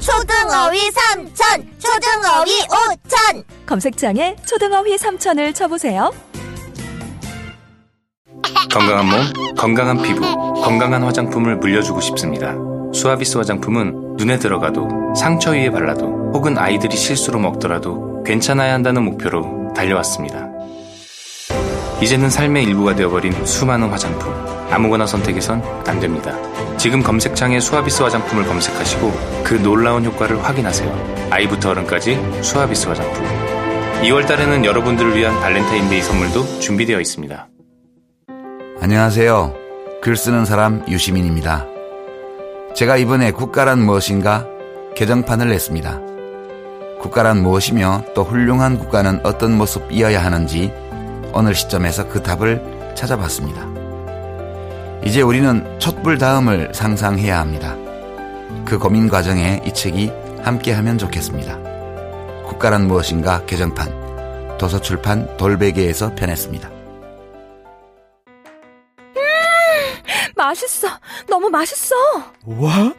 초등어휘 0.00 0.90
삼천, 0.90 1.68
초등어휘 1.78 2.62
오천. 2.62 3.44
검색창에 3.66 4.36
초등어휘 4.46 4.96
3천을 4.96 5.54
쳐보세요. 5.54 6.12
건강한 8.72 9.06
몸, 9.06 9.54
건강한 9.54 10.02
피부, 10.02 10.20
건강한 10.62 11.02
화장품을 11.02 11.56
물려주고 11.56 12.00
싶습니다. 12.00 12.54
수아비스 12.92 13.38
화장품은 13.38 14.16
눈에 14.16 14.38
들어가도 14.38 15.14
상처 15.14 15.50
위에 15.50 15.70
발라도 15.70 16.30
혹은 16.34 16.58
아이들이 16.58 16.96
실수로 16.96 17.38
먹더라도 17.38 18.22
괜찮아야 18.24 18.74
한다는 18.74 19.02
목표로 19.04 19.72
달려왔습니다. 19.74 20.48
이제는 22.02 22.28
삶의 22.28 22.64
일부가 22.64 22.94
되어버린 22.94 23.46
수많은 23.46 23.88
화장품. 23.88 24.30
아무거나 24.70 25.06
선택해선 25.06 25.62
안 25.86 26.00
됩니다. 26.00 26.36
지금 26.86 27.02
검색창에 27.02 27.58
수아비스 27.58 28.04
화장품을 28.04 28.46
검색하시고 28.46 29.42
그 29.42 29.54
놀라운 29.54 30.04
효과를 30.04 30.40
확인하세요. 30.44 31.28
아이부터 31.32 31.70
어른까지 31.70 32.16
수아비스 32.42 32.86
화장품. 32.86 33.24
2월 34.02 34.24
달에는 34.24 34.64
여러분들을 34.64 35.16
위한 35.16 35.34
발렌타인데이 35.40 36.00
선물도 36.00 36.60
준비되어 36.60 37.00
있습니다. 37.00 37.48
안녕하세요. 38.80 39.52
글 40.00 40.14
쓰는 40.14 40.44
사람 40.44 40.84
유시민입니다. 40.86 41.66
제가 42.76 42.98
이번에 42.98 43.32
국가란 43.32 43.80
무엇인가 43.80 44.46
개정판을 44.94 45.48
냈습니다. 45.48 46.00
국가란 47.00 47.42
무엇이며 47.42 48.04
또 48.14 48.22
훌륭한 48.22 48.78
국가는 48.78 49.18
어떤 49.24 49.58
모습이어야 49.58 50.24
하는지 50.24 50.72
어느 51.32 51.52
시점에서 51.52 52.06
그 52.08 52.22
답을 52.22 52.94
찾아봤습니다. 52.94 53.75
이제 55.04 55.22
우리는 55.22 55.78
촛불 55.78 56.18
다음을 56.18 56.72
상상해야 56.74 57.38
합니다. 57.38 57.76
그 58.64 58.78
고민 58.78 59.08
과정에 59.08 59.62
이 59.64 59.72
책이 59.72 60.10
함께하면 60.42 60.98
좋겠습니다. 60.98 61.58
국가란 62.44 62.86
무엇인가 62.88 63.44
개정판 63.46 64.56
도서출판 64.58 65.36
돌베개에서 65.36 66.14
편했습니다. 66.14 66.70
맛있어. 70.34 70.88
너무 71.28 71.48
맛있어. 71.48 71.94
와, 72.44 72.92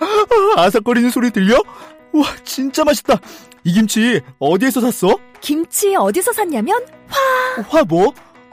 아삭거리는 0.57 1.09
소리 1.11 1.29
들려? 1.31 1.55
와, 2.11 2.25
진짜 2.43 2.83
맛있다. 2.83 3.19
이 3.63 3.73
김치 3.73 4.21
어디에서 4.39 4.81
샀어? 4.81 5.17
김치 5.39 5.95
어디서 5.95 6.33
샀냐면 6.33 6.83
화. 7.07 7.61
화 7.69 7.83
뭐? 7.83 8.11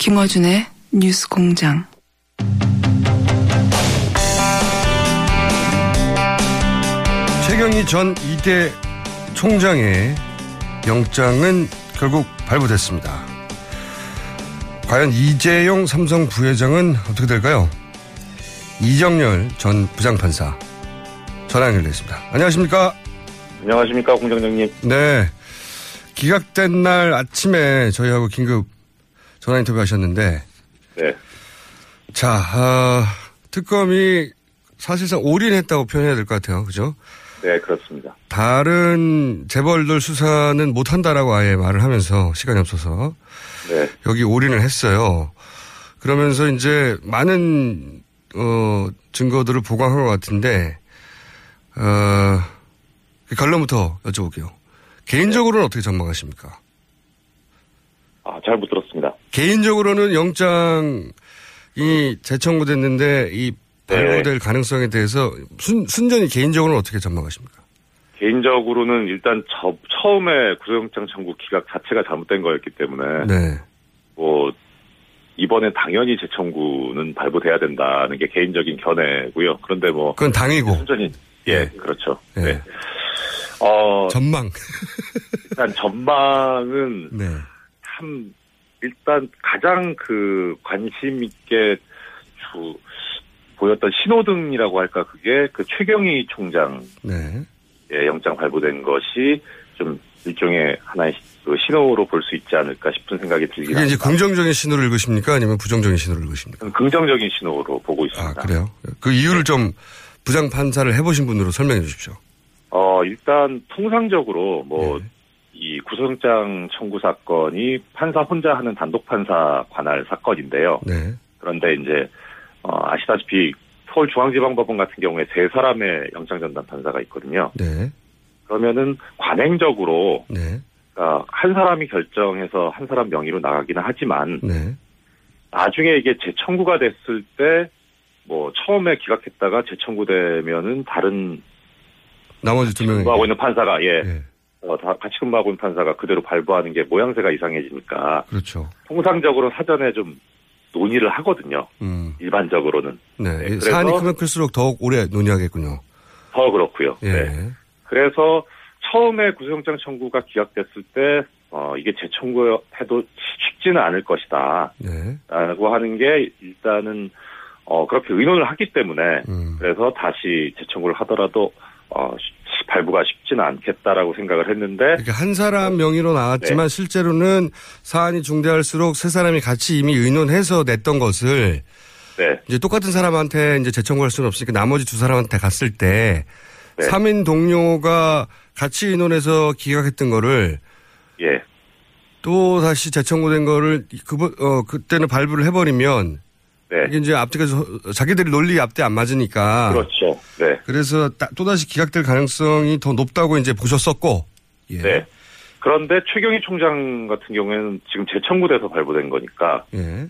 김어준의 0.00 0.66
뉴스 0.92 1.28
공장. 1.28 1.84
최경희 7.46 7.84
전 7.84 8.14
이대 8.24 8.72
총장의 9.34 10.14
영장은 10.86 11.68
결국 11.92 12.24
발부됐습니다. 12.46 13.12
과연 14.88 15.12
이재용 15.12 15.84
삼성 15.84 16.26
부회장은 16.30 16.96
어떻게 17.10 17.26
될까요? 17.26 17.68
이정열 18.80 19.50
전 19.58 19.86
부장판사 19.88 20.58
전화 21.46 21.66
연결됐습니다. 21.66 22.16
안녕하십니까? 22.32 22.94
안녕하십니까, 23.60 24.14
공장장님. 24.14 24.72
네. 24.80 25.28
기각된 26.14 26.82
날 26.82 27.12
아침에 27.12 27.90
저희하고 27.90 28.28
긴급 28.28 28.79
전화 29.40 29.58
인터뷰 29.58 29.78
하셨는데. 29.80 30.42
네. 30.96 31.16
자, 32.12 32.36
어, 32.36 33.04
특검이 33.50 34.30
사실상 34.78 35.20
올인했다고 35.22 35.86
표현해야 35.86 36.14
될 36.14 36.24
것 36.24 36.34
같아요. 36.40 36.64
그죠? 36.64 36.94
네, 37.42 37.58
그렇습니다. 37.60 38.14
다른 38.28 39.46
재벌들 39.48 40.00
수사는 40.00 40.74
못한다라고 40.74 41.32
아예 41.34 41.56
말을 41.56 41.82
하면서 41.82 42.32
시간이 42.34 42.58
없어서. 42.60 43.14
네. 43.68 43.88
여기 44.06 44.22
올인을 44.22 44.60
했어요. 44.60 45.32
그러면서 46.00 46.48
이제 46.48 46.96
많은, 47.02 48.02
어, 48.34 48.88
증거들을 49.12 49.60
보강한 49.62 50.04
것 50.04 50.10
같은데, 50.10 50.78
어, 51.76 52.40
그 53.28 53.34
결론부터 53.36 53.98
여쭤볼게요. 54.04 54.50
개인적으로는 55.06 55.64
어떻게 55.66 55.80
전망하십니까? 55.82 56.58
아, 58.24 58.38
잘 58.44 58.56
못 58.58 58.68
들었습니다. 58.68 58.99
개인적으로는 59.32 60.14
영장이 60.14 61.12
재청구됐는데 62.22 63.30
이 63.32 63.52
발부될 63.86 64.38
가능성에 64.38 64.88
대해서 64.88 65.32
순, 65.58 65.86
순전히 65.86 66.28
개인적으로는 66.28 66.78
어떻게 66.78 66.98
전망하십니까? 66.98 67.60
개인적으로는 68.18 69.08
일단 69.08 69.42
저, 69.50 69.74
처음에 69.88 70.54
구속영장 70.60 71.06
청구 71.12 71.34
기각 71.38 71.66
자체가 71.68 72.02
잘못된 72.06 72.42
거였기 72.42 72.70
때문에 72.70 73.26
네. 73.26 73.58
뭐 74.14 74.52
이번에 75.36 75.72
당연히 75.72 76.16
재청구는 76.18 77.14
발부돼야 77.14 77.58
된다는 77.58 78.18
게 78.18 78.28
개인적인 78.28 78.76
견해고요. 78.76 79.56
그런데 79.62 79.90
뭐 79.90 80.14
그건 80.14 80.32
당이고. 80.32 80.74
순전히 80.74 81.10
예, 81.48 81.64
그렇죠. 81.78 82.18
네. 82.34 82.42
네. 82.42 82.62
어, 83.60 84.08
전망. 84.08 84.50
일단 85.50 85.72
전망은 85.74 87.08
네. 87.12 87.24
참 87.82 88.34
일단 88.82 89.28
가장 89.42 89.94
그 89.96 90.56
관심 90.62 91.22
있게 91.22 91.76
주 92.52 92.74
보였던 93.56 93.90
신호등이라고 94.02 94.80
할까 94.80 95.04
그게 95.04 95.48
그 95.52 95.64
최경희 95.64 96.26
총장 96.30 96.80
네. 97.02 97.42
의 97.90 98.06
영장 98.06 98.36
발부된 98.36 98.82
것이 98.82 99.42
좀 99.76 100.00
일종의 100.24 100.76
하나의 100.84 101.14
그 101.44 101.56
신호로 101.66 102.06
볼 102.06 102.22
수 102.22 102.36
있지 102.36 102.54
않을까 102.54 102.90
싶은 102.92 103.18
생각이 103.18 103.46
들긴 103.48 103.64
그게 103.74 103.86
이제 103.86 103.94
합니다. 103.94 104.04
긍정적인 104.04 104.52
신호를 104.52 104.84
읽으십니까? 104.84 105.34
아니면 105.34 105.58
부정적인 105.58 105.96
신호를 105.96 106.24
읽으십니까? 106.24 106.70
긍정적인 106.70 107.28
신호로 107.38 107.80
보고 107.80 108.06
있습니다. 108.06 108.40
아, 108.40 108.42
그래요? 108.44 108.70
그 109.00 109.12
이유를 109.12 109.44
좀 109.44 109.72
부장 110.24 110.48
판사를 110.50 110.94
해보신 110.94 111.26
분으로 111.26 111.50
설명해 111.50 111.80
주십시오. 111.82 112.14
어, 112.70 113.02
일단 113.04 113.62
통상적으로 113.68 114.62
뭐 114.64 114.98
네. 114.98 115.04
이 115.60 115.78
구속영장 115.80 116.68
청구 116.72 116.98
사건이 116.98 117.78
판사 117.92 118.22
혼자 118.22 118.54
하는 118.54 118.74
단독 118.74 119.04
판사 119.06 119.64
관할 119.70 120.04
사건인데요. 120.08 120.80
네. 120.86 121.14
그런데 121.38 121.74
이제 121.74 122.08
어, 122.62 122.70
아시다시피 122.82 123.52
서울중앙지방법원 123.92 124.76
같은 124.76 124.94
경우에 125.00 125.26
세 125.34 125.48
사람의 125.48 126.10
영장 126.14 126.40
전담 126.40 126.64
판사가 126.66 127.00
있거든요. 127.02 127.50
네. 127.54 127.90
그러면은 128.46 128.96
관행적으로 129.18 130.24
네. 130.28 130.60
그러니까 130.94 131.24
한 131.28 131.52
사람이 131.52 131.88
결정해서 131.88 132.70
한 132.70 132.86
사람 132.86 133.10
명의로 133.10 133.40
나가기는 133.40 133.82
하지만 133.84 134.40
네. 134.42 134.74
나중에 135.50 135.96
이게 135.96 136.16
재청구가 136.24 136.78
됐을 136.78 137.22
때 137.36 137.70
뭐 138.30 138.52
처음에 138.64 138.96
기각했다가 138.98 139.64
재청구되면은 139.68 140.84
다른 140.84 141.42
나머지 142.42 142.72
두 142.74 142.84
명이. 142.84 142.98
근무하고 142.98 143.24
있는 143.24 143.36
판사가 143.36 143.82
예, 143.82 144.02
네. 144.02 144.22
어, 144.62 144.76
다 144.76 144.94
같이 145.00 145.18
근무하고 145.20 145.50
있는 145.50 145.56
판사가 145.58 145.96
그대로 145.96 146.20
발부하는 146.22 146.72
게 146.72 146.82
모양새가 146.84 147.30
이상해지니까 147.30 148.24
그렇죠. 148.28 148.68
통상적으로 148.86 149.50
사전에 149.50 149.92
좀 149.92 150.18
논의를 150.72 151.08
하거든요. 151.08 151.66
음. 151.82 152.14
일반적으로는 152.20 152.98
네. 153.18 153.30
네, 153.38 153.44
그래서- 153.44 153.70
사안이 153.70 153.90
크면 153.92 154.14
클수록 154.16 154.52
더욱 154.52 154.76
오래 154.80 155.06
논의하겠군요. 155.06 155.80
더 156.32 156.50
그렇고요. 156.50 156.96
예. 157.02 157.10
네. 157.12 157.50
그래서 157.84 158.44
처음에 158.92 159.32
구속영장 159.32 159.78
청구가 159.82 160.22
기각됐을 160.26 160.82
때 160.94 161.22
어, 161.50 161.74
이게 161.76 161.92
재청구해도 161.98 163.02
쉽지는 163.48 163.80
않을 163.82 164.04
것이다. 164.04 164.72
네. 164.78 165.16
라고 165.28 165.74
하는 165.74 165.98
게 165.98 166.30
일단은 166.40 167.10
어, 167.64 167.86
그렇게 167.86 168.12
의논을 168.14 168.44
하기 168.50 168.72
때문에 168.72 169.02
음. 169.28 169.56
그래서 169.58 169.92
다시 169.96 170.54
재청구를 170.58 170.94
하더라도 171.00 171.52
어, 171.88 172.14
쉽- 172.18 172.39
발부가 172.70 173.02
쉽지는 173.04 173.44
않겠다라고 173.44 174.14
생각을 174.14 174.48
했는데 174.48 174.84
그러니까 174.84 175.12
한 175.12 175.34
사람 175.34 175.76
명의로 175.76 176.12
나왔지만 176.12 176.68
네. 176.68 176.68
실제로는 176.68 177.50
사안이 177.82 178.22
중대할수록 178.22 178.96
세 178.96 179.08
사람이 179.08 179.40
같이 179.40 179.78
이미 179.78 179.94
의논해서 179.94 180.62
냈던 180.64 180.98
것을 181.00 181.62
네. 182.16 182.40
이제 182.48 182.58
똑같은 182.58 182.92
사람한테 182.92 183.58
이제 183.60 183.70
재청구할 183.70 184.10
수는 184.10 184.28
없으니까 184.28 184.52
나머지 184.52 184.86
두 184.86 184.96
사람한테 184.96 185.38
갔을 185.38 185.70
때 185.72 186.24
네. 186.78 186.84
삼인 186.84 187.24
동료가 187.24 188.28
같이 188.56 188.86
의논해서 188.86 189.52
기각했던 189.56 190.10
거를 190.10 190.58
예. 191.20 191.42
또 192.22 192.60
다시 192.60 192.90
재청구된 192.90 193.46
거를 193.46 193.86
그, 194.06 194.16
어, 194.38 194.62
그때는 194.62 195.08
발부를 195.08 195.44
해버리면 195.46 196.20
네. 196.70 196.84
이게 196.88 196.98
이제 196.98 197.14
앞뒤가 197.14 197.44
자기들이 197.94 198.30
논리 198.30 198.58
앞뒤 198.60 198.82
안 198.82 198.92
맞으니까 198.92 199.72
그렇죠. 199.72 200.18
네. 200.38 200.58
그래서 200.64 201.08
따- 201.10 201.28
또다시 201.36 201.66
기각될 201.66 202.02
가능성이 202.04 202.78
더 202.78 202.92
높다고 202.92 203.38
이제 203.38 203.52
보셨었고 203.52 204.24
예. 204.70 204.78
네. 204.82 205.06
그런데 205.58 206.00
최경희 206.14 206.40
총장 206.42 207.06
같은 207.08 207.34
경우에는 207.34 207.80
지금 207.90 208.06
재청구돼서 208.06 208.68
발부된 208.68 209.10
거니까 209.10 209.64
예. 209.74 210.06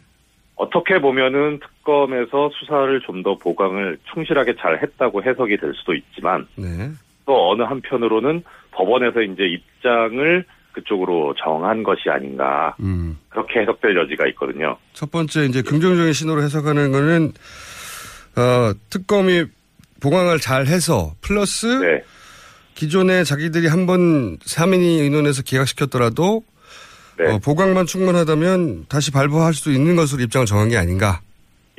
어떻게 0.56 1.00
보면은 1.00 1.58
특검에서 1.60 2.50
수사를 2.58 3.00
좀 3.06 3.22
더 3.22 3.36
보강을 3.36 3.98
충실하게 4.12 4.54
잘 4.60 4.82
했다고 4.82 5.22
해석이 5.22 5.56
될 5.56 5.72
수도 5.74 5.94
있지만 5.94 6.46
네. 6.56 6.90
또 7.26 7.50
어느 7.50 7.62
한편으로는 7.62 8.42
법원에서 8.72 9.22
이제 9.22 9.44
입장을 9.44 10.44
그쪽으로 10.72 11.34
정한 11.42 11.82
것이 11.82 12.08
아닌가 12.08 12.74
음. 12.80 13.18
그렇게 13.28 13.60
해석될 13.60 13.96
여지가 13.96 14.26
있거든요. 14.28 14.76
첫 14.92 15.10
번째 15.10 15.44
이제 15.44 15.62
긍정적인 15.62 16.12
신호로 16.12 16.42
해석하는 16.42 16.92
거는 16.92 17.32
어, 18.36 18.72
특검이 18.90 19.44
보강을 20.02 20.38
잘 20.38 20.66
해서 20.66 21.12
플러스 21.20 21.66
네. 21.66 22.02
기존에 22.74 23.24
자기들이 23.24 23.66
한번 23.66 24.38
3인이 24.38 25.00
의논해서 25.00 25.42
기각시켰더라도 25.42 26.42
네. 27.18 27.26
어, 27.26 27.38
보강만 27.44 27.84
충분하다면 27.84 28.86
다시 28.88 29.12
발부할 29.12 29.52
수 29.52 29.70
있는 29.70 29.96
것으로 29.96 30.22
입장을 30.22 30.46
정한 30.46 30.70
게 30.70 30.78
아닌가. 30.78 31.20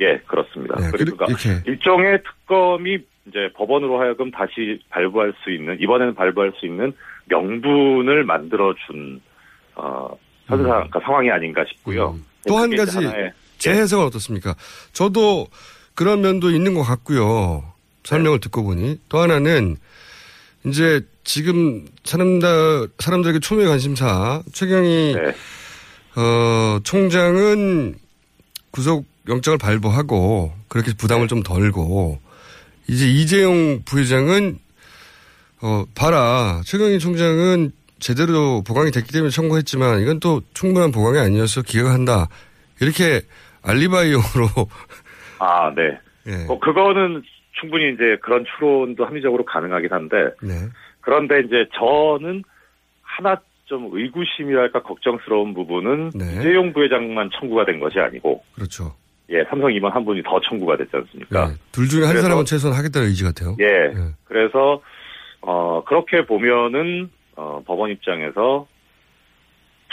예, 0.00 0.18
그렇습니다. 0.26 0.76
네, 0.76 0.90
그러니까 0.92 1.26
이렇게. 1.26 1.62
일종의 1.66 2.22
특검이 2.22 2.98
이제 3.26 3.50
법원으로 3.54 4.00
하여금 4.00 4.30
다시 4.30 4.80
발부할 4.90 5.32
수 5.42 5.50
있는 5.50 5.78
이번에는 5.80 6.14
발부할 6.14 6.52
수 6.56 6.66
있는 6.66 6.92
명분을 7.26 8.24
만들어준 8.24 9.20
어, 9.76 10.16
현상 10.46 10.70
그러니까 10.70 11.00
상황이 11.00 11.30
아닌가 11.30 11.64
싶고요. 11.68 12.10
음. 12.10 12.24
또한 12.46 12.70
그게 12.70 12.84
가지 12.84 12.98
제 13.58 13.70
예. 13.70 13.74
해석은 13.76 14.06
어떻습니까? 14.06 14.54
저도 14.92 15.46
그런 15.94 16.20
면도 16.20 16.50
있는 16.50 16.74
것 16.74 16.82
같고요. 16.82 17.72
설명을 18.04 18.38
네. 18.38 18.42
듣고 18.42 18.64
보니 18.64 18.98
또 19.08 19.18
하나는 19.18 19.76
이제 20.66 21.00
지금 21.24 21.86
사람들 22.04 22.88
사람들에게 22.98 23.38
초미의 23.38 23.68
관심사 23.68 24.42
최경희 24.52 25.14
네. 25.14 26.20
어, 26.20 26.80
총장은 26.82 27.94
구속 28.70 29.06
영장을 29.28 29.58
발부하고 29.58 30.52
그렇게 30.68 30.90
네. 30.90 30.96
부담을 30.96 31.28
좀 31.28 31.42
덜고 31.42 32.20
이제 32.88 33.06
이재용 33.06 33.82
부회장은 33.84 34.58
어 35.62 35.84
봐라 35.94 36.60
최경희 36.64 36.98
총장은 36.98 37.70
제대로 38.00 38.62
보강이 38.66 38.90
됐기 38.90 39.12
때문에 39.12 39.30
청구했지만 39.30 40.00
이건 40.00 40.18
또 40.18 40.40
충분한 40.54 40.90
보강이 40.90 41.18
아니어서 41.18 41.62
기각한다 41.62 42.26
이렇게 42.80 43.20
알리바이용으로 43.62 44.46
아, 45.38 45.72
네. 45.74 45.98
예. 46.26 46.44
뭐 46.46 46.58
그거는 46.58 47.22
충분히 47.60 47.92
이제 47.94 48.16
그런 48.22 48.44
추론도 48.44 49.04
합리적으로 49.04 49.44
가능하긴 49.44 49.88
한데 49.92 50.16
네. 50.42 50.54
그런데 51.00 51.40
이제 51.46 51.64
저는 51.78 52.42
하나 53.02 53.36
좀 53.66 53.88
의구심이랄까 53.92 54.82
걱정스러운 54.82 55.54
부분은 55.54 56.10
네. 56.14 56.24
이재용 56.40 56.72
부회장만 56.72 57.30
청구가 57.38 57.64
된 57.66 57.78
것이 57.78 57.98
아니고 58.00 58.42
그렇죠. 58.56 58.94
예 59.30 59.44
삼성 59.48 59.72
임원 59.72 59.92
한 59.92 60.04
분이 60.04 60.22
더 60.24 60.40
청구가 60.40 60.76
됐지 60.76 60.90
않습니까? 60.94 61.48
네. 61.48 61.54
둘 61.70 61.88
중에 61.88 62.02
한 62.02 62.10
그래서- 62.10 62.22
사람은 62.26 62.44
최소한 62.46 62.76
하겠다는 62.76 63.08
의지 63.08 63.22
같아요. 63.22 63.56
예. 63.60 63.94
네. 63.94 64.08
그래서 64.24 64.80
어 65.42 65.82
그렇게 65.84 66.24
보면은 66.24 67.10
어 67.36 67.62
법원 67.66 67.90
입장에서 67.90 68.66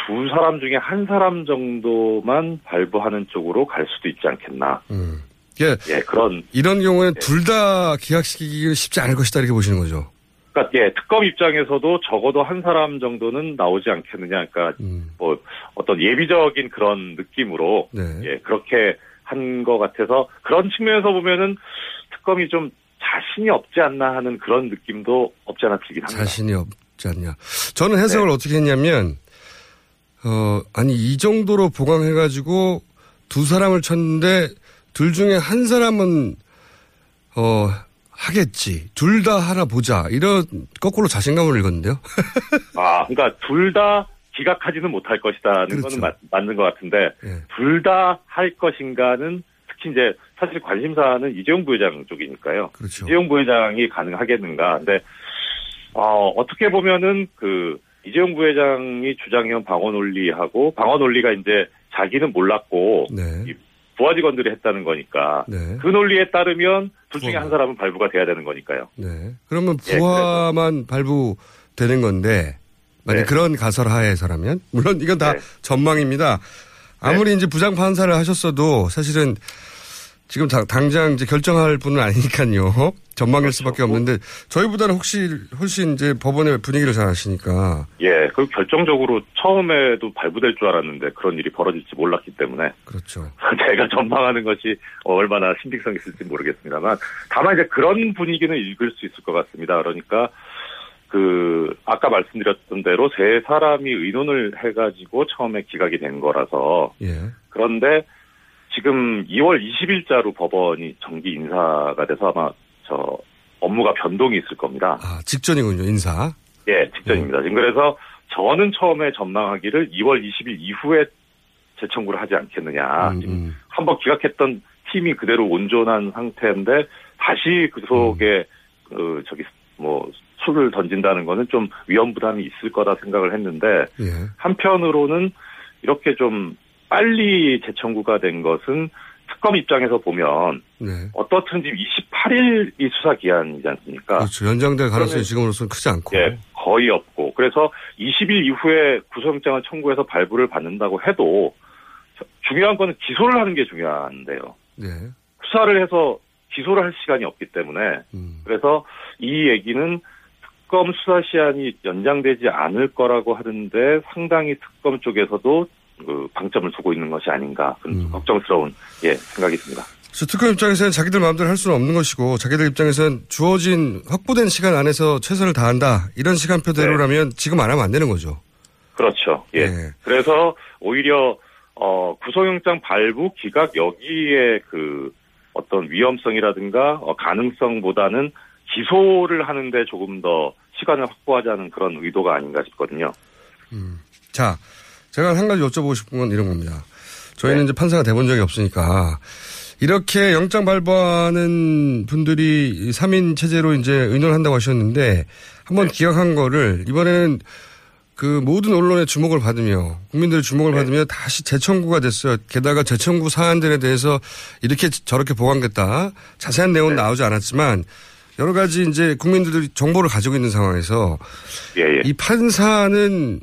두 0.06 0.28
사람 0.30 0.60
중에 0.60 0.76
한 0.78 1.06
사람 1.06 1.46
정도만 1.46 2.62
발부하는 2.64 3.28
쪽으로 3.30 3.66
갈 3.66 3.86
수도 3.90 4.10
있지 4.10 4.22
않겠나. 4.28 4.82
음. 4.92 5.22
예. 5.62 5.76
예, 5.94 6.00
그런 6.02 6.44
이런 6.54 6.82
경우에는 6.82 7.16
둘다 7.20 7.98
기각시키기는 7.98 8.74
쉽지 8.76 9.02
않을 9.02 9.16
것이다 9.16 9.42
이렇게 9.42 9.54
보시는 9.54 9.80
거죠. 9.80 10.10
그러니까 10.54 10.80
예, 10.80 10.94
특검 10.94 11.26
입장에서도 11.26 12.00
적어도 12.10 12.44
한 12.44 12.62
사람 12.62 13.00
정도는 13.00 13.56
나오지 13.58 13.90
않겠느냐. 13.90 14.46
그러니까 14.52 14.74
음. 14.80 15.10
뭐 15.18 15.38
어떤 15.76 16.02
예비적인 16.02 16.70
그런 16.70 17.16
느낌으로 17.16 17.90
네. 17.92 18.02
예, 18.24 18.38
그렇게 18.40 18.96
한 19.24 19.64
것 19.64 19.78
같아서 19.78 20.28
그런 20.42 20.70
측면에서 20.76 21.12
보면은 21.12 21.56
특검이 22.16 22.50
좀 22.50 22.72
자신이 23.02 23.50
없지 23.50 23.80
않나 23.80 24.16
하는 24.16 24.38
그런 24.38 24.70
느낌도 24.70 25.34
없지 25.46 25.66
않아 25.66 25.78
들긴 25.88 26.04
합니다. 26.04 26.24
자신이 26.24 26.54
없지 26.54 27.08
않냐. 27.08 27.36
저는 27.76 27.98
해석을 28.00 28.28
네. 28.28 28.34
어떻게 28.34 28.56
했냐면, 28.56 29.18
어, 30.24 30.62
아니, 30.74 30.94
이 30.94 31.18
정도로 31.18 31.70
보강해가지고 31.70 32.82
두 33.30 33.46
사람을 33.46 33.82
쳤는데 33.82 34.50
둘 34.94 35.14
중에 35.14 35.38
한 35.38 35.66
사람은, 35.66 36.36
어, 37.36 37.70
하겠지. 38.12 38.90
둘 38.96 39.24
다 39.24 39.38
하나 39.40 39.64
보자. 39.64 40.06
이런, 40.10 40.44
거꾸로 40.82 41.08
자신감을 41.08 41.58
읽었는데요. 41.60 42.00
아, 42.76 43.06
그러니까 43.08 43.38
둘 43.48 43.72
다 43.72 44.08
기각하지는 44.36 44.90
못할 44.92 45.20
것이다는 45.22 45.68
그렇죠. 45.68 45.84
거는 45.84 46.00
맞, 46.02 46.18
맞는 46.32 46.56
것 46.56 46.64
같은데 46.64 46.98
예. 47.26 47.42
둘다 47.58 48.20
할 48.26 48.52
것인가는 48.58 49.44
특히 49.70 49.92
이제 49.92 50.14
사실 50.40 50.60
관심사는 50.62 51.36
이재용 51.36 51.66
부회장 51.66 52.06
쪽이니까요. 52.08 52.70
그렇죠. 52.74 53.06
이재용 53.06 53.28
부회장이 53.28 53.90
가능하겠는가. 53.90 54.78
근데 54.78 55.02
어, 55.94 56.30
어떻게 56.30 56.70
보면은 56.70 57.28
그 57.36 57.78
이재용 58.06 58.36
부회장이 58.36 59.18
주장해온 59.24 59.66
방어 59.66 59.92
논리하고 59.92 60.72
방어 60.76 60.98
논리가 60.98 61.32
이제 61.34 61.68
자기는 61.94 62.32
몰랐고 62.32 63.08
네. 63.12 63.24
이 63.48 63.54
부하 63.98 64.16
직원들이 64.16 64.50
했다는 64.52 64.86
거니까 64.86 65.44
네. 65.50 65.58
그 65.82 65.88
논리에 65.88 66.30
따르면 66.32 66.92
둘 67.10 67.22
중에. 67.22 67.36
한 67.36 67.50
사람은 67.50 67.76
발부가 67.76 68.10
돼야 68.10 68.26
되는 68.26 68.46
거니까요. 68.46 68.88
네. 68.96 69.08
그러면 69.50 69.78
예, 69.90 69.98
부하만 69.98 70.86
발부되는 70.88 72.02
건데, 72.02 72.58
만약 73.04 73.22
네. 73.22 73.26
그런 73.26 73.56
가설 73.56 73.88
하에서라면, 73.88 74.62
물론 74.72 75.02
이건 75.02 75.18
다 75.18 75.34
네. 75.34 75.40
전망입니다. 75.62 76.40
아무리 77.02 77.34
이제 77.34 77.48
부장 77.48 77.76
판사를 77.76 78.14
하셨어도 78.14 78.90
사실은 78.90 79.36
지금 80.30 80.48
다- 80.48 80.64
당장 80.64 81.14
이제 81.14 81.26
결정할 81.26 81.78
분은 81.80 82.00
아니니까요. 82.02 82.94
전망일 83.16 83.48
그렇죠. 83.48 83.58
수밖에 83.58 83.84
없는데 83.84 84.18
저희보다는 84.48 84.94
혹시 84.96 85.28
훨씬 85.60 85.94
이제 85.94 86.14
법원의 86.14 86.60
분위기를 86.60 86.94
잘 86.94 87.08
아시니까 87.08 87.86
예, 88.00 88.30
그 88.34 88.46
결정적으로 88.48 89.22
처음에도 89.34 90.14
발부될 90.14 90.56
줄 90.58 90.68
알았는데 90.70 91.10
그런 91.16 91.34
일이 91.38 91.50
벌어질지 91.50 91.88
몰랐기 91.98 92.32
때문에 92.38 92.72
그렇죠. 92.86 93.30
제가 93.68 93.90
전망하는 93.90 94.44
것이 94.46 94.78
얼마나 95.04 95.54
신빙성이 95.62 95.96
있을지 95.98 96.24
모르겠습니다만 96.24 96.96
다만 97.30 97.56
이제 97.56 97.66
그런 97.68 98.14
분위기는 98.14 98.56
읽을 98.56 98.92
수 98.92 99.06
있을 99.08 99.24
것 99.24 99.34
같습니다. 99.34 99.82
그러니까 99.82 100.30
그 101.10 101.76
아까 101.86 102.08
말씀드렸던 102.10 102.84
대로 102.84 103.10
세 103.18 103.42
사람이 103.48 103.90
의논을 103.92 104.54
해가지고 104.64 105.26
처음에 105.26 105.64
기각이 105.64 105.98
된 105.98 106.20
거라서 106.20 106.94
예. 107.02 107.32
그런데 107.50 108.06
지금 108.74 109.26
2월 109.28 109.60
20일자로 109.62 110.36
법원이 110.36 110.96
정기 111.00 111.32
인사가 111.34 112.06
돼서 112.08 112.32
아마 112.34 112.52
저 112.88 113.18
업무가 113.60 113.94
변동이 113.94 114.38
있을 114.38 114.58
겁니다. 114.58 114.98
아 115.02 115.20
직전이군요 115.26 115.84
인사. 115.84 116.32
예, 116.68 116.90
직전입니다. 116.96 117.42
지금 117.42 117.56
그래서 117.56 117.98
저는 118.34 118.72
처음에 118.78 119.12
전망하기를 119.14 119.90
2월 119.92 120.22
20일 120.24 120.58
이후에 120.60 121.06
재청구를 121.80 122.22
하지 122.22 122.36
않겠느냐. 122.36 123.12
음, 123.12 123.22
음. 123.26 123.56
한번 123.70 123.98
기각했던 124.00 124.62
팀이 124.92 125.16
그대로 125.16 125.48
온전한 125.48 126.12
상태인데 126.12 126.88
다시 127.18 127.70
그 127.74 127.82
속에 127.88 128.26
음. 128.26 128.44
그 128.90 129.24
저기 129.28 129.44
뭐 129.78 130.12
수를 130.38 130.72
던진다는 130.72 131.26
거는 131.26 131.48
좀 131.50 131.70
위험 131.88 132.14
부담이 132.14 132.44
있을 132.44 132.72
거다 132.72 132.96
생각을 133.02 133.34
했는데 133.34 133.68
예. 134.00 134.30
한편으로는 134.38 135.32
이렇게 135.82 136.16
좀 136.16 136.58
빨리 136.90 137.62
재청구가 137.66 138.20
된 138.20 138.42
것은 138.42 138.90
특검 139.32 139.56
입장에서 139.56 140.00
보면 140.00 140.62
네. 140.80 140.88
어떻든 141.14 141.62
지금 141.62 141.78
28일이 141.78 142.90
수사 142.94 143.14
기한이지 143.16 143.68
않습니까? 143.68 144.18
그렇죠. 144.18 144.48
연장될 144.48 144.90
가능성이 144.90 145.24
지금으로서는 145.24 145.70
크지 145.70 145.88
않고. 145.90 146.18
예, 146.18 146.38
거의 146.54 146.90
없고. 146.90 147.34
그래서 147.36 147.72
20일 148.00 148.44
이후에 148.46 149.00
구속영장을 149.14 149.62
청구해서 149.70 150.04
발부를 150.08 150.48
받는다고 150.48 151.00
해도 151.08 151.54
저- 152.18 152.26
중요한 152.50 152.76
거는 152.76 152.96
기소를 153.06 153.40
하는 153.40 153.54
게 153.54 153.66
중요한데요. 153.66 154.56
네. 154.78 154.88
수사를 155.46 155.82
해서 155.82 156.18
기소를 156.54 156.84
할 156.84 156.94
시간이 157.02 157.24
없기 157.24 157.46
때문에 157.54 157.80
음. 158.16 158.42
그래서 158.44 158.84
이 159.20 159.48
얘기는 159.50 160.00
특검 160.64 160.92
수사 160.94 161.22
시한이 161.22 161.78
연장되지 161.86 162.50
않을 162.50 162.90
거라고 162.94 163.36
하는데 163.36 164.02
상당히 164.14 164.56
특검 164.56 165.00
쪽에서도 165.00 165.68
그 166.06 166.28
방점을 166.34 166.72
두고 166.72 166.94
있는 166.94 167.10
것이 167.10 167.30
아닌가 167.30 167.76
그런 167.82 168.00
음. 168.00 168.12
걱정스러운 168.12 168.74
예 169.04 169.14
생각이 169.14 169.58
듭니다. 169.58 169.84
특검 170.12 170.50
입장에서는 170.50 170.92
자기들 170.92 171.20
마음대로 171.20 171.50
할 171.50 171.58
수는 171.58 171.76
없는 171.76 171.94
것이고 171.94 172.38
자기들 172.38 172.68
입장에서는 172.68 173.26
주어진 173.30 174.02
확보된 174.10 174.50
시간 174.50 174.76
안에서 174.76 175.20
최선을 175.20 175.54
다한다 175.54 176.10
이런 176.16 176.36
시간표대로라면 176.36 177.32
지금 177.36 177.60
안 177.60 177.70
하면 177.72 177.84
안 177.84 177.92
되는 177.92 178.10
거죠. 178.10 178.40
그렇죠. 178.96 179.46
예. 179.54 179.68
네. 179.68 179.92
그래서 180.04 180.56
오히려 180.80 181.38
어 181.76 182.16
구속영장 182.26 182.82
발부 182.82 183.32
기각 183.40 183.76
여기에 183.76 184.62
그 184.70 185.14
어떤 185.54 185.90
위험성이라든가 185.90 187.00
어, 187.02 187.16
가능성보다는 187.16 188.32
기소를 188.74 189.48
하는데 189.48 189.86
조금 189.86 190.22
더 190.22 190.54
시간을 190.80 191.06
확보하자는 191.06 191.70
그런 191.72 191.98
의도가 192.02 192.36
아닌가 192.36 192.64
싶거든요. 192.66 193.12
자, 194.32 194.58
제가 195.12 195.36
한 195.36 195.48
가지 195.48 195.62
여쭤보고 195.62 195.96
싶은 195.96 196.20
건 196.20 196.32
이런 196.32 196.48
겁니다. 196.48 196.84
저희는 197.38 197.64
이제 197.66 197.74
판사가 197.74 198.04
돼본 198.04 198.28
적이 198.28 198.42
없으니까 198.42 199.20
이렇게 199.80 200.34
영장 200.34 200.66
발부하는 200.66 202.06
분들이 202.06 202.92
3인 202.92 203.38
체제로 203.38 203.74
이제 203.74 203.94
의논을 203.94 204.34
한다고 204.34 204.56
하셨는데 204.56 205.26
한번 205.64 205.88
기각한 205.88 206.36
거를 206.36 206.86
이번에는 206.88 207.40
그 208.16 208.42
모든 208.44 208.74
언론의 208.74 209.06
주목을 209.06 209.40
받으며 209.40 209.98
국민들의 210.12 210.44
주목을 210.44 210.74
받으며 210.74 211.06
다시 211.06 211.44
재청구가 211.44 212.02
됐어요. 212.02 212.36
게다가 212.50 212.84
재청구 212.84 213.30
사안들에 213.30 213.78
대해서 213.78 214.20
이렇게 214.62 214.90
저렇게 214.90 215.34
보강됐다. 215.34 216.12
자세한 216.38 216.74
내용은 216.74 216.98
나오지 216.98 217.24
않았지만 217.24 217.86
여러 218.38 218.52
가지 218.52 218.84
이제 218.84 219.16
국민들이 219.18 219.70
정보를 219.74 220.10
가지고 220.10 220.36
있는 220.36 220.50
상황에서 220.50 221.18
예, 221.78 221.84
예. 221.84 222.02
이 222.04 222.12
판사는 222.12 223.40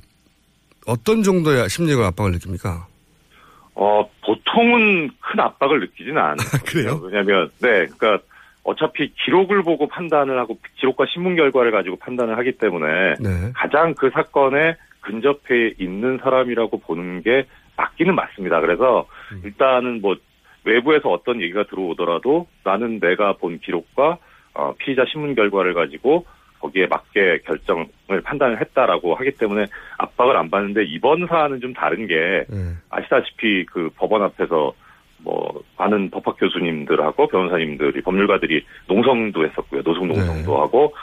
어떤 0.86 1.22
정도의 1.22 1.68
심리적 1.68 2.02
압박을 2.02 2.32
느낍니까? 2.32 2.86
어, 3.74 4.08
보통은 4.24 5.10
큰 5.20 5.40
압박을 5.40 5.80
느끼지는 5.80 6.16
않아요. 6.16 6.36
그래요? 6.64 7.00
왜냐면, 7.02 7.50
네, 7.60 7.86
그러니까 7.86 8.18
어차피 8.62 9.12
기록을 9.24 9.62
보고 9.62 9.86
판단을 9.86 10.38
하고 10.38 10.58
기록과 10.76 11.06
신문 11.12 11.36
결과를 11.36 11.70
가지고 11.70 11.96
판단을 11.96 12.36
하기 12.38 12.52
때문에 12.52 13.14
네. 13.20 13.52
가장 13.54 13.94
그 13.94 14.10
사건에 14.10 14.76
근접해 15.00 15.74
있는 15.78 16.18
사람이라고 16.22 16.80
보는 16.80 17.22
게 17.22 17.46
맞기는 17.76 18.14
맞습니다. 18.14 18.60
그래서 18.60 19.06
음. 19.32 19.42
일단은 19.44 20.00
뭐 20.00 20.16
외부에서 20.64 21.10
어떤 21.10 21.40
얘기가 21.40 21.64
들어오더라도 21.64 22.48
나는 22.64 22.98
내가 22.98 23.34
본 23.34 23.60
기록과 23.60 24.18
어, 24.54 24.74
피의자 24.78 25.04
신문 25.12 25.36
결과를 25.36 25.74
가지고 25.74 26.26
거기에 26.60 26.86
맞게 26.86 27.40
결정을 27.44 27.86
판단을 28.24 28.60
했다라고 28.60 29.14
하기 29.16 29.32
때문에 29.32 29.66
압박을 29.98 30.36
안 30.36 30.50
받는데 30.50 30.84
이번 30.84 31.26
사안은 31.26 31.60
좀 31.60 31.72
다른 31.74 32.06
게 32.06 32.44
네. 32.48 32.74
아시다시피 32.90 33.64
그 33.66 33.90
법원 33.96 34.22
앞에서 34.22 34.72
뭐 35.18 35.62
많은 35.78 36.10
법학 36.10 36.36
교수님들하고 36.38 37.26
변호사님들이 37.28 38.02
법률가들이 38.02 38.64
농성도 38.86 39.44
했었고요 39.46 39.82
노숙 39.82 40.06
농성도 40.06 40.52
네. 40.52 40.58
하고 40.58 40.94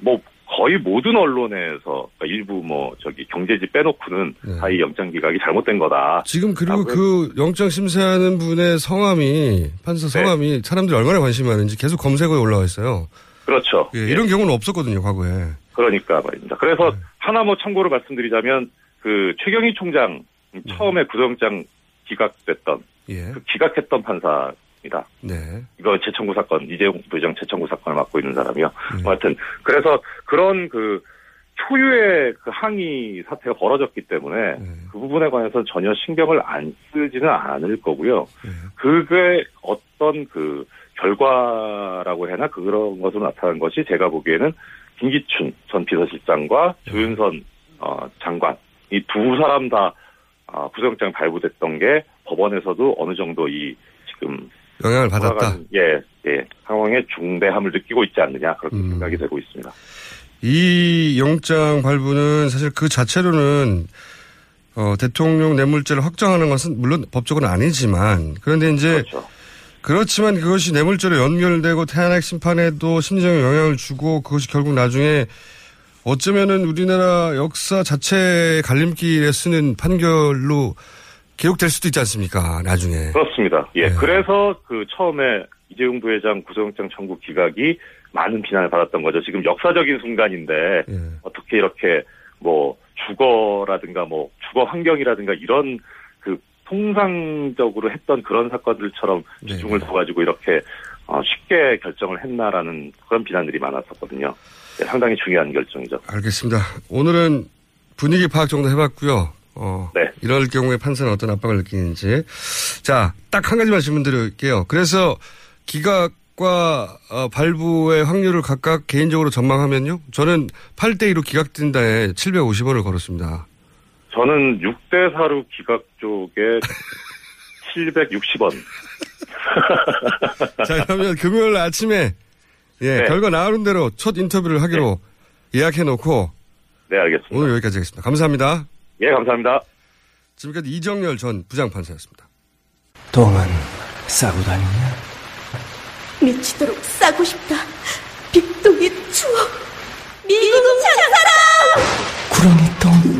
뭐 0.00 0.20
거의 0.56 0.78
모든 0.78 1.16
언론에서 1.16 2.08
그러니까 2.18 2.26
일부 2.26 2.54
뭐 2.54 2.94
저기 3.00 3.24
경제지 3.26 3.66
빼놓고는 3.72 4.34
네. 4.44 4.56
다이 4.58 4.80
영장 4.80 5.10
기각이 5.10 5.38
잘못된 5.38 5.78
거다. 5.78 6.22
지금 6.26 6.54
그리고 6.54 6.80
아, 6.80 6.84
그 6.84 7.32
영장 7.38 7.68
심사하는 7.68 8.38
분의 8.38 8.78
성함이 8.78 9.70
판사 9.84 10.08
네. 10.08 10.24
성함이 10.24 10.62
사람들이 10.64 10.96
얼마나 10.96 11.20
관심이 11.20 11.48
많은지 11.48 11.78
계속 11.78 11.98
검색어에 11.98 12.38
올라와 12.38 12.64
있어요. 12.64 13.06
그렇죠. 13.50 13.90
예, 13.96 13.98
이런 14.08 14.28
경우는 14.28 14.54
없었거든요 14.54 15.02
과거에. 15.02 15.28
그러니까 15.74 16.20
말입니다. 16.20 16.56
그래서 16.56 16.90
네. 16.90 16.96
하나 17.18 17.42
뭐 17.42 17.56
참고로 17.56 17.90
말씀드리자면 17.90 18.70
그 19.00 19.34
최경희 19.44 19.74
총장 19.74 20.22
처음에 20.68 21.04
구속영장 21.04 21.64
기각됐던 22.06 22.82
예. 23.08 23.32
그 23.32 23.42
기각했던 23.44 24.02
판사입니다. 24.02 25.06
네. 25.20 25.34
이거 25.78 25.98
재청구 25.98 26.34
사건 26.34 26.62
이재용 26.68 27.00
부회장 27.08 27.34
재청구 27.38 27.66
사건을 27.66 27.96
맡고 27.96 28.20
있는 28.20 28.34
사람이요. 28.34 28.66
네. 28.96 29.02
뭐 29.02 29.12
하여튼 29.12 29.34
그래서 29.62 30.00
그런 30.26 30.68
그 30.68 31.02
초유의 31.68 32.34
그 32.42 32.50
항의 32.52 33.22
사태가 33.28 33.54
벌어졌기 33.54 34.02
때문에 34.02 34.58
네. 34.58 34.66
그 34.92 34.98
부분에 34.98 35.28
관해서 35.28 35.64
전혀 35.64 35.92
신경을 36.06 36.40
안 36.44 36.74
쓰지는 36.92 37.28
않을 37.28 37.80
거고요. 37.80 38.26
네. 38.44 38.50
그게 38.76 39.44
어떤 39.62 40.26
그 40.26 40.64
결과라고 41.00 42.30
해나 42.30 42.48
그런 42.48 43.00
것으로 43.00 43.24
나타난 43.24 43.58
것이 43.58 43.84
제가 43.88 44.08
보기에는 44.08 44.52
김기춘 44.98 45.54
전 45.70 45.84
비서실장과 45.84 46.74
네. 46.86 46.90
조윤선 46.92 47.44
어, 47.78 48.10
장관 48.22 48.56
이 48.90 49.00
두 49.12 49.36
사람 49.40 49.68
다 49.68 49.94
어, 50.46 50.68
구속영장 50.72 51.12
발부됐던 51.12 51.78
게 51.78 52.04
법원에서도 52.24 52.96
어느 52.98 53.14
정도 53.14 53.48
이 53.48 53.74
지금 54.12 54.50
영향을 54.84 55.08
받았다. 55.08 55.56
예, 55.74 56.00
예. 56.26 56.44
상황의 56.66 57.06
중대함을 57.14 57.70
느끼고 57.72 58.04
있지 58.04 58.20
않느냐 58.20 58.54
그렇게 58.56 58.76
음. 58.76 58.90
생각이 58.90 59.16
되고 59.16 59.38
있습니다. 59.38 59.70
이 60.42 61.20
영장 61.20 61.82
발부는 61.82 62.48
사실 62.48 62.70
그 62.74 62.88
자체로는 62.88 63.86
어, 64.76 64.94
대통령 64.98 65.54
뇌물죄를 65.56 66.04
확정하는 66.04 66.48
것은 66.48 66.80
물론 66.80 67.04
법적으로는 67.12 67.52
아니지만 67.52 68.34
그런데 68.42 68.72
이제 68.72 69.02
그렇죠. 69.02 69.24
그렇지만 69.82 70.34
그것이 70.34 70.72
뇌물죄로 70.72 71.16
연결되고 71.16 71.86
태안핵 71.86 72.22
심판에도 72.22 73.00
심리적인 73.00 73.40
영향을 73.40 73.76
주고 73.76 74.22
그것이 74.22 74.48
결국 74.50 74.74
나중에 74.74 75.26
어쩌면은 76.04 76.64
우리나라 76.64 77.36
역사 77.36 77.82
자체의 77.82 78.62
갈림길에 78.62 79.32
쓰는 79.32 79.76
판결로 79.76 80.74
기록될 81.36 81.70
수도 81.70 81.88
있지 81.88 81.98
않습니까? 82.00 82.62
나중에. 82.62 83.12
그렇습니다. 83.12 83.68
예. 83.74 83.88
네. 83.88 83.94
그래서 83.98 84.60
그 84.66 84.84
처음에 84.94 85.44
이재용 85.70 86.00
부회장 86.00 86.42
구속영장 86.42 86.88
청구 86.94 87.18
기각이 87.18 87.78
많은 88.12 88.42
비난을 88.42 88.68
받았던 88.68 89.02
거죠. 89.02 89.22
지금 89.22 89.44
역사적인 89.44 89.98
순간인데 90.00 90.52
예. 90.88 90.94
어떻게 91.22 91.56
이렇게 91.56 92.02
뭐 92.38 92.76
주거라든가 93.06 94.04
뭐 94.04 94.30
주거 94.48 94.64
환경이라든가 94.64 95.34
이런 95.34 95.78
그 95.78 95.84
통상적으로 96.70 97.90
했던 97.90 98.22
그런 98.22 98.48
사건들처럼 98.48 99.24
네. 99.42 99.54
비중을 99.54 99.80
둬가지고 99.80 100.22
이렇게 100.22 100.60
어, 101.06 101.20
쉽게 101.24 101.78
결정을 101.82 102.22
했나라는 102.22 102.92
그런 103.08 103.24
비난들이 103.24 103.58
많았었거든요. 103.58 104.32
예, 104.80 104.84
상당히 104.84 105.16
중요한 105.16 105.52
결정이죠. 105.52 105.98
알겠습니다. 106.06 106.58
오늘은 106.88 107.46
분위기 107.96 108.28
파악 108.28 108.48
정도 108.48 108.70
해봤고요. 108.70 109.32
어, 109.56 109.90
네. 109.94 110.08
이럴 110.22 110.46
경우에 110.46 110.76
판사는 110.76 111.10
어떤 111.12 111.30
압박을 111.30 111.56
느끼는지. 111.58 112.22
자, 112.82 113.12
딱 113.30 113.50
한 113.50 113.58
가지만 113.58 113.80
질문 113.80 114.04
드릴게요. 114.04 114.64
그래서 114.68 115.16
기각과 115.66 116.96
어, 117.10 117.28
발부의 117.28 118.04
확률을 118.04 118.42
각각 118.42 118.86
개인적으로 118.86 119.28
전망하면요. 119.30 119.98
저는 120.12 120.48
8대2로 120.76 121.24
기각된다에 121.24 122.12
750원을 122.12 122.84
걸었습니다. 122.84 123.46
저는 124.14 124.60
6대 124.60 125.14
4로 125.14 125.44
기각 125.54 125.82
쪽에 126.00 126.60
760원. 127.74 128.50
자, 130.66 130.84
그러면 130.86 131.14
금요일 131.16 131.56
아침에 131.56 132.14
예, 132.82 133.00
네. 133.02 133.06
결과 133.06 133.28
나오는 133.30 133.62
대로 133.62 133.90
첫 133.90 134.16
인터뷰를 134.16 134.62
하기로 134.62 134.98
예약해 135.54 135.84
놓고 135.84 136.30
네, 136.88 136.98
알겠습니다. 136.98 137.36
오늘 137.36 137.50
여기까지 137.52 137.76
하겠습니다. 137.78 138.02
감사합니다. 138.02 138.66
예, 139.02 139.10
감사합니다. 139.10 139.60
지금까지 140.36 140.70
이정열 140.70 141.16
전 141.18 141.44
부장판사였습니다. 141.48 142.26
똥은 143.12 143.38
싸고 144.06 144.40
다니냐? 144.42 144.94
미치도록 146.22 146.76
싸고 146.78 147.22
싶다. 147.24 147.56
빅동의 148.32 148.88
추억. 149.12 149.50
미국 150.26 150.62
장사랑! 150.82 151.30
구렁이 152.30 152.62
똥 152.80 153.19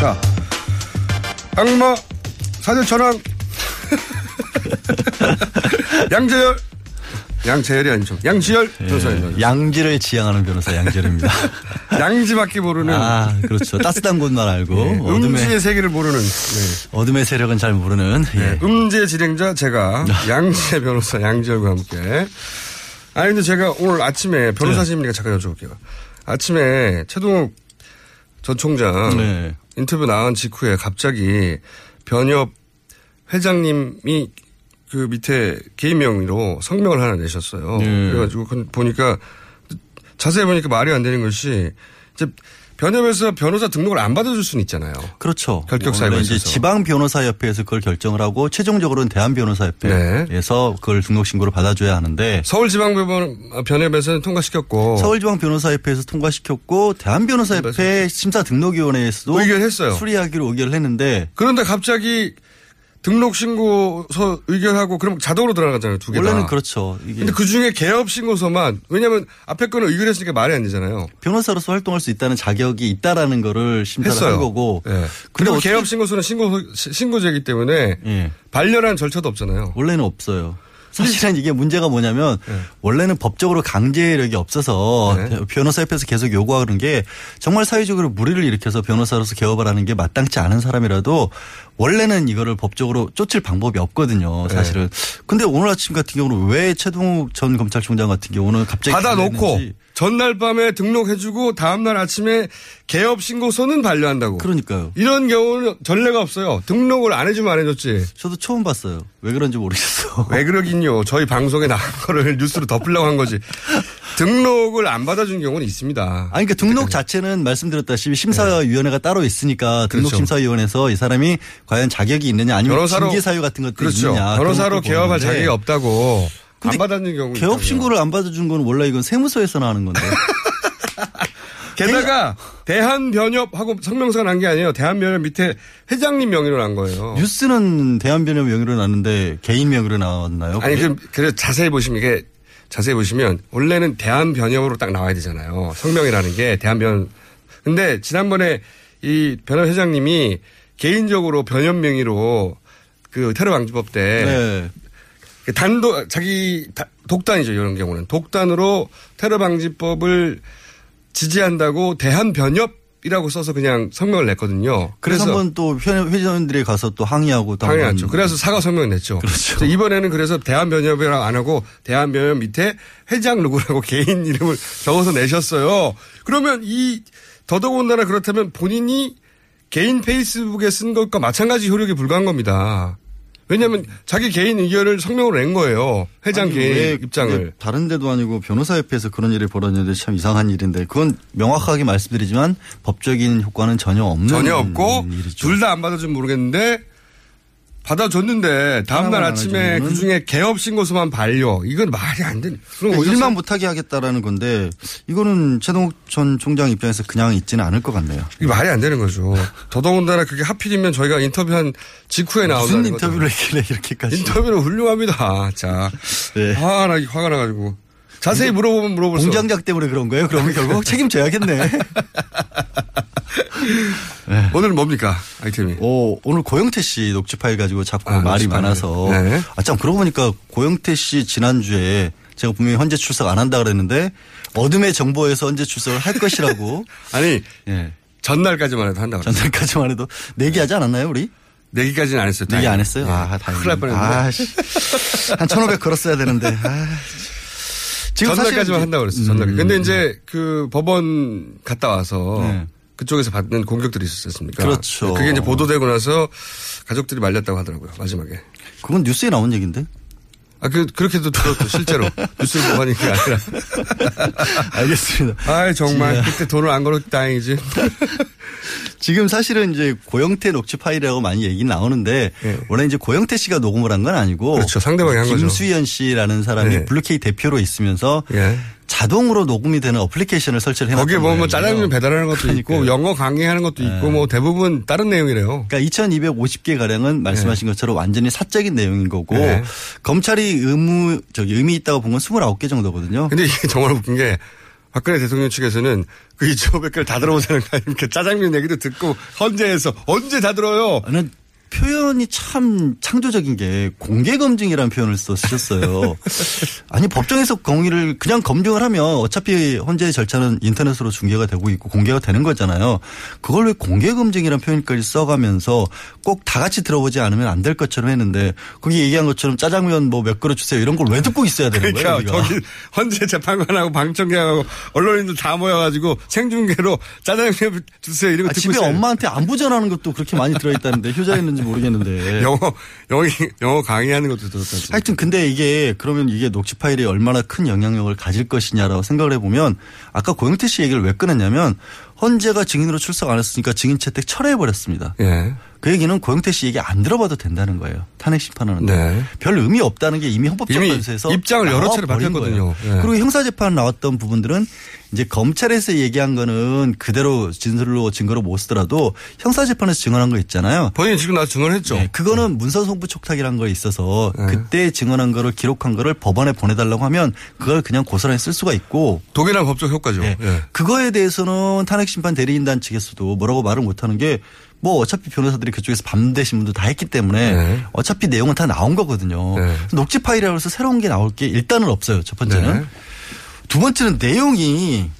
자, 0.00 0.18
악마 1.56 1.94
사제 2.62 2.82
천왕 2.86 3.20
양재열 6.10 6.56
양재열이 7.46 7.90
아니죠. 7.90 8.16
양지열 8.24 8.72
변호사입니다. 8.78 9.36
예, 9.36 9.40
양지를 9.42 9.98
지향하는 9.98 10.42
변호사 10.46 10.74
양지열입니다. 10.74 11.28
양지밖에 12.00 12.60
모르는. 12.60 12.94
아, 12.94 13.36
그렇죠. 13.42 13.76
따뜻한 13.76 14.18
곳만 14.18 14.48
알고. 14.48 14.74
네, 14.74 14.98
어둠의, 15.00 15.42
음지의 15.42 15.60
세계를 15.60 15.90
모르는. 15.90 16.18
네. 16.18 16.28
어둠의 16.92 17.26
세력은 17.26 17.58
잘 17.58 17.74
모르는. 17.74 18.24
예. 18.36 18.38
네, 18.38 18.58
음지의 18.62 19.06
진행자 19.06 19.52
제가 19.52 20.06
양지의 20.30 20.80
변호사 20.80 21.20
양지열과 21.20 21.68
함께. 21.68 22.26
아니 23.12 23.26
근데 23.28 23.42
제가 23.42 23.74
오늘 23.80 24.00
아침에 24.00 24.52
변호사님이니까 24.52 25.12
잠깐 25.12 25.38
여쭤볼게요. 25.38 25.76
아침에 26.24 27.04
최동욱 27.06 27.54
전 28.42 28.56
총장 28.56 29.16
네. 29.16 29.54
인터뷰 29.76 30.06
나온 30.06 30.34
직후에 30.34 30.76
갑자기 30.76 31.58
변협 32.04 32.50
회장님이 33.32 34.30
그 34.90 35.06
밑에 35.08 35.58
개인 35.76 35.98
명의로 35.98 36.60
성명을 36.62 37.00
하나 37.00 37.16
내셨어요. 37.16 37.78
네. 37.78 38.10
그래가지고 38.10 38.44
그 38.44 38.66
보니까 38.72 39.18
자세히 40.18 40.44
보니까 40.44 40.68
말이 40.68 40.92
안 40.92 41.02
되는 41.02 41.22
것이 41.22 41.72
이제 42.14 42.26
변협에서 42.80 43.32
변호사 43.32 43.68
등록을 43.68 43.98
안 43.98 44.14
받아줄 44.14 44.42
수는 44.42 44.62
있잖아요. 44.62 44.94
그렇죠. 45.18 45.64
결격 45.68 45.94
사유가 45.94 46.16
이제. 46.16 46.38
지방 46.38 46.82
변호사 46.82 47.22
협회에서 47.24 47.62
그걸 47.64 47.80
결정을 47.80 48.22
하고 48.22 48.48
최종적으로는 48.48 49.10
대한 49.10 49.34
변호사 49.34 49.66
협회에서 49.66 50.76
그걸 50.80 51.02
등록 51.02 51.26
신고를 51.26 51.52
받아줘야 51.52 51.94
하는데 51.94 52.42
서울 52.44 52.70
지방변 52.70 53.64
변협에서는 53.66 54.22
통과시켰고 54.22 54.96
서울 54.96 55.20
지방 55.20 55.38
변호사 55.38 55.72
협회에서 55.72 56.04
통과시켰고 56.04 56.94
대한 56.94 57.26
변호사 57.26 57.56
협회 57.56 58.08
심사 58.08 58.42
등록 58.42 58.74
위원회에서도 58.74 59.38
의결했어요. 59.38 59.92
수리하기로 59.92 60.46
의결을 60.46 60.72
했는데 60.72 61.28
그런데 61.34 61.62
갑자기 61.64 62.34
등록 63.02 63.34
신고서 63.34 64.40
의결하고 64.46 64.98
그럼 64.98 65.18
자동으로 65.18 65.54
들어가잖아요 65.54 65.98
두개 65.98 66.20
다. 66.20 66.24
원래는 66.24 66.46
그렇죠. 66.46 66.98
이게 67.06 67.20
근데 67.20 67.32
그 67.32 67.46
중에 67.46 67.70
개업 67.70 68.10
신고서만 68.10 68.82
왜냐하면 68.88 69.24
앞에 69.46 69.68
거는 69.68 69.88
의결했으니까 69.88 70.32
말이 70.32 70.52
안 70.54 70.62
되잖아요. 70.64 71.06
변호사로서 71.20 71.72
활동할 71.72 72.00
수 72.00 72.10
있다는 72.10 72.36
자격이 72.36 72.88
있다라는 72.90 73.40
거를 73.40 73.86
심사를 73.86 74.14
했어요. 74.14 74.32
한 74.34 74.40
거고. 74.40 74.82
예. 74.86 75.06
그리고 75.32 75.58
개업 75.58 75.86
신고서는 75.86 76.22
신고 76.22 76.50
신고제이기 76.74 77.44
때문에 77.44 77.98
예. 78.04 78.32
반려란 78.50 78.96
절차도 78.96 79.28
없잖아요. 79.30 79.72
원래는 79.76 80.04
없어요. 80.04 80.58
사실은 80.90 81.36
이게 81.36 81.52
문제가 81.52 81.88
뭐냐면 81.88 82.38
원래는 82.82 83.16
법적으로 83.16 83.62
강제력이 83.62 84.36
없어서 84.36 85.16
변호사협회에서 85.48 86.06
계속 86.06 86.32
요구하는 86.32 86.78
게 86.78 87.04
정말 87.38 87.64
사회적으로 87.64 88.10
무리를 88.10 88.42
일으켜서 88.42 88.82
변호사로서 88.82 89.34
개업을 89.34 89.66
하는 89.66 89.84
게 89.84 89.94
마땅치 89.94 90.38
않은 90.40 90.60
사람이라도 90.60 91.30
원래는 91.76 92.28
이거를 92.28 92.56
법적으로 92.56 93.10
쫓을 93.14 93.40
방법이 93.40 93.78
없거든요. 93.78 94.48
사실은. 94.48 94.90
근데 95.26 95.44
오늘 95.44 95.68
아침 95.68 95.94
같은 95.94 96.20
경우는 96.20 96.48
왜 96.48 96.74
최동욱 96.74 97.32
전 97.34 97.56
검찰총장 97.56 98.08
같은 98.08 98.34
경우는 98.34 98.66
갑자기 98.66 98.92
받아놓고 98.92 99.60
전날 99.94 100.38
밤에 100.38 100.72
등록해주고 100.72 101.54
다음날 101.54 101.96
아침에 101.98 102.48
개업 102.86 103.22
신고서는 103.22 103.82
반려한다고. 103.82 104.38
그러니까요. 104.38 104.92
이런 104.94 105.28
경우는 105.28 105.76
전례가 105.84 106.20
없어요. 106.20 106.62
등록을 106.66 107.12
안 107.12 107.28
해주면 107.28 107.52
안 107.52 107.58
해줬지. 107.60 108.06
저도 108.16 108.36
처음 108.36 108.62
봤어요. 108.64 109.02
왜 109.20 109.32
그런지 109.32 109.58
모르겠어. 109.58 110.26
왜 110.32 110.44
그러긴요. 110.44 111.04
저희 111.04 111.26
방송에 111.26 111.66
나간 111.66 111.90
거를 112.02 112.36
뉴스로 112.38 112.64
덮으려고 112.66 113.06
한 113.06 113.16
거지. 113.18 113.38
등록을 114.16 114.86
안 114.86 115.06
받아준 115.06 115.40
경우는 115.40 115.66
있습니다. 115.66 116.02
아니, 116.32 116.46
그러니까 116.46 116.54
등록 116.54 116.90
자체는 116.90 117.42
말씀드렸다시피 117.44 118.16
심사위원회가 118.16 118.98
따로 118.98 119.22
있으니까 119.22 119.86
등록 119.88 120.08
그렇죠. 120.08 120.16
심사위원회에서 120.16 120.90
이 120.90 120.96
사람이 120.96 121.38
과연 121.66 121.88
자격이 121.88 122.28
있느냐 122.28 122.56
아니면 122.56 122.78
변호사로- 122.78 123.00
징계 123.08 123.20
사유 123.20 123.40
같은 123.42 123.64
것들이 123.64 123.76
그렇죠. 123.76 124.08
있느냐. 124.08 124.36
변호사로 124.36 124.80
개업할 124.80 125.20
자격이 125.20 125.46
없다고 125.46 126.28
안 126.62 126.76
받아준 126.78 127.16
경우 127.16 127.32
개업 127.32 127.64
신고를 127.64 127.96
안 127.98 128.10
받아준 128.10 128.48
건 128.48 128.60
원래 128.62 128.86
이건 128.86 129.02
세무서에서 129.02 129.58
나는 129.60 129.84
건데. 129.84 130.00
게다가 131.76 132.36
대한변협하고 132.66 133.76
성명서가 133.80 134.24
난 134.24 134.38
게 134.38 134.46
아니에요. 134.46 134.72
대한변협 134.72 135.22
밑에 135.22 135.54
회장님 135.90 136.28
명의로 136.28 136.58
난 136.58 136.74
거예요. 136.74 137.14
뉴스는 137.16 137.98
대한변협 137.98 138.46
명의로 138.46 138.74
나왔는데 138.74 139.38
개인 139.42 139.70
명의로 139.70 139.96
나왔나요? 139.98 140.58
아니? 140.62 140.76
그럼 140.76 140.96
그래 141.12 141.32
자세히 141.34 141.70
보시면 141.70 141.98
이게 141.98 142.22
자세히 142.68 142.94
보시면 142.94 143.38
원래는 143.50 143.96
대한변협으로 143.96 144.76
딱 144.76 144.92
나와야 144.92 145.14
되잖아요. 145.14 145.72
성명이라는 145.74 146.36
게 146.36 146.56
대한변. 146.56 147.08
근데 147.64 148.00
지난번에 148.02 148.60
이 149.02 149.38
변협 149.46 149.66
회장님이 149.66 150.38
개인적으로 150.76 151.44
변협 151.44 151.76
명의로 151.76 152.56
그 153.10 153.32
테러 153.34 153.50
방지법 153.50 153.90
때 153.90 154.24
네. 154.26 154.70
그 155.50 155.54
단독 155.54 156.08
자기 156.08 156.66
다- 156.74 156.86
독단이죠 157.08 157.52
이런 157.52 157.74
경우는 157.76 158.06
독단으로 158.06 158.88
테러 159.16 159.38
방지법을 159.38 160.40
지지한다고 161.12 161.96
대한 161.98 162.32
변협이라고 162.32 163.28
써서 163.30 163.52
그냥 163.52 163.90
성명을 163.92 164.26
냈거든요. 164.26 164.92
그래서 165.00 165.24
한번 165.24 165.54
또 165.54 165.76
회- 165.78 166.02
회장들이 166.04 166.62
가서 166.64 166.90
또 166.90 167.04
항의하고 167.04 167.56
당연하죠. 167.56 168.06
그래서 168.08 168.36
사과 168.36 168.60
성명을 168.60 168.90
냈죠. 168.90 169.18
그래서 169.18 169.64
이번에는 169.64 170.10
그래서 170.10 170.38
대한 170.38 170.70
변협이라고 170.70 171.22
안 171.24 171.34
하고 171.34 171.64
대한 171.82 172.12
변협 172.12 172.38
밑에 172.38 172.76
회장 173.10 173.42
누구라고 173.42 173.80
개인 173.82 174.24
이름을 174.26 174.56
적어서 174.84 175.10
내셨어요. 175.12 175.94
그러면 176.24 176.60
이 176.62 177.02
더더군다나 177.48 178.04
그렇다면 178.04 178.52
본인이 178.52 179.16
개인 179.70 180.00
페이스북에 180.00 180.70
쓴 180.70 180.94
것과 180.94 181.18
마찬가지 181.18 181.68
효력이 181.68 181.94
불과한 181.94 182.24
겁니다. 182.24 182.98
왜냐하면 183.50 183.84
자기 184.06 184.30
개인 184.30 184.60
의견을 184.60 185.00
성명으로 185.00 185.38
낸 185.40 185.52
거예요. 185.54 186.06
회장 186.24 186.44
아니, 186.44 186.54
개인 186.54 186.74
왜 186.76 186.92
입장을. 187.02 187.52
다른 187.58 187.88
데도 187.88 188.08
아니고 188.08 188.38
변호사협회에서 188.40 189.10
그런 189.10 189.32
일이 189.32 189.46
벌어졌는데 189.48 189.92
참 189.94 190.14
이상한 190.14 190.50
일인데 190.50 190.84
그건 190.86 191.18
명확하게 191.32 191.82
말씀드리지만 191.82 192.54
법적인 192.84 193.42
효과는 193.42 193.76
전혀 193.76 194.04
없는 194.04 194.28
전혀 194.28 194.54
없고. 194.56 195.06
둘 195.36 195.58
다 195.58 195.72
안 195.72 195.82
받아주면 195.82 196.14
모르겠는데 196.14 196.78
받아줬는데 197.82 198.84
다음날 198.86 199.24
아침에 199.24 199.76
안그 199.76 199.94
중에 199.94 200.24
개업 200.26 200.60
신고서만 200.60 201.10
반려. 201.10 201.60
이건 201.64 201.90
말이 201.90 202.22
안 202.22 202.40
되는. 202.40 202.60
그럼 202.78 202.92
그러니까 202.92 203.12
일만 203.12 203.32
못하게 203.34 203.66
하겠다라는 203.66 204.22
건데 204.22 204.70
이거는 205.06 205.60
최동욱 205.60 205.94
전 206.08 206.38
총장 206.38 206.70
입장에서 206.70 207.02
그냥 207.06 207.34
있지는 207.34 207.64
않을 207.64 207.82
것 207.82 207.92
같네요. 207.92 208.24
이게 208.36 208.46
말이 208.46 208.68
안 208.68 208.80
되는 208.80 208.98
거죠. 208.98 209.34
더더군다나 209.70 210.24
그게 210.24 210.42
하필이면 210.42 210.92
저희가 210.92 211.20
인터뷰한 211.20 211.72
직후에 212.08 212.46
나오는 212.46 212.66
무슨 212.78 212.86
인터뷰를 212.86 213.28
했길래 213.28 213.64
이렇게까지. 213.68 214.16
인터뷰는 214.18 214.58
훌륭합니다. 214.58 215.50
자, 215.54 215.90
화가 216.56 216.86
나 216.86 216.94
화가 217.08 217.28
나가지고 217.28 217.76
자세히 218.20 218.50
물어보면 218.50 218.94
물어볼수 218.94 219.26
공장장 219.26 219.62
때문에 219.62 219.88
그런 219.88 220.08
거예요? 220.08 220.28
그러면 220.28 220.52
결국 220.52 220.84
책임져야겠네. 220.84 221.70
오늘 224.54 224.70
뭡니까 224.70 225.16
아이템이? 225.42 225.76
오, 225.80 226.20
오늘 226.22 226.42
고영태 226.42 226.82
씨 226.82 227.12
녹취 227.12 227.36
파일 227.36 227.56
가지고 227.56 227.84
자꾸 227.84 228.12
아, 228.12 228.20
말이. 228.20 228.46
많아서. 228.46 229.08
네. 229.10 229.40
아, 229.56 229.62
참, 229.62 229.76
그러고 229.76 229.98
보니까 229.98 230.32
고영태 230.48 230.94
씨 230.94 231.24
지난주에 231.24 232.12
제가 232.36 232.52
분명히 232.52 232.78
현재 232.78 232.96
출석 232.96 233.28
안 233.28 233.38
한다 233.38 233.58
그랬는데 233.58 234.12
어둠의 234.54 234.92
정보에서 234.92 235.46
언제 235.46 235.64
출석을 235.64 235.98
할 235.98 236.14
것이라고. 236.14 236.84
아니, 237.12 237.42
예. 237.68 237.92
전날까지만 238.22 238.88
해도 238.90 239.00
한다고. 239.00 239.22
전날까지만 239.22 239.90
해도 239.92 240.06
내기하지 240.36 240.74
않았나요, 240.74 241.08
우리? 241.08 241.30
내기까지는 241.70 242.20
안 242.20 242.28
했어요. 242.28 242.48
내기 242.50 242.66
안. 242.66 242.80
했어요? 242.80 243.06
예. 243.06 243.10
아. 243.10 243.38
큰일 243.38 243.68
날 243.68 243.76
뻔했는데. 243.76 244.14
아, 244.14 244.30
씨. 244.30 244.44
한1,500 244.54 245.80
걸었어야 245.80 246.16
되는데. 246.16 246.56
아. 246.62 246.86
지금 248.14 248.34
전날까지만 248.34 248.80
한다고 248.80 249.02
그랬어요. 249.02 249.26
전날. 249.26 249.48
음. 249.48 249.56
근데 249.56 249.76
이제 249.76 250.20
그 250.26 250.68
법원 250.70 251.58
갔다 251.64 251.88
와서 251.88 252.38
네. 252.42 252.66
그쪽에서 252.96 253.30
받는 253.30 253.64
공격들이 253.64 254.04
있었습니까? 254.04 254.62
그렇죠. 254.62 255.14
그게 255.14 255.30
이제 255.30 255.40
보도되고 255.40 255.86
나서 255.86 256.28
가족들이 256.86 257.20
말렸다고 257.20 257.58
하더라고요. 257.58 257.90
마지막에. 257.98 258.40
그건 258.82 259.02
뉴스에 259.02 259.30
나온 259.30 259.52
얘기인데? 259.52 259.86
아, 260.62 260.68
그, 260.68 260.84
그렇게도 260.84 261.30
들었죠, 261.30 261.68
실제로. 261.68 262.06
뉴스를 262.38 262.68
보고 262.68 262.82
하는 262.82 262.92
게 262.92 263.04
아니라. 263.06 263.38
알겠습니다. 264.72 265.50
아 265.50 265.72
정말. 265.72 266.16
자. 266.16 266.30
그때 266.30 266.46
돈을 266.46 266.68
안 266.68 266.84
걸었기 266.84 267.08
다행이지. 267.08 267.56
지금 269.00 269.26
사실은 269.28 269.72
이제 269.74 269.94
고영태 270.04 270.52
녹취 270.52 270.76
파일이라고 270.76 271.20
많이 271.20 271.42
얘기 271.44 271.64
나오는데 271.64 272.30
원래 272.68 272.84
이제 272.84 272.96
고영태 272.96 273.36
씨가 273.36 273.58
녹음을 273.58 273.90
한 273.92 274.00
건 274.04 274.14
아니고 274.14 274.52
예. 274.52 274.54
그렇죠. 274.58 274.78
상대방이 274.80 275.16
한 275.16 275.24
거죠. 275.26 275.36
김수현 275.38 275.84
씨라는 275.84 276.42
사람이 276.42 276.74
예. 276.74 276.84
블루케이 276.84 277.18
대표로 277.18 277.58
있으면서 277.58 278.22
예. 278.32 278.56
자동으로 278.86 279.44
녹음이 279.44 279.78
되는 279.80 280.00
어플리케이션을 280.00 280.58
설치를 280.60 280.90
해놨던 280.90 281.06
거기에 281.06 281.18
뭐, 281.18 281.36
뭐. 281.36 281.46
짜장면 281.46 281.90
배달하는 281.90 282.26
것도 282.26 282.48
있고, 282.54 282.74
그러니까요. 282.74 282.86
영어 282.86 283.14
강의하는 283.14 283.62
것도 283.62 283.84
있고, 283.84 284.10
뭐 284.10 284.26
대부분 284.26 284.84
다른 284.84 285.10
내용이래요. 285.10 285.66
그러니까 285.68 285.78
2,250개 285.78 286.76
가량은 286.76 287.22
말씀하신 287.22 287.68
것처럼 287.68 287.94
완전히 287.96 288.30
사적인 288.30 288.74
내용인 288.74 289.08
거고 289.08 289.36
네. 289.36 289.62
검찰이 290.02 290.42
의무 290.42 291.20
저기 291.32 291.54
의미 291.54 291.74
있다고 291.76 292.00
본 292.00 292.10
건 292.12 292.18
29개 292.20 292.68
정도거든요. 292.68 293.28
근데 293.28 293.44
이게 293.44 293.68
정말 293.68 293.92
웃긴 293.92 294.16
게 294.16 294.38
박근혜 294.92 295.18
대통령 295.18 295.48
측에서는 295.50 296.04
그 296.36 296.46
2,500개를 296.46 297.06
다 297.06 297.18
들어보자는 297.20 297.60
거 297.62 297.68
아닙니까? 297.72 298.06
짜장면 298.10 298.54
얘기도 298.54 298.76
듣고 298.76 299.16
헌재에서 299.38 299.94
언제 300.06 300.40
다 300.40 300.52
들어요? 300.52 301.02
저는 301.04 301.30
표현이 301.70 302.26
참 302.26 302.96
창조적인 303.00 303.56
게 303.56 303.90
공개 303.98 304.36
검증이라는 304.36 304.90
표현을 304.90 305.16
써 305.16 305.36
쓰셨어요. 305.36 306.16
아니 306.90 307.06
법정에서 307.08 307.54
공의를 307.56 308.18
그냥 308.18 308.42
검증을 308.42 308.82
하면 308.82 309.04
어차피 309.04 309.76
헌재의 309.76 310.12
절차는 310.12 310.58
인터넷으로 310.62 311.10
중계가 311.10 311.46
되고 311.46 311.70
있고 311.70 311.88
공개가 311.88 312.18
되는 312.18 312.42
거잖아요. 312.42 312.98
그걸 313.40 313.66
왜 313.68 313.72
공개 313.72 314.12
검증이라는 314.12 314.60
표현까지 314.60 315.02
써가면서 315.02 315.86
꼭 316.24 316.40
다 316.44 316.58
같이 316.58 316.82
들어보지 316.82 317.20
않으면 317.20 317.46
안 317.46 317.60
될 317.60 317.74
것처럼 317.74 318.10
했는데 318.10 318.54
거기 318.80 318.98
얘기한 319.00 319.26
것처럼 319.26 319.56
짜장면 319.58 320.08
뭐 320.10 320.22
몇 320.22 320.40
그릇 320.40 320.54
주세요 320.56 320.80
이런 320.80 320.96
걸 320.96 321.06
왜 321.10 321.20
듣고 321.22 321.44
있어야 321.44 321.70
되는 321.70 321.92
거예요? 321.92 322.16
그러니까? 322.18 322.32
거기 322.42 322.60
헌재 322.96 323.26
재판관하고 323.26 323.92
방청객하고 323.92 324.64
언론인들 324.94 325.34
다 325.36 325.56
모여가지고 325.56 326.16
생중계로 326.28 326.98
짜장면 327.24 327.52
주세요 328.00 328.30
이런 328.32 328.46
거 328.46 328.50
아, 328.50 328.52
듣고 328.54 328.60
집에 328.60 328.72
있어요. 328.72 328.88
엄마한테 328.90 329.26
안부 329.28 329.56
전하는 329.56 329.88
것도 329.90 330.12
그렇게 330.12 330.36
많이 330.36 330.54
들어있다는데 330.54 331.12
효자 331.12 331.36
있는 331.36 331.59
지 331.60 331.66
모르겠는데. 331.66 332.42
영어 332.42 332.58
영어 333.10 333.24
영어 333.62 333.82
강의하는 333.82 334.28
것도 334.28 334.48
들었다. 334.48 334.76
하여튼 334.92 335.16
근데 335.16 335.48
이게 335.48 335.94
그러면 335.96 336.28
이게 336.28 336.48
녹취 336.48 336.74
파일이 336.74 337.04
얼마나 337.04 337.42
큰 337.42 337.68
영향력을 337.68 338.14
가질 338.16 338.48
것이냐라고 338.48 339.02
생각을 339.02 339.32
해보면 339.34 339.76
아까 340.12 340.32
고영태 340.32 340.66
씨 340.66 340.82
얘기를 340.82 341.02
왜 341.02 341.12
끊었냐면 341.12 341.76
헌재가 342.22 342.64
증인으로 342.64 342.98
출석 342.98 343.30
안 343.30 343.38
했으니까 343.38 343.72
증인 343.72 343.98
채택 343.98 344.26
철회해 344.26 344.56
버렸습니다. 344.56 345.14
예. 345.20 345.54
그 345.80 345.90
얘기는 345.90 346.20
고영태 346.20 346.52
씨 346.52 346.66
얘기 346.66 346.78
안 346.78 347.02
들어봐도 347.02 347.36
된다는 347.36 347.78
거예요. 347.78 348.04
탄핵 348.18 348.42
심판하는데 348.42 348.94
네. 348.94 349.24
별 349.38 349.58
의미 349.58 349.80
없다는 349.80 350.20
게 350.20 350.28
이미 350.28 350.48
헌법재판소에서 350.48 351.32
입장을 351.32 351.66
여러 351.68 351.88
차례 351.90 352.06
밝혔거든요. 352.06 352.74
예. 352.84 352.90
그리고 353.00 353.16
형사재판 353.16 353.74
나왔던 353.74 354.18
부분들은 354.18 354.66
이제 355.12 355.24
검찰에서 355.24 355.94
얘기한 355.94 356.34
거는 356.34 356.94
그대로 356.98 357.50
진술로 357.50 358.10
증거로 358.10 358.42
못 358.42 358.58
쓰더라도 358.58 359.14
형사재판에서 359.38 359.98
증언한 359.98 360.28
거 360.30 360.38
있잖아요. 360.38 360.90
본인이 360.92 361.18
지금 361.18 361.34
나서 361.34 361.46
증언했죠. 361.46 361.94
네, 361.94 362.08
그거는 362.12 362.58
문서 362.58 362.84
송부 362.84 363.08
촉탁이라는 363.08 363.58
거 363.58 363.66
있어서 363.66 364.32
네. 364.38 364.46
그때 364.46 364.90
증언한 364.90 365.32
거를 365.32 365.50
기록한 365.50 365.96
거를 365.96 366.14
법원에 366.14 366.52
보내달라고 366.52 367.04
하면 367.06 367.32
그걸 367.58 367.80
그냥 367.80 368.04
고스란히 368.04 368.38
쓸 368.38 368.52
수가 368.52 368.74
있고 368.74 369.22
독일한 369.32 369.64
법적 369.64 369.90
효과죠. 369.90 370.20
네. 370.20 370.36
예. 370.40 370.62
그거에 370.72 371.10
대해서는 371.10 371.86
탄핵 371.86 372.09
심판 372.10 372.34
대리인단 372.34 372.80
측에서도 372.80 373.36
뭐라고 373.36 373.62
말을 373.62 373.82
못하는 373.82 374.18
게 374.18 374.40
뭐 374.80 374.96
어차피 374.96 375.28
변호사들이 375.30 375.70
그쪽에서 375.72 376.02
반대신 376.04 376.58
분도 376.58 376.72
다 376.72 376.86
했기 376.86 377.04
때문에 377.04 377.52
네. 377.52 377.84
어차피 377.92 378.28
내용은 378.28 378.54
다 378.54 378.66
나온 378.66 378.94
거거든요. 378.94 379.54
녹취 379.92 380.18
파일이라고 380.20 380.56
해서 380.56 380.68
새로운 380.70 381.00
게 381.00 381.08
나올 381.08 381.30
게 381.30 381.46
일단은 381.46 381.88
없어요. 381.88 382.22
첫 382.22 382.38
번째는. 382.38 382.80
네. 382.80 382.86
두 383.68 383.78
번째는 383.78 384.18
내용이 384.20 385.10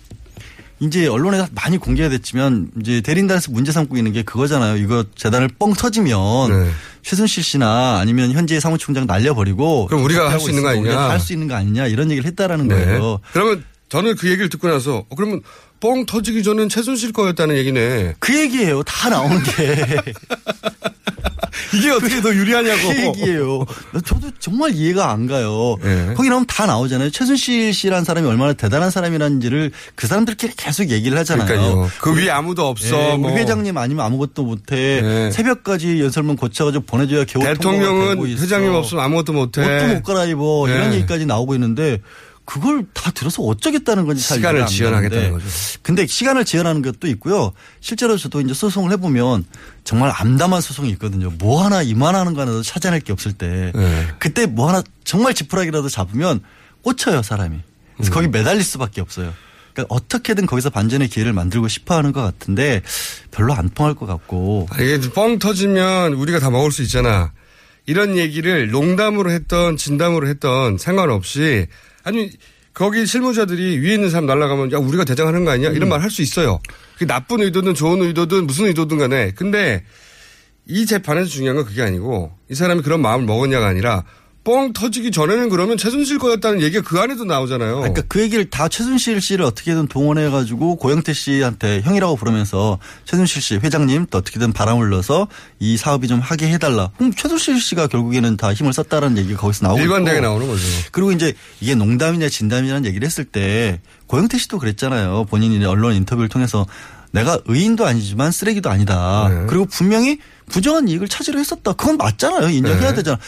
이제 0.81 1.07
언론에 1.07 1.47
많이 1.53 1.77
공개가 1.77 2.09
됐지만 2.09 2.71
이제 2.81 3.03
대리인단에서 3.03 3.53
문제 3.53 3.71
삼고 3.71 3.99
있는 3.99 4.13
게 4.13 4.23
그거잖아요. 4.23 4.77
이거 4.79 5.05
재단을 5.15 5.49
뻥 5.59 5.75
터지면 5.75 6.51
네. 6.65 6.71
최순실 7.03 7.43
씨나 7.45 7.99
아니면 8.01 8.33
현재 8.33 8.59
사무총장 8.61 9.07
날려버리고 9.07 9.87
그럼 9.89 10.05
우리가 10.05 10.31
할 10.31 10.41
수 10.41 10.49
있는 10.49 10.63
거 10.63 10.71
아니냐. 10.71 10.99
할 11.11 11.21
수 11.21 11.35
있는 11.35 11.49
거 11.49 11.55
아니냐 11.55 11.87
이런 11.87 12.11
얘기를 12.11 12.27
했다라는 12.31 12.67
네. 12.69 12.75
거예요. 12.77 13.21
그러면 13.35 13.63
저는 13.91 14.17
그 14.17 14.29
얘기를 14.29 14.49
듣고 14.49 14.69
나서 14.69 15.05
어, 15.11 15.15
그러면 15.17 15.43
뻥 15.81 16.05
터지기 16.07 16.43
전엔 16.43 16.69
최순실 16.69 17.13
거였다는 17.13 17.57
얘기네. 17.57 18.15
그 18.19 18.39
얘기예요. 18.39 18.83
다 18.83 19.09
나온 19.09 19.43
게. 19.43 19.75
이게 21.75 21.91
어떻게 21.91 22.21
더 22.21 22.35
유리하냐고. 22.35 22.89
그 22.89 23.07
얘기예요. 23.07 23.65
저도 24.05 24.31
정말 24.41 24.75
이해가 24.75 25.11
안 25.11 25.27
가요. 25.27 25.77
네. 25.83 26.15
거기 26.17 26.29
나오면 26.29 26.47
다 26.47 26.67
나오잖아요. 26.67 27.11
최순실 27.11 27.73
씨라는 27.73 28.05
사람이 28.05 28.27
얼마나 28.27 28.53
대단한 28.53 28.91
사람이라는지를 28.91 29.71
그 29.95 30.07
사람들끼리 30.07 30.55
계속 30.57 30.91
얘기를 30.91 31.17
하잖아요. 31.19 31.47
그러니까요. 31.47 31.91
그 32.01 32.15
위에 32.17 32.31
아무도 32.31 32.67
없어. 32.67 33.13
예, 33.13 33.17
뭐. 33.17 33.31
우리 33.31 33.41
회장님 33.41 33.77
아니면 33.77 34.05
아무것도 34.07 34.43
못해. 34.43 35.01
네. 35.01 35.31
새벽까지 35.31 36.01
연설문 36.01 36.37
고쳐가지고 36.37 36.85
보내줘야 36.87 37.25
겨우 37.25 37.43
대통령은. 37.43 38.19
회장님 38.37 38.73
없으면 38.75 39.05
아무것도 39.05 39.33
못해. 39.33 39.63
옷도 39.63 39.95
못 39.95 40.03
갈아입어. 40.03 40.65
네. 40.67 40.75
이런 40.75 40.95
얘기까지 40.95 41.27
나오고 41.27 41.55
있는데 41.55 42.01
그걸 42.51 42.85
다 42.95 43.13
들어서 43.13 43.45
어쩌겠다는 43.45 44.07
건지 44.07 44.27
잘 44.27 44.39
시간을 44.39 44.67
지연하겠다는 44.67 45.23
가는데. 45.23 45.45
거죠. 45.45 45.57
근데 45.83 46.05
시간을 46.05 46.45
지연하는 46.45 46.83
것도 46.83 47.07
있고요. 47.07 47.53
실제로 47.79 48.17
저도 48.17 48.41
이제 48.41 48.53
소송을 48.55 48.91
해보면 48.91 49.45
정말 49.85 50.13
암담한 50.13 50.61
소송이 50.61 50.91
있거든요. 50.91 51.31
뭐 51.39 51.65
하나 51.65 51.81
이만하는 51.81 52.35
거 52.35 52.41
하나도 52.41 52.63
찾아낼 52.63 53.03
게 53.03 53.13
없을 53.13 53.35
때 53.35 53.71
네. 53.73 54.09
그때 54.19 54.47
뭐 54.47 54.69
하나 54.69 54.83
정말 55.05 55.33
지푸라기라도 55.33 55.89
잡으면 55.89 56.41
꽂혀요 56.83 57.23
사람이. 57.23 57.57
그래서 57.97 58.11
음. 58.11 58.13
거기 58.13 58.27
매달릴 58.27 58.65
수밖에 58.65 59.01
없어요. 59.01 59.33
그러니까 59.73 59.95
어떻게든 59.95 60.47
거기서 60.47 60.71
반전의 60.71 61.07
기회를 61.07 61.33
만들고 61.33 61.69
싶어 61.69 61.95
하는 61.95 62.11
것 62.11 62.21
같은데 62.21 62.83
별로 63.31 63.55
안 63.55 63.71
통할 63.71 63.95
것 63.95 64.07
같고. 64.07 64.67
아, 64.73 64.83
이게 64.83 64.99
뻥 65.13 65.39
터지면 65.39 66.15
우리가 66.15 66.41
다 66.41 66.51
먹을 66.51 66.73
수 66.73 66.83
있잖아. 66.83 67.31
이런 67.87 68.17
얘기를 68.17 68.73
농담으로 68.73 69.31
했던 69.31 69.77
진담으로 69.77 70.27
했던 70.27 70.79
상관없이 70.79 71.69
아니 72.03 72.31
거기 72.73 73.05
실무자들이 73.05 73.79
위에 73.79 73.95
있는 73.95 74.11
사람 74.11 74.27
날아가면 74.27 74.73
야 74.73 74.79
우리가 74.79 75.05
대장하는 75.05 75.45
거 75.45 75.51
아니야 75.51 75.71
이런 75.71 75.85
음. 75.85 75.91
말할 75.91 76.11
수 76.11 76.23
있어요. 76.23 76.61
그 76.99 77.07
나쁜 77.07 77.43
의도든 77.43 77.75
좋은 77.75 78.03
의도든 78.03 78.47
무슨 78.47 78.67
의도든 78.67 78.99
간에 78.99 79.33
근데 79.33 79.85
이 80.67 80.87
재판에서 80.87 81.29
중요한 81.29 81.57
건 81.57 81.65
그게 81.65 81.83
아니고 81.83 82.33
이 82.49 82.55
사람이 82.55 82.83
그런 82.83 83.03
마음을 83.03 83.27
먹었냐가 83.27 83.67
아니라 83.67 84.05
뻥 84.43 84.73
터지기 84.73 85.11
전에는 85.11 85.51
그러면 85.51 85.77
최순실 85.77 86.19
거였다는 86.19 86.63
얘기가 86.63 86.83
그 86.83 86.99
안에도 86.99 87.25
나오잖아요. 87.25 87.77
그러니까 87.77 88.03
그 88.09 88.23
얘기를 88.23 88.49
다 88.49 88.69
최순실 88.69 89.21
씨를 89.21 89.45
어떻게든 89.45 89.89
동원해가지고 89.89 90.77
고영태 90.77 91.13
씨한테 91.13 91.83
형이라고 91.83 92.17
부르면서 92.17 92.79
최순실 93.05 93.43
씨 93.43 93.55
회장님 93.57 94.07
또 94.11 94.19
어떻게든 94.19 94.55
바람을 94.55 94.89
넣어서 94.91 95.29
이 95.59 95.77
사업이 95.77 96.09
좀 96.09 96.21
하게 96.21 96.49
해달라. 96.49 96.91
그럼 96.97 97.13
최순실 97.13 97.61
씨가 97.61 97.89
결국에는 97.89 98.39
다 98.39 98.55
힘을 98.55 98.73
썼다는 98.73 99.19
얘기가 99.19 99.39
거기서 99.41 99.67
나오고 99.67 99.83
일관되게. 99.83 100.21
나오는 100.21 100.47
거죠. 100.47 100.63
그리고 100.91 101.13
이제 101.13 101.35
이게 101.61 101.75
농담이냐 101.75 102.31
진담이냐는 102.31 102.87
얘기를 102.87 103.05
했을 103.05 103.25
때 103.25 103.81
고영태 104.07 104.39
씨도 104.39 104.59
그랬잖아요. 104.59 105.27
본인이 105.29 105.63
언론 105.67 105.95
인터뷰를 105.95 106.31
통해서 106.31 106.67
내가 107.13 107.39
의인도 107.47 107.87
아니지만 107.87 108.31
쓰레기도 108.31 108.71
아니다. 108.71 109.29
네. 109.29 109.47
그리고 109.49 109.67
분명히 109.67 110.19
부정한 110.49 110.89
이익을 110.89 111.09
차지를 111.09 111.41
했었다. 111.41 111.73
그건 111.73 111.97
맞잖아요. 111.97 112.49
인정해야 112.49 112.91
네. 112.91 112.95
되잖아. 112.97 113.19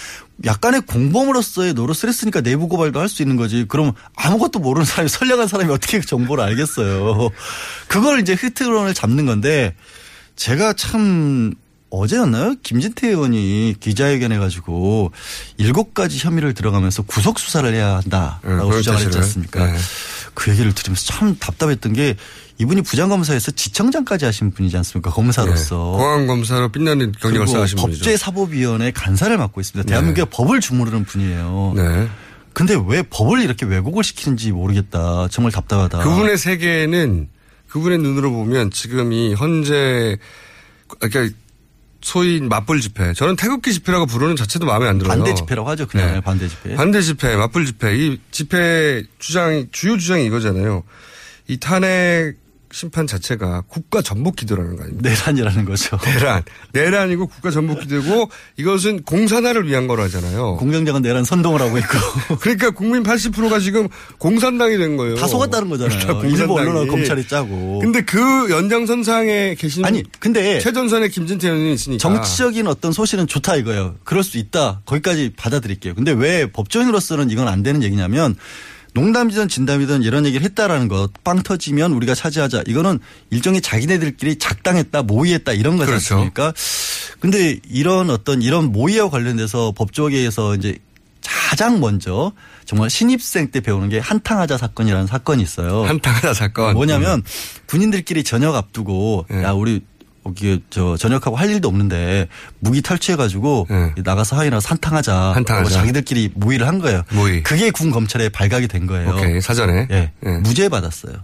약간의 0.45 0.83
공범으로서의 0.83 1.75
노릇을 1.75 2.09
했으니까 2.09 2.41
내부 2.41 2.69
고발도 2.69 2.99
할 3.01 3.09
수 3.09 3.23
있는 3.23 3.37
거지. 3.37 3.65
그럼 3.69 3.93
아무것도 4.17 4.59
모르는 4.59 4.85
사람이 4.85 5.09
선량한 5.09 5.49
사람이 5.49 5.71
어떻게 5.71 6.01
그 6.01 6.07
정보를 6.07 6.43
알겠어요. 6.45 7.31
그걸 7.89 8.21
이제 8.21 8.33
흐트론을 8.35 8.95
잡는 8.95 9.27
건데 9.27 9.75
제가 10.37 10.73
참 10.73 11.53
어제였나요? 11.91 12.55
김진태 12.63 13.09
의원이 13.09 13.75
기자회견 13.79 14.33
해 14.33 14.39
가지고 14.39 15.13
일곱 15.59 15.93
가지 15.93 16.19
혐의를 16.19 16.55
들어가면서 16.55 17.03
구속 17.03 17.39
수사를 17.39 17.71
해야 17.75 17.97
한다라고 17.97 18.71
네, 18.71 18.77
주장을 18.79 19.01
했지. 19.01 19.19
않습니까? 19.19 19.67
네. 19.71 19.79
그 20.35 20.51
얘기를 20.51 20.73
들으면서 20.73 21.05
참 21.07 21.37
답답했던 21.39 21.93
게 21.93 22.17
이분이 22.59 22.83
부장검사에서 22.83 23.51
지청장까지 23.53 24.25
하신 24.25 24.53
분이지 24.53 24.77
않습니까? 24.79 25.11
검사로서. 25.11 25.95
네. 25.97 26.03
공안검사로 26.03 26.71
빛나는 26.71 27.13
경력을 27.13 27.47
쌓으신 27.49 27.79
분이죠. 27.79 27.99
법제사법위원회 28.05 28.93
간사를 28.93 29.37
맡고 29.37 29.61
있습니다. 29.61 29.89
대한민국의 29.89 30.27
법을 30.31 30.61
주무르는 30.61 31.05
분이에요. 31.05 31.73
네. 31.77 32.09
근데 32.53 32.77
왜 32.87 33.03
법을 33.03 33.41
이렇게 33.41 33.67
왜곡을 33.67 34.05
시키는지 34.05 34.53
모르겠다. 34.53 35.29
정말 35.31 35.53
답답하다. 35.53 36.01
그분의 36.01 36.37
세계는 36.37 37.29
그분의 37.69 37.99
눈으로 37.99 38.31
보면 38.31 38.71
지금 38.71 39.13
이 39.13 39.35
현재 39.35 40.19
그러니까 40.89 41.35
소위 42.03 42.41
맞불 42.41 42.81
집회 42.81 43.13
저는 43.15 43.37
태극기 43.37 43.73
집회라고 43.73 44.07
부르는 44.07 44.37
자체도 44.37 44.67
마음에 44.67 44.89
안 44.89 44.99
들어요. 44.99 45.17
반대 45.17 45.35
집회라고 45.35 45.69
하죠. 45.71 45.87
그냥 45.87 46.15
네. 46.15 46.21
반대 46.21 46.49
집회. 46.49 46.75
반대 46.75 47.01
집회, 47.01 47.37
맞불 47.37 47.65
집회 47.65 47.97
이 47.97 48.19
집회 48.31 49.05
주장 49.19 49.67
주요 49.73 49.97
주장이 49.97 50.27
이거잖아요. 50.27 50.83
이 51.49 51.59
탄핵 51.59 52.37
심판 52.73 53.07
자체가 53.07 53.63
국가 53.69 54.01
전복 54.03 54.37
기도라는 54.37 54.77
거 54.77 54.83
아닙니까? 54.85 55.09
내란이라는 55.11 55.65
거죠. 55.67 55.99
내란. 56.05 56.43
내란이고 56.73 57.27
국가 57.27 57.51
전복 57.51 57.81
기도고 57.81 58.31
이것은 58.57 59.03
공산화를 59.03 59.69
위한 59.69 59.87
거라잖아요. 59.87 60.57
공장장은 60.57 61.03
내란 61.03 61.25
선동을 61.25 61.61
하고 61.61 61.79
있고. 61.79 61.99
그러니까 62.41 62.71
국민 62.71 63.03
80%가 63.03 63.59
지금 63.61 63.89
공산당이 64.19 64.79
된 64.79 64.97
거예요. 64.97 65.17
다 65.17 65.27
속았다는 65.27 65.69
거잖아요. 65.69 65.99
그러니까 65.99 66.27
일부. 66.29 66.55
언론은 66.59 66.89
검찰이 66.89 67.29
짜고. 67.29 67.81
근데 67.81 68.03
그 68.03 68.51
연장선상에 68.51 69.55
계신 69.57 69.85
아니, 69.85 70.03
근데 70.19 70.59
최전선에 70.61 71.09
김진태 71.09 71.49
의원이 71.49 71.75
있으니까 71.75 71.99
정치적인 72.01 72.67
어떤 72.67 72.93
소신은 72.93 73.27
좋다 73.27 73.57
이거예요. 73.57 73.97
그럴 74.05 74.23
수 74.23 74.39
있다. 74.39 74.81
거기까지 74.87 75.33
받아들일게요. 75.37 75.95
근데 75.95 76.13
왜 76.13 76.51
법조인으로서는 76.51 77.31
이건 77.31 77.49
안 77.49 77.63
되는 77.63 77.83
얘기냐면 77.83 78.37
농담이든 78.95 79.49
진담이든 79.49 80.03
이런 80.03 80.27
얘기를 80.27 80.45
했다라는 80.45 80.89
것, 80.89 81.11
빵 81.25 81.43
터지면 81.43 81.93
우리가 81.93 82.15
차지하자. 82.15 82.65
이거는 82.67 82.99
일종의 83.31 83.63
자기네들끼리 83.63 84.37
작당했다, 84.37 85.03
모의했다 85.03 85.53
이런 85.53 85.77
거지 85.79 85.91
그렇죠. 85.91 86.15
않습니까? 86.17 86.53
근데 87.21 87.59
이런 87.69 88.11
어떤 88.11 88.43
이런 88.43 88.71
모의와 88.73 89.09
관련돼서 89.09 89.73
법조계에서 89.77 90.57
이제 90.57 90.77
가장 91.25 91.81
먼저 91.81 92.33
정말 92.65 92.91
신입생 92.91 93.51
때 93.51 93.61
배우는 93.61 93.89
게 93.89 93.99
한탕하자 93.99 94.59
사건이라는 94.59 95.07
사건이 95.07 95.43
있어요. 95.43 95.85
한탕하자 95.85 96.35
사건. 96.35 96.75
뭐냐면 96.75 97.23
군인들끼리 97.67 98.25
저녁 98.25 98.55
앞두고 98.57 99.27
네. 99.31 99.43
야 99.43 99.53
우리 99.53 99.81
여기 100.27 100.63
저 100.71 100.97
저녁하고 100.97 101.37
할 101.37 101.51
일도 101.51 101.69
없는데 101.69 102.29
무기 102.61 102.81
탈취해가지고 102.83 103.67
나가서 104.05 104.37
하이나 104.37 104.61
산탕하자. 104.61 105.13
네. 105.13 105.33
한탕하자. 105.35 105.71
자기들끼리 105.71 106.31
모의를 106.35 106.67
한 106.69 106.79
거예요. 106.79 107.03
모의. 107.11 107.43
그게 107.43 107.71
군 107.71 107.91
검찰에 107.91 108.29
발각이 108.29 108.69
된 108.69 108.87
거예요. 108.87 109.11
오케이 109.11 109.41
사전에. 109.41 109.89
예. 109.91 110.13
예. 110.25 110.31
무죄 110.39 110.69
받았어요. 110.69 111.15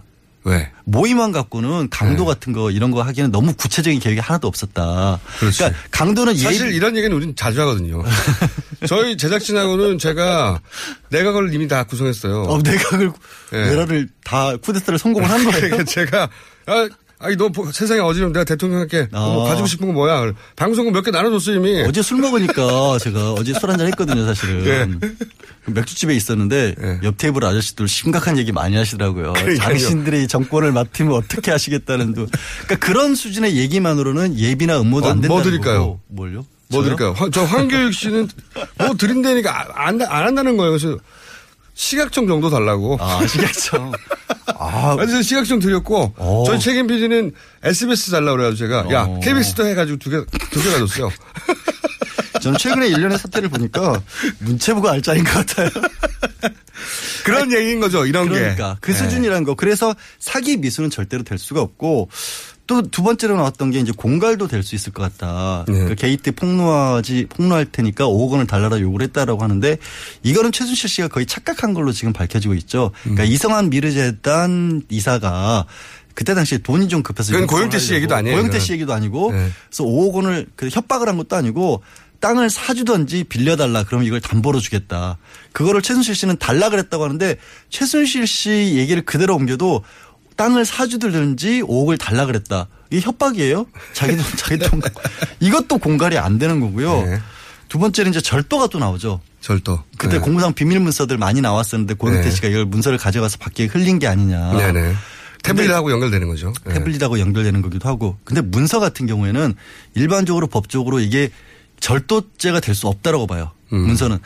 왜? 0.45 0.69
모의만 0.85 1.31
갖고는 1.33 1.89
강도 1.89 2.25
같은 2.25 2.53
거 2.53 2.71
이런 2.71 2.91
거 2.91 3.01
하기에는 3.03 3.29
너무 3.31 3.53
구체적인 3.53 3.99
계획이 3.99 4.21
하나도 4.21 4.47
없었다. 4.47 5.19
그렇지. 5.39 5.61
러니까 5.63 5.79
강도는 5.91 6.35
사실 6.37 6.67
예비- 6.67 6.75
이런 6.77 6.95
얘기는 6.95 7.15
우리는 7.15 7.35
자주 7.35 7.59
하거든요. 7.61 8.01
저희 8.87 9.17
제작진하고는 9.17 9.97
제가 9.99 10.61
내각을 11.09 11.53
이미 11.53 11.67
다 11.67 11.83
구성했어요. 11.83 12.43
어, 12.43 12.61
내각을 12.61 13.11
예. 13.53 13.57
내라를 13.65 14.07
다 14.23 14.55
쿠데타를 14.57 14.97
성공을 14.97 15.29
한 15.29 15.43
거예요. 15.43 15.59
그러니까 15.59 15.83
제가 15.83 16.29
아, 16.67 16.87
아니 17.21 17.35
너 17.35 17.49
보- 17.49 17.69
세상에 17.71 17.99
어지러움 17.99 18.31
내가 18.31 18.45
대통령할게. 18.45 19.09
뭐 19.11 19.45
아. 19.45 19.49
가지고 19.49 19.67
싶은 19.67 19.87
거 19.87 19.93
뭐야? 19.93 20.31
방송은 20.55 20.93
몇개 20.93 21.11
나눠줬어 21.11 21.51
이미. 21.51 21.81
어제 21.85 22.01
술 22.01 22.17
먹으니까 22.19 22.97
제가 23.03 23.33
어제 23.33 23.53
술 23.53 23.69
한잔 23.69 23.87
했거든요, 23.87 24.25
사실은. 24.25 24.65
예. 24.65 25.71
맥주집에 25.71 26.15
있었는데 26.15 26.75
옆 27.03 27.17
테이블 27.17 27.43
아저씨들 27.43 27.87
심각한 27.89 28.37
얘기 28.37 28.51
많이 28.53 28.77
하시더라고요. 28.77 29.33
그러니까요. 29.33 29.57
당신들이 29.59 30.27
정권을 30.29 30.71
맡으면 30.71 31.13
어떻게 31.13 31.51
하시겠다는 31.51 32.13
도 32.13 32.25
그러니까 32.65 32.87
그런 32.87 33.15
수준의 33.15 33.57
얘기만으로는 33.57 34.39
예비나 34.39 34.79
음모도 34.79 35.07
어, 35.07 35.11
안 35.11 35.15
된다는 35.21 35.35
뭐 35.35 35.43
드릴까요? 35.43 35.79
거고. 35.79 35.99
뭘요? 36.07 36.45
뭐 36.69 36.81
저요? 36.81 36.95
드릴까요? 36.95 37.13
황- 37.17 37.31
저 37.31 37.43
황교익 37.43 37.93
씨는 37.93 38.29
뭐 38.79 38.95
드린다니까 38.95 39.67
안, 39.75 40.01
안 40.01 40.25
한다는 40.27 40.55
거예요. 40.55 40.71
그래서 40.77 40.97
시각청 41.73 42.27
정도 42.27 42.49
달라고. 42.49 42.97
아, 43.01 43.25
시각청. 43.27 43.91
아, 44.57 44.95
그래서 44.95 45.21
시각청 45.21 45.59
드렸고, 45.59 46.13
어. 46.17 46.43
저희 46.45 46.59
책임 46.59 46.87
PD는 46.87 47.31
SBS 47.63 48.11
달라고 48.11 48.37
그래가지고 48.37 48.57
제가, 48.67 48.93
야, 48.93 49.03
어. 49.03 49.19
KBS도 49.19 49.65
해가지고 49.67 49.97
두 49.99 50.09
개, 50.09 50.17
두 50.51 50.61
개 50.61 50.69
가졌어요. 50.71 51.11
저는 52.41 52.57
최근에 52.57 52.87
일련의 52.87 53.17
사태를 53.17 53.49
보니까 53.49 54.01
문체부가 54.39 54.91
알짜인 54.91 55.23
것 55.25 55.45
같아요. 55.45 55.69
그런 57.25 57.51
얘기인 57.51 57.79
거죠, 57.81 58.05
이런 58.05 58.29
게. 58.29 58.35
그러니까 58.35 58.77
그 58.79 58.91
네. 58.91 58.97
수준이라는 58.97 59.43
거. 59.43 59.55
그래서 59.55 59.93
사기 60.19 60.55
미수는 60.57 60.89
절대로 60.89 61.23
될 61.23 61.37
수가 61.37 61.61
없고 61.61 62.09
또 62.69 62.83
두 62.83 63.01
번째로 63.03 63.35
나왔던 63.35 63.71
게 63.71 63.79
이제 63.79 63.91
공갈도 63.95 64.47
될 64.47 64.61
수 64.61 64.75
있을 64.75 64.93
것 64.93 65.01
같다. 65.01 65.65
네. 65.67 65.85
그 65.85 65.95
게이트 65.95 66.31
폭로하지 66.33 67.25
폭로할 67.29 67.65
테니까 67.65 68.05
5억 68.05 68.29
원을 68.31 68.45
달라라 68.45 68.79
요구를 68.79 69.07
했다라고 69.07 69.41
하는데 69.43 69.77
이거는 70.21 70.51
최순실 70.51 70.87
씨가 70.87 71.07
거의 71.07 71.25
착각한 71.25 71.73
걸로 71.73 71.91
지금 71.91 72.13
밝혀지고 72.13 72.53
있죠. 72.55 72.91
그러니까 73.01 73.23
음. 73.23 73.27
이성한 73.27 73.69
미르재단 73.71 74.83
이사가 74.89 75.65
그때 76.13 76.35
당시에 76.35 76.59
돈이 76.59 76.89
좀 76.89 77.01
급해서 77.01 77.31
그건 77.31 77.47
고영태 77.47 77.79
씨. 77.79 77.93
얘기도 77.95 78.13
아니에요, 78.15 78.35
고영태. 78.35 78.59
씨 78.59 78.73
얘기도 78.73 78.93
아니고 78.93 79.31
네. 79.31 79.49
그래서 79.69 79.83
5억 79.83 80.13
원을 80.13 80.47
그 80.55 80.69
협박을 80.69 81.07
한 81.07 81.17
것도 81.17 81.35
아니고 81.35 81.81
땅을 82.19 82.49
사주든지 82.49 83.23
빌려달라 83.25 83.83
그러면 83.85 84.05
이걸 84.05 84.19
담보로 84.21 84.59
주겠다. 84.59 85.17
그거를 85.53 85.81
최순실 85.81 86.13
씨는 86.15 86.37
달라 86.37 86.69
그랬다고 86.69 87.03
하는데 87.05 87.37
최순실 87.69 88.27
씨 88.27 88.73
얘기를 88.75 89.01
그대로 89.03 89.35
옮겨도 89.35 89.83
땅을 90.39 90.63
사주든지 90.63 91.63
5억을 91.63 91.99
달라 91.99 92.25
그랬다. 92.25 92.67
이게 92.89 93.01
협박이에요? 93.01 93.65
자기 93.91 94.15
돈, 94.17 94.25
자기 94.37 94.57
돈. 94.57 94.81
이것도 95.41 95.79
공갈이 95.79 96.17
안 96.17 96.39
되는 96.39 96.61
거고요. 96.61 97.03
네. 97.03 97.19
두 97.67 97.77
번째는 97.77 98.11
이제 98.11 98.21
절도가 98.21 98.67
또 98.67 98.79
나오죠. 98.79 99.19
절도. 99.41 99.83
그때 99.97 100.15
네. 100.17 100.19
공무상 100.19 100.53
비밀 100.53 100.79
문서들 100.79 101.17
많이 101.17 101.41
나왔었는데 101.41 101.95
고영태 101.95 102.23
네. 102.23 102.31
씨가 102.31 102.47
이걸 102.47 102.63
문서를 102.65 102.97
가져가서 102.97 103.37
밖에 103.37 103.65
흘린 103.65 103.99
게 103.99 104.07
아니냐. 104.07 104.53
네네. 104.53 104.95
태블릿하고 105.43 105.91
연결되는 105.91 106.25
거죠. 106.29 106.53
네. 106.65 106.75
태블릿하고 106.75 107.19
연결되는 107.19 107.61
거기도 107.61 107.89
하고. 107.89 108.17
근데 108.23 108.39
문서 108.41 108.79
같은 108.79 109.07
경우에는 109.07 109.55
일반적으로 109.95 110.47
법적으로 110.47 111.01
이게 111.01 111.31
절도죄가 111.81 112.61
될 112.61 112.75
수 112.75 112.87
없다라고 112.87 113.27
봐요. 113.27 113.51
음. 113.73 113.79
문서는. 113.87 114.19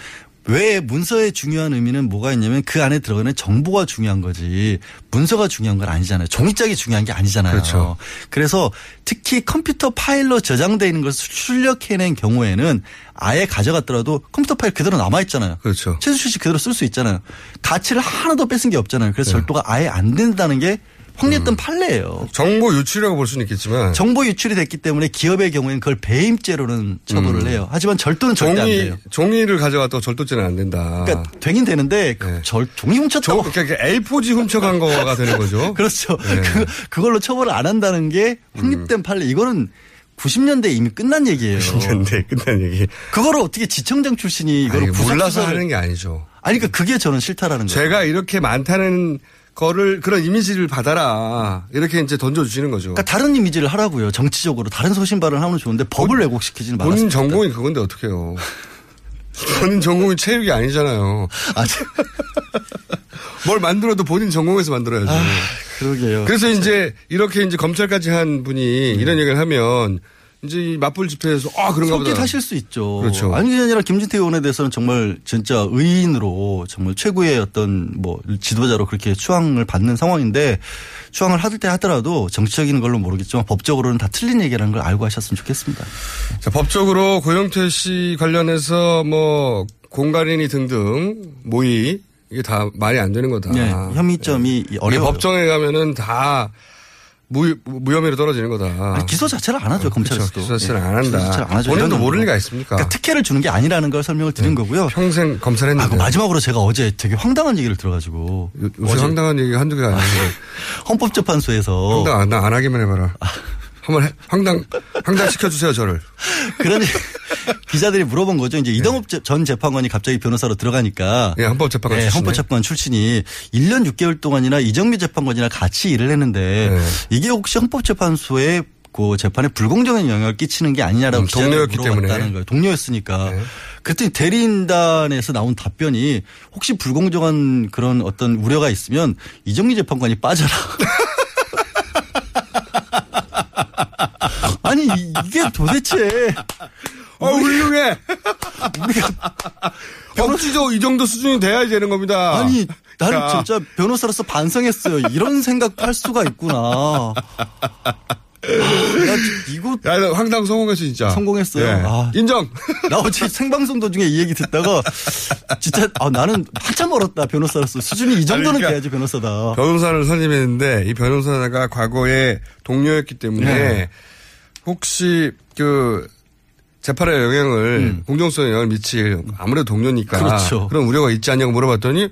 왜 0.46 0.80
문서의 0.82 1.32
중요한 1.32 1.74
의미는 1.74 2.10
뭐가 2.10 2.34
있냐면 2.34 2.64
그 2.64 2.84
안에 2.84 3.00
들어가는 3.00 3.34
정보가 3.34 3.86
중요한 3.86 4.22
거지 4.22 4.80
문서가 5.12 5.48
중요한 5.48 5.78
건 5.78 5.88
아니잖아요. 5.88 6.28
종이짝이 6.28 6.76
중요한 6.76 7.06
게 7.06 7.14
아니잖아요. 7.14 7.54
그렇죠. 7.54 7.98
그래서 8.30 8.72
특히 9.06 9.46
컴퓨터 9.46 9.92
파일로 9.92 10.42
저장되어 10.42 10.88
있는 10.88 11.02
것을 11.02 11.30
출력해낸 11.30 12.16
경우에는 12.16 12.84
아예 13.14 13.46
가져갔더라도 13.46 14.20
컴퓨터 14.32 14.56
파일 14.56 14.74
그대로 14.74 14.98
남아 14.98 15.22
있잖아요. 15.22 15.58
그렇죠. 15.62 15.98
최수실 16.02 16.32
씨 16.32 16.40
그대로 16.40 16.58
쓸 16.58 16.74
수 16.74 16.84
있잖아요. 16.86 17.20
가치를 17.62 18.02
하나도 18.02 18.48
뺏은 18.48 18.70
게 18.70 18.78
없잖아요. 18.78 19.14
그래서 19.14 19.32
네. 19.32 19.38
절도가 19.38 19.64
아예 19.66 19.88
안 19.88 20.16
된다는 20.16 20.60
게 20.60 20.80
확립된 21.16 21.56
판례예요. 21.56 22.28
정보 22.32 22.74
유출이라고 22.74 23.16
볼 23.16 23.28
수는 23.28 23.46
있겠지만. 23.46 23.94
정보 23.94 24.26
유출이 24.26 24.56
됐기 24.56 24.78
때문에 24.78 25.08
기업의 25.08 25.52
경우에는 25.52 25.80
그걸 25.80 25.96
배임죄로는 25.96 27.00
처벌을 27.06 27.42
음. 27.42 27.48
해요. 27.48 27.68
하지만 27.72 27.98
절도는 27.98 28.36
절대 28.36 28.62
안 28.62 28.68
종이, 28.68 28.78
돼요. 28.78 28.98
종이를 29.10 29.58
가져갔다고 29.58 30.02
절도죄는 30.02 30.44
안 30.44 30.56
된다. 30.56 31.04
그러니까 31.06 31.32
되긴 31.40 31.66
되는데 31.66 32.16
그 32.18 32.28
네. 32.28 32.40
절, 32.44 32.68
종이 32.76 32.98
훔쳤다고. 32.98 33.44
그러니까 33.44 33.76
A4지 33.84 34.34
훔쳐간 34.36 34.80
거가 34.80 35.16
되는 35.16 35.38
거죠. 35.38 35.74
그렇죠. 35.76 36.18
네. 36.18 36.42
그, 36.42 36.66
그걸로 36.90 37.20
처벌을 37.20 37.52
안 37.54 37.66
한다는 37.66 38.10
게 38.10 38.40
확립된 38.56 39.04
판례. 39.04 39.26
이거는 39.26 39.70
90년대 40.18 40.72
이미 40.72 40.90
끝난 40.90 41.28
얘기예요. 41.28 41.60
90년대 41.60 42.28
끝난 42.28 42.62
얘기. 42.62 42.88
그거를 43.12 43.42
어떻게 43.42 43.66
지청장 43.66 44.16
출신이 44.16 44.70
아니, 44.72 44.88
몰라서 44.88 45.46
하는 45.46 45.68
게 45.68 45.76
아니죠. 45.76 46.26
아니 46.42 46.60
그러니까 46.60 46.78
그게 46.78 46.98
저는 46.98 47.20
싫다라는 47.20 47.68
거예요. 47.68 47.84
제가 47.84 48.04
이렇게 48.04 48.40
많다는 48.40 49.20
거를 49.56 50.00
그런 50.02 50.24
이미지를 50.24 50.68
받아라. 50.68 51.68
이렇게 51.74 52.00
이제 52.00 52.18
던져주시는 52.18 52.72
거죠. 52.72 52.94
그러니까 52.94 53.04
다른 53.04 53.36
이미지를 53.36 53.68
하라고요. 53.68 54.12
정치적으로 54.12 54.70
다른 54.70 54.94
소신발언을 54.94 55.44
하면 55.46 55.58
좋은데 55.60 55.84
법을 55.86 56.20
왜곡시키지는 56.20 56.78
본인 56.80 56.90
말았습니다. 57.08 57.14
전공이 57.20 57.50
그건데 57.52 57.80
어떡해요. 57.80 58.36
본인 59.60 59.82
전공이 59.82 60.16
체육이 60.16 60.52
아니잖아요. 60.52 61.28
아, 61.56 61.66
저- 61.66 61.86
뭘 63.46 63.60
만들어도 63.60 64.04
본인 64.04 64.30
전공에서 64.30 64.72
만들어야죠. 64.72 65.12
그러게요. 65.80 66.26
그래서 66.26 66.50
이제 66.50 66.94
이렇게 67.10 67.44
이제 67.44 67.58
검찰까지 67.58 68.10
한 68.10 68.44
분이 68.44 68.92
이런 68.94 69.18
얘기를 69.20 69.38
하면 69.38 70.00
이제 70.44 70.60
이 70.74 70.78
맞불 70.78 71.08
집회에서 71.08 71.50
아 71.58 71.74
그런가 71.74 71.98
보다. 71.98 72.10
솔깃하실 72.10 72.42
수 72.42 72.56
있죠. 72.56 72.98
그렇죠. 72.98 73.34
아니 73.34 73.58
아니라 73.58 73.82
김진태 73.82 74.18
의원에 74.18 74.42
대해서는 74.42 74.72
정말 74.72 75.18
진짜 75.24 75.66
의인으로 75.72 76.66
정말 76.68 76.96
최고의 76.96 77.40
어떤 77.40 77.90
뭐 77.96 78.20
지도자로 78.42 78.86
그렇게 78.86 79.14
추앙을 79.14 79.64
받는 79.64 79.96
상황인데 79.96 80.60
추앙을 81.12 81.38
할때 81.38 81.70
하더라도 81.70 82.28
정치적인 82.30 82.82
걸로 82.82 83.00
모르겠지만 83.00 83.46
법적으로는 83.46 83.98
다 83.98 84.10
틀린 84.12 84.42
얘기라는 84.42 84.74
걸 84.74 84.82
알고 84.82 85.06
하셨으면 85.06 85.38
좋겠습니다. 85.38 85.86
자, 86.42 86.50
법적으로 86.50 87.22
고영태 87.22 87.70
씨 87.70 88.18
관련해서 88.20 89.06
뭐 89.06 89.66
공갈인이 89.90 90.48
등등 90.50 91.22
모의 91.44 92.02
이게 92.32 92.42
다 92.42 92.68
말이 92.74 93.00
안 93.00 93.14
되는 93.14 93.30
거다. 93.30 93.52
네, 93.52 93.70
혐의점이 93.70 94.66
이게 94.68 94.78
어려워요. 94.82 95.12
법정에 95.12 95.46
가면은 95.46 95.94
다 95.94 96.52
무, 97.34 97.56
무혐의로 97.66 98.16
떨어지는 98.16 98.48
거다. 98.50 98.94
아니, 98.96 99.06
기소 99.08 99.28
자체를 99.28 99.60
안 99.64 99.72
하죠 99.72 99.90
검찰에서도. 99.90 100.32
그렇죠. 100.32 100.42
기소 100.42 100.58
자체를 100.60 100.80
예, 100.82 100.86
안 100.86 101.02
기소 101.02 101.18
한다. 101.18 101.26
자체를 101.26 101.48
안 101.52 101.58
하죠. 101.58 101.72
본인도 101.72 101.98
모를. 101.98 102.20
리가 102.22 102.36
있습니까? 102.38 102.76
그러니까 102.76 102.90
특혜를 102.90 103.24
주는 103.24 103.42
게 103.42 103.50
아니라는 103.50 103.90
걸 103.90 104.04
설명을 104.04 104.32
드린 104.34 104.54
거고요. 104.54 104.88
평생 104.88 105.40
검사했는데. 105.40 105.84
아, 105.84 105.90
그 105.90 105.96
마지막으로 105.96 106.40
제가 106.40 106.60
어제 106.60 106.92
되게 106.96 107.16
황당한 107.16 107.58
얘기를 107.58 107.76
들어가지고 107.76 108.52
요새 108.80 109.00
황당한 109.02 109.40
얘기 109.40 109.54
한두 109.56 109.76
개가 109.76 109.88
아니고 109.88 110.04
헌법재판소에서 110.90 112.04
황당 112.04 112.22
안, 112.22 112.46
안 112.46 112.54
하기만 112.54 112.82
해봐라. 112.82 113.14
한번 113.84 114.04
해- 114.04 114.12
황당 114.28 114.64
황당 115.04 115.30
시켜주세요 115.30 115.74
저를. 115.74 116.00
그러니 116.60 116.86
기자들이 117.70 118.04
물어본 118.06 118.38
거죠. 118.38 118.58
이제 118.58 118.72
이동욱 118.72 119.08
제- 119.10 119.22
전 119.24 119.44
재판관이 119.46 119.90
갑자기 119.90 120.18
변호사로 120.20 120.56
들어가니까 120.56 121.36
예, 121.40 121.46
헌법재판관 121.46 121.98
네, 122.00 122.04
출신이네. 122.06 122.18
헌법재판관 122.18 122.62
출신이 122.62 123.24
1년 123.54 123.86
6개월 123.92 124.22
동안이나 124.22 124.60
이정미 124.60 124.98
재판관이랑 124.98 125.50
같이 125.52 125.90
일을 125.92 126.10
했는데 126.12 126.70
네. 126.70 126.82
이게 127.10 127.30
혹시 127.30 127.58
헌법재판소에 127.60 128.64
그 128.94 129.18
재판에 129.18 129.48
불공정한 129.48 130.08
영향을 130.08 130.38
끼치는 130.38 130.74
게 130.74 130.84
아니냐라고 130.84 131.24
음, 131.24 131.28
동료였기 131.28 131.78
물어봤다는 131.78 132.08
때문에. 132.08 132.26
네. 132.26 132.32
거예요. 132.32 132.44
동료였으니까. 132.46 133.32
그랬더니 133.82 134.12
대리인단에서 134.12 135.34
나온 135.34 135.56
답변이 135.56 136.22
혹시 136.54 136.78
불공정한 136.78 137.70
그런 137.72 138.02
어떤 138.04 138.36
우려가 138.36 138.70
있으면 138.70 139.16
이정미 139.46 139.76
재판관이 139.76 140.16
빠져라. 140.22 140.52
아니 144.64 144.88
이게 145.26 145.50
도대체 145.54 146.34
어 147.20 147.28
훌륭해. 147.28 147.98
법치적 150.16 150.74
이 150.76 150.80
정도 150.80 151.06
수준이 151.06 151.40
돼야 151.40 151.68
되는 151.68 151.90
겁니다. 151.90 152.38
아니 152.38 152.68
나는 153.00 153.20
자. 153.20 153.44
진짜 153.44 153.60
변호사로서 153.76 154.24
반성했어요. 154.24 155.00
이런 155.12 155.42
생각도 155.42 155.86
할 155.86 155.94
수가 155.94 156.24
있구나. 156.24 157.14
나 158.44 159.16
이거 159.54 159.78
야, 159.86 159.98
나 159.98 160.14
황당 160.14 160.46
성공했어 160.46 160.80
진짜. 160.84 161.10
성공했어요. 161.10 161.66
예. 161.66 161.70
아. 161.86 162.12
인정. 162.14 162.50
나 162.90 162.98
어제 163.00 163.28
생방송 163.28 163.80
도중에 163.80 164.06
이 164.06 164.20
얘기 164.20 164.34
듣다가 164.34 164.82
진짜 165.60 165.88
아, 166.00 166.10
나는 166.10 166.46
한참 166.56 166.90
멀었다 166.90 167.26
변호사로서 167.26 167.80
수준이 167.80 168.16
이 168.16 168.26
정도는 168.26 168.60
그러니까 168.60 168.70
돼야지 168.72 168.90
변호사다. 168.90 169.54
변호사를 169.56 170.04
선임했는데 170.06 170.84
이 170.88 170.94
변호사가 170.94 171.68
과거에 171.68 172.40
동료였기 172.66 173.16
때문에 173.16 173.46
네. 173.46 173.90
혹시 174.66 175.32
그 175.58 176.08
재판에 176.82 177.14
영향을 177.14 178.04
공정성에 178.06 178.48
영향을 178.50 178.68
미칠 178.68 179.24
아무래도 179.38 179.64
동료니까 179.66 180.18
음. 180.20 180.24
그렇죠. 180.26 180.68
런 180.70 180.84
우려가 180.84 181.12
있지 181.12 181.32
않냐고 181.32 181.54
물어봤더니 181.54 182.10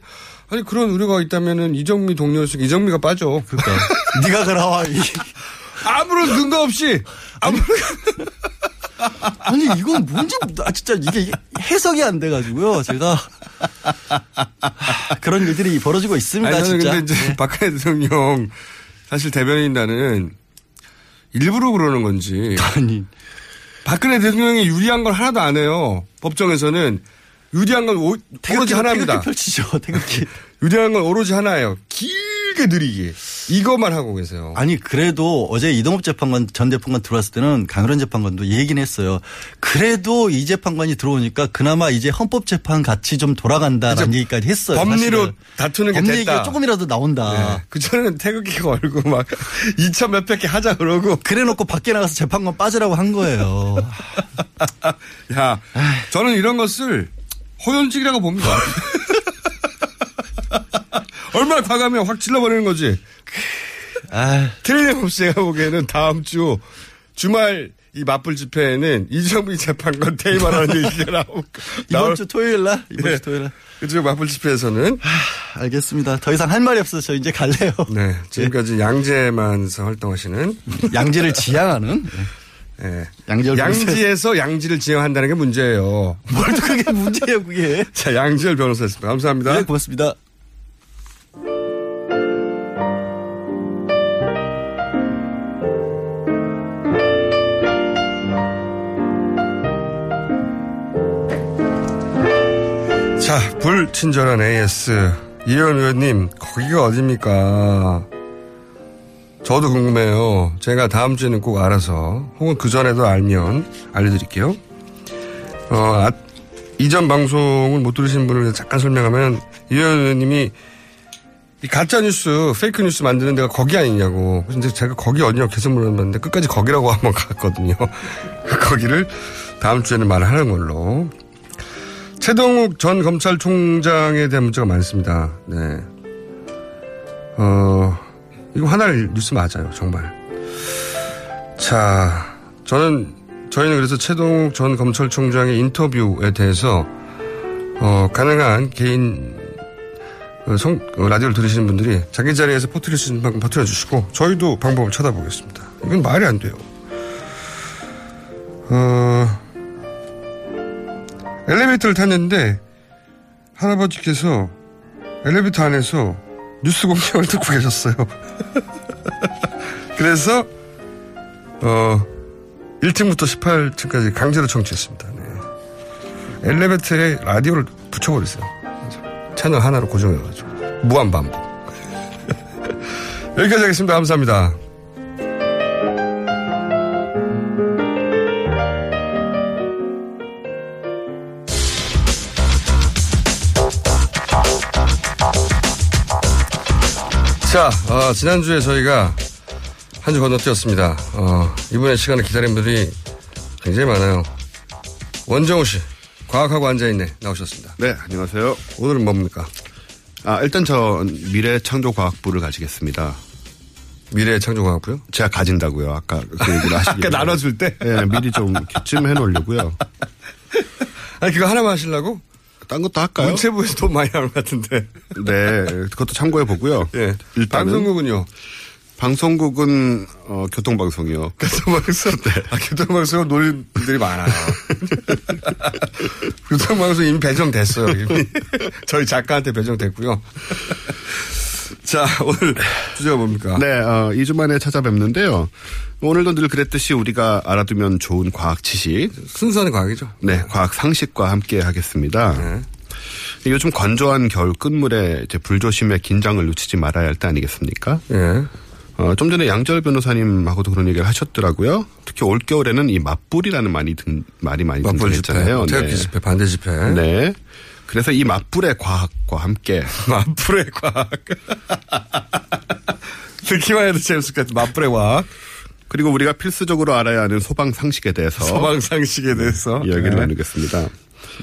아니 0.50 0.64
그런 0.64 0.90
우려가 0.90 1.22
있다면은 1.22 1.76
이정미 1.76 2.16
동료였으니까 2.16 2.66
이정미가 2.66 2.98
빠져. 3.00 3.42
그러니까 3.48 3.72
네가 4.24 4.46
그라와 4.46 4.84
이 4.84 4.96
아무런 5.84 6.28
근거 6.28 6.64
없이 6.64 7.02
아무런 7.40 7.66
아니 9.40 9.66
이건 9.80 10.06
뭔지 10.06 10.36
아 10.64 10.72
진짜 10.72 10.94
이게 10.94 11.32
해석이 11.60 12.04
안 12.04 12.20
돼가지고요. 12.20 12.84
제가 12.84 13.18
그런 15.22 15.42
일들이 15.48 15.80
벌어지고 15.80 16.16
있습니다. 16.16 16.56
아니, 16.56 16.66
진짜. 16.66 16.92
근데 16.92 17.14
이제 17.14 17.28
네. 17.28 17.36
박근혜 17.36 17.72
대통령 17.72 18.50
사실 19.10 19.32
대변인단은 19.32 20.32
일부러 21.34 21.72
그러는 21.72 22.04
건지. 22.04 22.56
아니. 22.76 23.06
박근혜 23.84 24.20
대통령이 24.20 24.68
유리한 24.68 25.04
걸 25.04 25.14
하나도 25.14 25.40
안 25.40 25.58
해요. 25.58 26.06
법정에서는 26.22 27.02
유리한 27.54 27.86
건 27.86 27.98
오, 27.98 28.10
오로지 28.10 28.24
태극기, 28.42 28.74
하나입니다. 28.74 29.14
태극기 29.14 29.26
펼치죠. 29.26 29.80
태극기. 29.80 30.26
유리한 30.62 30.94
건 30.94 31.02
오로지 31.02 31.34
하나예요. 31.34 31.78
길 31.90 32.10
게 32.56 32.68
느리기. 32.68 33.14
이것만 33.50 33.94
하고 33.94 34.14
계세요. 34.16 34.54
아니 34.56 34.78
그래도 34.78 35.48
어제 35.50 35.72
이동업 35.72 36.04
재판관 36.04 36.48
전 36.54 36.70
재판관 36.72 37.02
들어왔을 37.02 37.32
때는 37.32 37.68
강일원 37.68 38.00
재판관도 38.00 38.48
얘기는 38.48 38.82
했어요. 38.82 39.20
그래도 39.60 40.30
이 40.30 40.46
재판관이 40.46 40.96
들어오니까 40.96 41.48
그나마 41.48 41.90
이제 41.90 42.10
헌법 42.10 42.46
재판 42.46 42.82
같이 42.84 43.18
좀 43.18 43.36
돌아간다라는. 43.36 44.14
얘기까지 44.14 44.48
했어요. 44.48 44.78
법리로. 44.78 45.32
다투는 45.58 45.94
게 45.94 46.00
법리 46.00 46.08
됐다. 46.08 46.20
얘기가 46.20 46.44
조금이라도 46.44 46.88
나온다. 46.88 47.56
네. 47.58 47.64
그전에는 47.70 48.18
태극기가 48.18 48.70
얼고 48.70 49.10
막 49.10 49.26
2천 49.80 50.10
몇백 50.12 50.40
개 50.42 50.48
하자 50.48 50.78
그러고. 50.78 51.18
그래놓고 51.24 51.66
밖에 51.66 51.94
나가서 51.94 52.14
재판관 52.16 52.58
빠지라고 52.58 52.96
한 52.96 53.12
거예요. 53.12 53.78
야, 55.36 55.60
저는 56.12 56.34
이런 56.36 56.58
것을 56.58 57.10
호연직이라고 57.66 58.20
봅니다. 58.22 58.48
얼마나 61.34 61.62
과감해 61.62 62.00
확 62.00 62.20
찔러버리는 62.20 62.64
거지. 62.64 63.00
틀림없이 64.64 65.18
제가 65.18 65.42
보기에는 65.42 65.88
다음 65.88 66.24
주 66.24 66.58
주말 67.16 67.72
이 67.94 68.04
맞불 68.06 68.36
집회에는 68.38 69.08
이정미 69.10 69.58
재판관 69.58 70.16
퇴임하라는 70.16 70.86
얘기가 70.86 71.12
나올 71.12 71.44
이번 71.90 72.16
주 72.16 72.26
토요일 72.26 72.64
날 72.64 72.84
이번 72.90 73.12
네. 73.12 73.18
주 73.18 73.22
토요일 73.24 73.42
날. 73.44 73.52
그쪽 73.80 74.04
맞불 74.04 74.28
집회에서는 74.28 74.98
알겠습니다. 75.56 76.18
더 76.18 76.32
이상 76.34 76.50
할 76.50 76.62
말이 76.62 76.80
없어서 76.80 77.02
저 77.08 77.14
이제 77.16 77.32
갈래요. 77.32 77.74
네 77.90 78.16
지금까지 78.30 78.80
양재만에서 78.80 79.86
활동하시는 79.86 80.58
양지를 80.94 81.34
지향하는 81.34 82.06
네. 82.78 83.06
양지열 83.28 83.58
양지에서 83.58 84.38
양지를 84.38 84.80
지향한다는 84.80 85.28
게 85.30 85.34
문제예요. 85.36 86.18
뭘 86.32 86.46
또 86.56 86.62
그게 86.62 86.92
문제예요 86.92 87.44
그게. 87.44 87.84
자 87.94 88.16
양지열 88.16 88.56
변호사였습니다. 88.56 89.08
감사합니다. 89.08 89.54
네 89.54 89.64
고맙습니다. 89.64 90.14
자, 103.32 103.40
불친절한 103.60 104.42
AS. 104.42 104.92
이현 105.48 105.78
의원님, 105.78 106.32
거기가 106.38 106.84
어딥니까? 106.84 108.06
저도 109.42 109.72
궁금해요. 109.72 110.52
제가 110.60 110.90
다음 110.90 111.16
주에는 111.16 111.40
꼭 111.40 111.60
알아서, 111.60 112.30
혹은 112.42 112.58
그 112.58 112.68
전에도 112.68 113.06
알면 113.08 113.66
알려드릴게요. 113.94 114.50
어, 115.70 115.76
아, 115.76 116.12
이전 116.78 117.08
방송을 117.08 117.80
못 117.80 117.94
들으신 117.94 118.28
분을 118.28 118.54
잠깐 118.54 118.82
설명하면, 118.82 119.40
이현 119.72 120.00
의원님이 120.00 120.52
이 121.64 121.68
가짜뉴스, 121.68 122.52
페이크뉴스 122.60 123.04
만드는 123.04 123.36
데가 123.36 123.48
거기 123.48 123.78
아니냐고. 123.78 124.44
근데 124.50 124.68
제가 124.68 124.96
거기 124.96 125.22
어디냐고 125.22 125.50
계속 125.50 125.72
물어봤는데 125.72 126.20
끝까지 126.20 126.50
거기라고 126.50 126.92
한번 126.92 127.14
갔거든요. 127.14 127.76
거기를 128.60 129.08
다음 129.62 129.84
주에는 129.84 130.06
말하는 130.06 130.52
걸로. 130.52 131.08
최동욱 132.22 132.78
전 132.78 133.02
검찰총장에 133.02 134.28
대한 134.28 134.44
문제가 134.44 134.64
많습니다. 134.66 135.32
네. 135.48 135.58
어, 137.36 137.98
이거 138.54 138.68
하나의 138.68 139.10
뉴스 139.12 139.34
맞아요, 139.34 139.72
정말. 139.74 140.14
자, 141.58 142.38
저는, 142.64 143.16
저희는 143.50 143.76
그래서 143.76 143.98
최동욱 143.98 144.54
전 144.54 144.78
검찰총장의 144.78 145.58
인터뷰에 145.58 146.32
대해서, 146.32 146.86
어, 147.80 148.08
가능한 148.14 148.70
개인, 148.70 149.36
어, 150.46 150.56
성, 150.58 150.80
어, 150.98 151.10
라디오를 151.10 151.34
들으시는 151.34 151.66
분들이 151.66 152.02
자기 152.12 152.36
자리에서 152.36 152.68
퍼뜨릴 152.68 153.00
수 153.00 153.10
있는 153.10 153.24
만큼 153.24 153.40
퍼뜨려 153.40 153.66
주시고, 153.66 154.10
저희도 154.12 154.60
방법을 154.60 154.92
찾아보겠습니다. 154.92 155.64
이건 155.86 156.04
말이 156.04 156.24
안 156.24 156.38
돼요. 156.38 156.54
어, 158.70 159.41
엘리베이터를 161.52 161.94
탔는데 161.94 162.62
할아버지께서 163.56 164.50
엘리베이터 165.26 165.64
안에서 165.64 166.16
뉴스 166.64 166.88
공장을 166.88 167.26
듣고 167.28 167.52
계셨어요. 167.52 167.94
그래서 169.98 170.46
어 171.62 172.02
1층부터 172.82 173.40
18층까지 173.40 174.14
강제로 174.14 174.48
청취했습니다. 174.48 175.08
네. 175.10 176.50
엘리베이터에 176.50 177.18
라디오를 177.22 177.66
붙여버렸어요. 177.92 178.44
채널 179.36 179.60
하나로 179.60 179.88
고정해가지고 179.90 180.48
무한 180.84 181.12
반복. 181.12 181.36
여기까지 183.38 183.64
하겠습니다. 183.64 183.94
감사합니다. 183.94 184.54
어, 197.90 198.14
지난주에 198.14 198.60
저희가 198.60 199.16
한 200.02 200.14
주 200.14 200.20
건너뛰었습니다. 200.20 200.98
어, 201.14 201.56
이번에 201.72 201.96
시간을 201.96 202.24
기다린 202.24 202.56
분들이 202.56 202.90
굉장히 203.62 203.88
많아요. 203.88 204.24
원정우 205.28 205.64
씨, 205.64 205.80
과학하고 206.28 206.68
앉아있네, 206.68 207.06
나오셨습니다. 207.22 207.76
네, 207.78 207.96
안녕하세요. 208.06 208.58
오늘은 208.80 209.06
뭡니까? 209.06 209.46
아, 210.24 210.42
일단 210.42 210.66
저 210.66 211.04
미래창조과학부를 211.32 212.42
가지겠습니다. 212.42 213.14
미래창조과학부요? 214.14 215.02
제가 215.12 215.30
가진다고요. 215.30 215.94
아까 215.94 216.20
그 216.40 216.54
얘기를 216.56 216.78
하시길래. 216.80 217.08
아까 217.08 217.18
나눠줄 217.20 217.58
때? 217.58 217.78
네, 217.80 218.06
미리 218.06 218.32
좀 218.32 218.54
기쯤 218.66 219.08
해놓으려고요. 219.08 219.76
아니, 221.22 221.34
그거 221.34 221.46
하나만 221.48 221.74
하시려고? 221.74 222.20
딴 222.72 222.82
것도 222.82 223.02
할까요? 223.02 223.28
문체부에서 223.28 223.76
돈 223.76 223.92
많이 223.92 224.10
나올 224.12 224.30
것 224.32 224.36
같은데. 224.36 224.88
네, 225.26 225.66
그것도 225.92 226.14
참고해 226.14 226.46
보고요. 226.46 226.88
예. 226.96 227.18
일단은 227.36 227.66
방송국은요? 227.74 228.26
방송국은 228.98 230.08
어, 230.28 230.46
교통방송이요. 230.54 231.34
교통방송? 231.38 232.12
네. 232.14 232.32
아, 232.50 232.58
교통방송은 232.58 233.28
노인들이 233.28 233.98
많아요. 233.98 234.32
교통방송 236.48 237.06
이미 237.08 237.20
배정됐어요. 237.20 237.90
이미. 237.90 238.24
저희 238.88 239.06
작가한테 239.06 239.52
배정됐고요. 239.52 240.22
자, 241.84 242.06
오늘 242.24 242.56
주제가 242.98 243.16
뭡니까? 243.16 243.58
네, 243.60 243.66
어, 243.80 244.12
2주 244.14 244.36
만에 244.36 244.60
찾아뵙는데요. 244.60 245.50
오늘도 246.02 246.36
늘 246.36 246.48
그랬듯이 246.48 246.94
우리가 246.94 247.42
알아두면 247.46 248.00
좋은 248.00 248.32
과학 248.32 248.64
지식. 248.64 249.10
순수한 249.28 249.72
과학이죠. 249.72 250.10
네, 250.22 250.44
과학 250.50 250.74
상식과 250.74 251.30
함께 251.30 251.60
하겠습니다. 251.62 252.34
네. 252.38 252.62
요즘 253.52 253.72
건조한 253.72 254.28
겨울 254.28 254.54
끝물에 254.54 255.22
이제 255.26 255.38
불조심에 255.38 256.00
긴장을 256.00 256.44
놓치지 256.46 256.78
말아야 256.78 257.08
할 257.08 257.16
때 257.16 257.28
아니겠습니까? 257.28 258.00
네. 258.08 258.44
어, 258.98 259.16
좀 259.16 259.32
전에 259.32 259.48
양절 259.48 259.82
변호사님하고도 259.82 260.72
그런 260.72 260.88
얘기를 260.88 261.08
하셨더라고요. 261.08 261.86
특히 262.06 262.24
올겨울에는 262.26 262.90
이 262.90 263.00
맞불이라는 263.00 263.72
말이 263.72 263.96
등, 263.96 264.24
말이 264.42 264.64
많이 264.64 264.84
등장했잖아요. 264.84 265.66
태극기 265.66 265.98
집회, 265.98 266.20
반대 266.20 266.46
집회. 266.46 266.72
네. 266.94 267.34
그래서 267.92 268.12
이 268.14 268.24
맞불의 268.24 268.78
과학과 268.80 269.36
함께 269.36 269.84
맞불의 270.08 270.72
과학. 270.72 271.10
듣기만 273.46 273.90
해도 273.90 274.00
재밌을 274.00 274.34
것 274.34 274.48
같아. 274.48 274.62
맞불의 274.62 274.90
과학. 274.90 275.26
그리고 275.90 276.10
우리가 276.12 276.32
필수적으로 276.32 276.96
알아야 276.96 277.24
하는 277.24 277.42
소방 277.42 277.74
상식에 277.74 278.14
대해서 278.14 278.46
소방 278.46 278.80
상식에 278.80 279.36
대해서 279.36 279.80
이야기를 279.80 280.12
네. 280.12 280.16
나누겠습니다. 280.22 280.88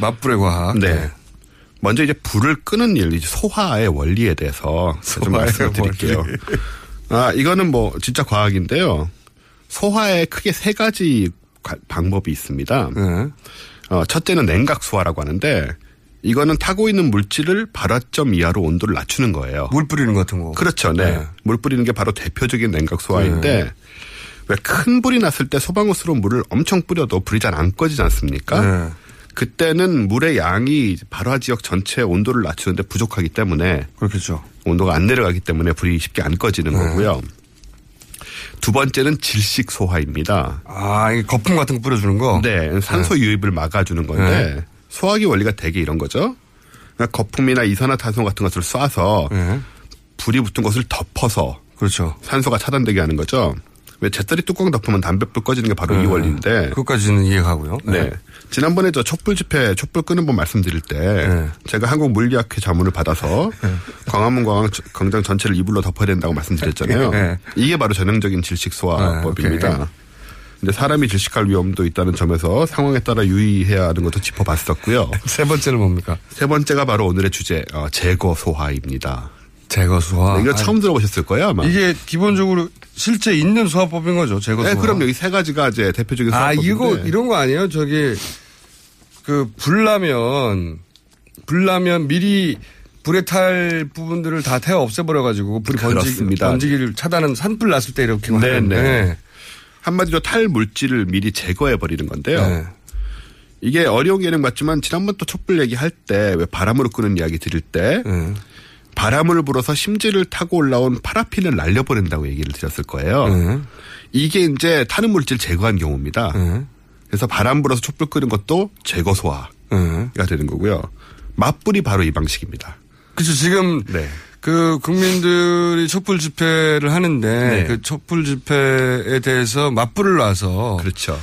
맞불의 0.01 0.39
과학. 0.39 0.79
네. 0.79 1.11
먼저 1.83 2.03
이제 2.03 2.15
불을 2.15 2.65
끄는 2.65 2.97
일, 2.97 3.13
이제 3.13 3.27
소화의 3.29 3.89
원리에 3.89 4.33
대해서 4.33 4.99
좀 5.03 5.35
말씀을 5.35 5.75
드릴게요. 5.75 6.25
아, 7.11 7.31
이거는 7.35 7.71
뭐 7.71 7.93
진짜 8.01 8.23
과학인데요. 8.23 9.11
소화에 9.69 10.25
크게 10.25 10.53
세 10.53 10.73
가지 10.73 11.29
가, 11.63 11.77
방법이 11.89 12.33
있습니다. 12.33 12.91
네. 12.97 13.27
어, 13.91 14.07
첫째는 14.07 14.47
냉각 14.47 14.83
소화라고 14.83 15.21
하는데 15.21 15.77
이거는 16.29 16.59
타고 16.59 16.89
있는 16.89 17.11
물질을 17.11 17.67
발화점 17.73 18.35
이하로 18.35 18.61
온도를 18.61 18.95
낮추는 18.95 19.33
거예요. 19.33 19.69
물 19.73 19.89
뿌리는 19.89 20.13
것 20.13 20.21
같은 20.21 20.43
거. 20.43 20.53
그렇죠. 20.53 20.93
네. 20.93 21.13
네. 21.17 21.27
물 21.43 21.57
뿌리는 21.57 21.83
게 21.85 21.93
바로 21.93 22.13
대표적인 22.13 22.71
냉각 22.71 23.01
소화인데 23.01 23.65
네. 23.65 23.71
왜큰 24.49 25.01
불이 25.03 25.19
났을 25.21 25.49
때 25.49 25.59
소방호스로 25.59 26.15
물을 26.15 26.43
엄청 26.51 26.83
뿌려도 26.83 27.21
불이 27.21 27.41
잘 27.41 27.55
안 27.55 27.73
꺼지지 27.75 28.03
않습니까? 28.03 28.61
네. 28.61 28.91
그때는 29.35 30.09
물의 30.09 30.37
양이 30.37 30.97
발화 31.11 31.39
지역 31.39 31.63
전체 31.63 32.03
온도를 32.03 32.43
낮추는데 32.43 32.83
부족하기 32.85 33.29
때문에 33.31 33.87
그렇겠죠. 33.97 34.43
온도가 34.67 34.95
안 34.95 35.07
내려가기 35.07 35.41
때문에 35.41 35.73
불이 35.73 35.99
쉽게 35.99 36.23
안 36.23 36.37
꺼지는 36.37 36.73
네. 36.73 36.79
거고요. 36.79 37.23
두 38.61 38.73
번째는 38.73 39.19
질식 39.21 39.71
소화입니다. 39.71 40.63
아, 40.67 41.13
이 41.13 41.23
거품 41.23 41.57
같은 41.57 41.77
거 41.77 41.83
뿌려주는 41.83 42.19
거? 42.19 42.41
네, 42.43 42.81
산소 42.81 43.17
유입을 43.19 43.51
막아주는 43.53 44.07
건데 44.07 44.55
네. 44.57 44.65
소화기 44.99 45.25
원리가 45.27 45.53
되게 45.53 45.81
이런 45.81 45.97
거죠. 45.97 46.35
그러니까 46.97 47.17
거품이나 47.17 47.63
이산화탄소 47.63 48.25
같은 48.25 48.45
것을 48.45 48.63
쏴서 48.63 49.31
네. 49.31 49.61
불이 50.17 50.41
붙은 50.41 50.65
것을 50.65 50.83
덮어서 50.89 51.61
그렇죠. 51.77 52.17
산소가 52.23 52.59
차단되게 52.59 52.99
하는 52.99 53.15
거죠. 53.15 53.55
왜 54.01 54.11
잿더리 54.11 54.43
뚜껑 54.43 54.71
덮으면 54.71 55.01
담배불 55.01 55.43
꺼지는 55.45 55.69
게 55.69 55.75
바로 55.75 55.97
네. 55.97 56.03
이 56.03 56.07
원리인데. 56.07 56.71
그것까지는 56.71 57.25
이해가고요. 57.25 57.79
네. 57.85 58.11
지난번에 58.51 58.91
저 58.91 59.03
촛불 59.05 59.37
집회 59.37 59.75
촛불 59.77 60.03
끄는 60.03 60.27
법 60.27 60.35
말씀드릴 60.35 60.81
때 60.81 61.49
제가 61.67 61.89
한국 61.89 62.13
물리학회 62.13 62.61
자문을 62.61 62.91
받아서 62.91 63.51
광화문 64.07 64.45
광장, 64.45 64.71
광장 64.93 65.23
전체를 65.23 65.57
이불로 65.57 65.81
덮어야 65.81 66.07
된다고 66.07 66.35
말씀드렸잖아요. 66.35 67.11
네. 67.11 67.39
이게 67.55 67.77
바로 67.77 67.95
전형적인 67.95 68.43
질식 68.43 68.73
소화법입니다. 68.73 69.89
근데 70.61 70.73
사람이 70.73 71.07
질식할 71.09 71.47
위험도 71.49 71.87
있다는 71.87 72.15
점에서 72.17 72.67
상황에 72.67 72.99
따라 73.01 73.25
유의해야 73.25 73.89
하는 73.89 74.03
것도 74.03 74.21
짚어봤었고요. 74.21 75.11
세 75.27 75.45
번째는 75.45 75.79
뭡니까? 75.79 76.19
세 76.31 76.47
번째가 76.47 76.85
바로 76.85 77.07
오늘의 77.07 77.31
주제 77.31 77.65
어, 77.73 77.87
제거 77.93 78.35
소화입니다. 78.35 79.31
제거 79.69 80.01
소화. 80.01 80.41
이거 80.41 80.55
처음 80.55 80.81
들어보셨을 80.81 81.25
거예요 81.25 81.49
아마. 81.49 81.65
이게 81.65 81.95
기본적으로 82.07 82.69
실제 82.95 83.35
있는 83.35 83.69
소화법인 83.69 84.17
거죠. 84.17 84.41
제거 84.41 84.63
소화. 84.63 84.75
네, 84.75 84.81
그럼 84.81 85.01
여기 85.03 85.13
세 85.13 85.31
가지가 85.31 85.69
이제 85.69 85.93
대표적인 85.93 86.33
아, 86.33 86.39
소화법인데. 86.55 86.69
이거 86.69 86.97
이런 87.07 87.29
거 87.29 87.37
아니에요? 87.37 87.69
저기 87.69 88.15
그 89.23 89.51
불나면 89.59 90.79
불나면 91.47 92.09
미리 92.09 92.59
불에 93.03 93.23
탈 93.23 93.89
부분들을 93.95 94.43
다 94.43 94.59
태워 94.59 94.83
없애버려 94.83 95.23
가지고 95.23 95.63
불이 95.63 95.79
번지. 95.79 96.35
번지기를 96.37 96.95
차단하는 96.95 97.35
산불 97.35 97.71
났을 97.71 97.95
때 97.95 98.03
이렇게 98.05 98.33
네, 98.33 98.39
하는. 98.39 98.69
네. 98.69 99.17
한마디로 99.89 100.21
탈 100.21 100.49
물질을 100.49 101.07
미리 101.07 101.33
제거해 101.33 101.77
버리는 101.77 102.07
건데요. 102.07 102.41
네. 102.47 102.65
이게 103.61 103.85
어려운 103.85 104.23
예능 104.23 104.41
맞지만 104.41 104.83
지난번 104.83 105.17
또 105.17 105.25
촛불 105.25 105.61
얘기할 105.61 105.91
때 105.91 106.35
왜 106.39 106.47
바람으로 106.47 106.91
끄는 106.91 107.17
이야기 107.19 107.39
드릴 107.39 107.61
때 107.61 108.03
네. 108.07 108.35
바람을 108.95 109.43
불어서 109.43 109.75
심지를 109.75 110.25
타고 110.25 110.59
올라온 110.59 111.01
파라핀을 111.03 111.57
날려버린다고 111.57 112.29
얘기를 112.29 112.53
드렸을 112.53 112.85
거예요. 112.85 113.29
네. 113.29 113.61
이게 114.13 114.41
이제 114.41 114.85
타는 114.89 115.11
물질 115.11 115.39
제거한 115.39 115.79
경우입니다. 115.79 116.33
네. 116.35 116.65
그래서 117.09 117.27
바람 117.27 117.63
불어서 117.63 117.81
촛불 117.81 118.09
끄는 118.09 118.29
것도 118.29 118.71
제거 118.85 119.15
소화가 119.15 119.51
네. 119.71 120.27
되는 120.29 120.47
거고요. 120.47 120.83
맞불이 121.37 121.83
바로 121.83 122.03
이 122.03 122.11
방식입니다. 122.11 122.77
그렇죠. 123.15 123.33
지금 123.35 123.83
네. 123.85 124.09
그 124.41 124.79
국민들이 124.83 125.89
촛불 125.89 126.19
집회를 126.19 126.93
하는데 126.93 127.51
네. 127.51 127.65
그 127.65 127.83
촛불 127.83 128.25
집회에 128.25 129.19
대해서 129.21 129.71
맞불을 129.71 130.17
놔서 130.17 130.79
그렇죠. 130.81 131.19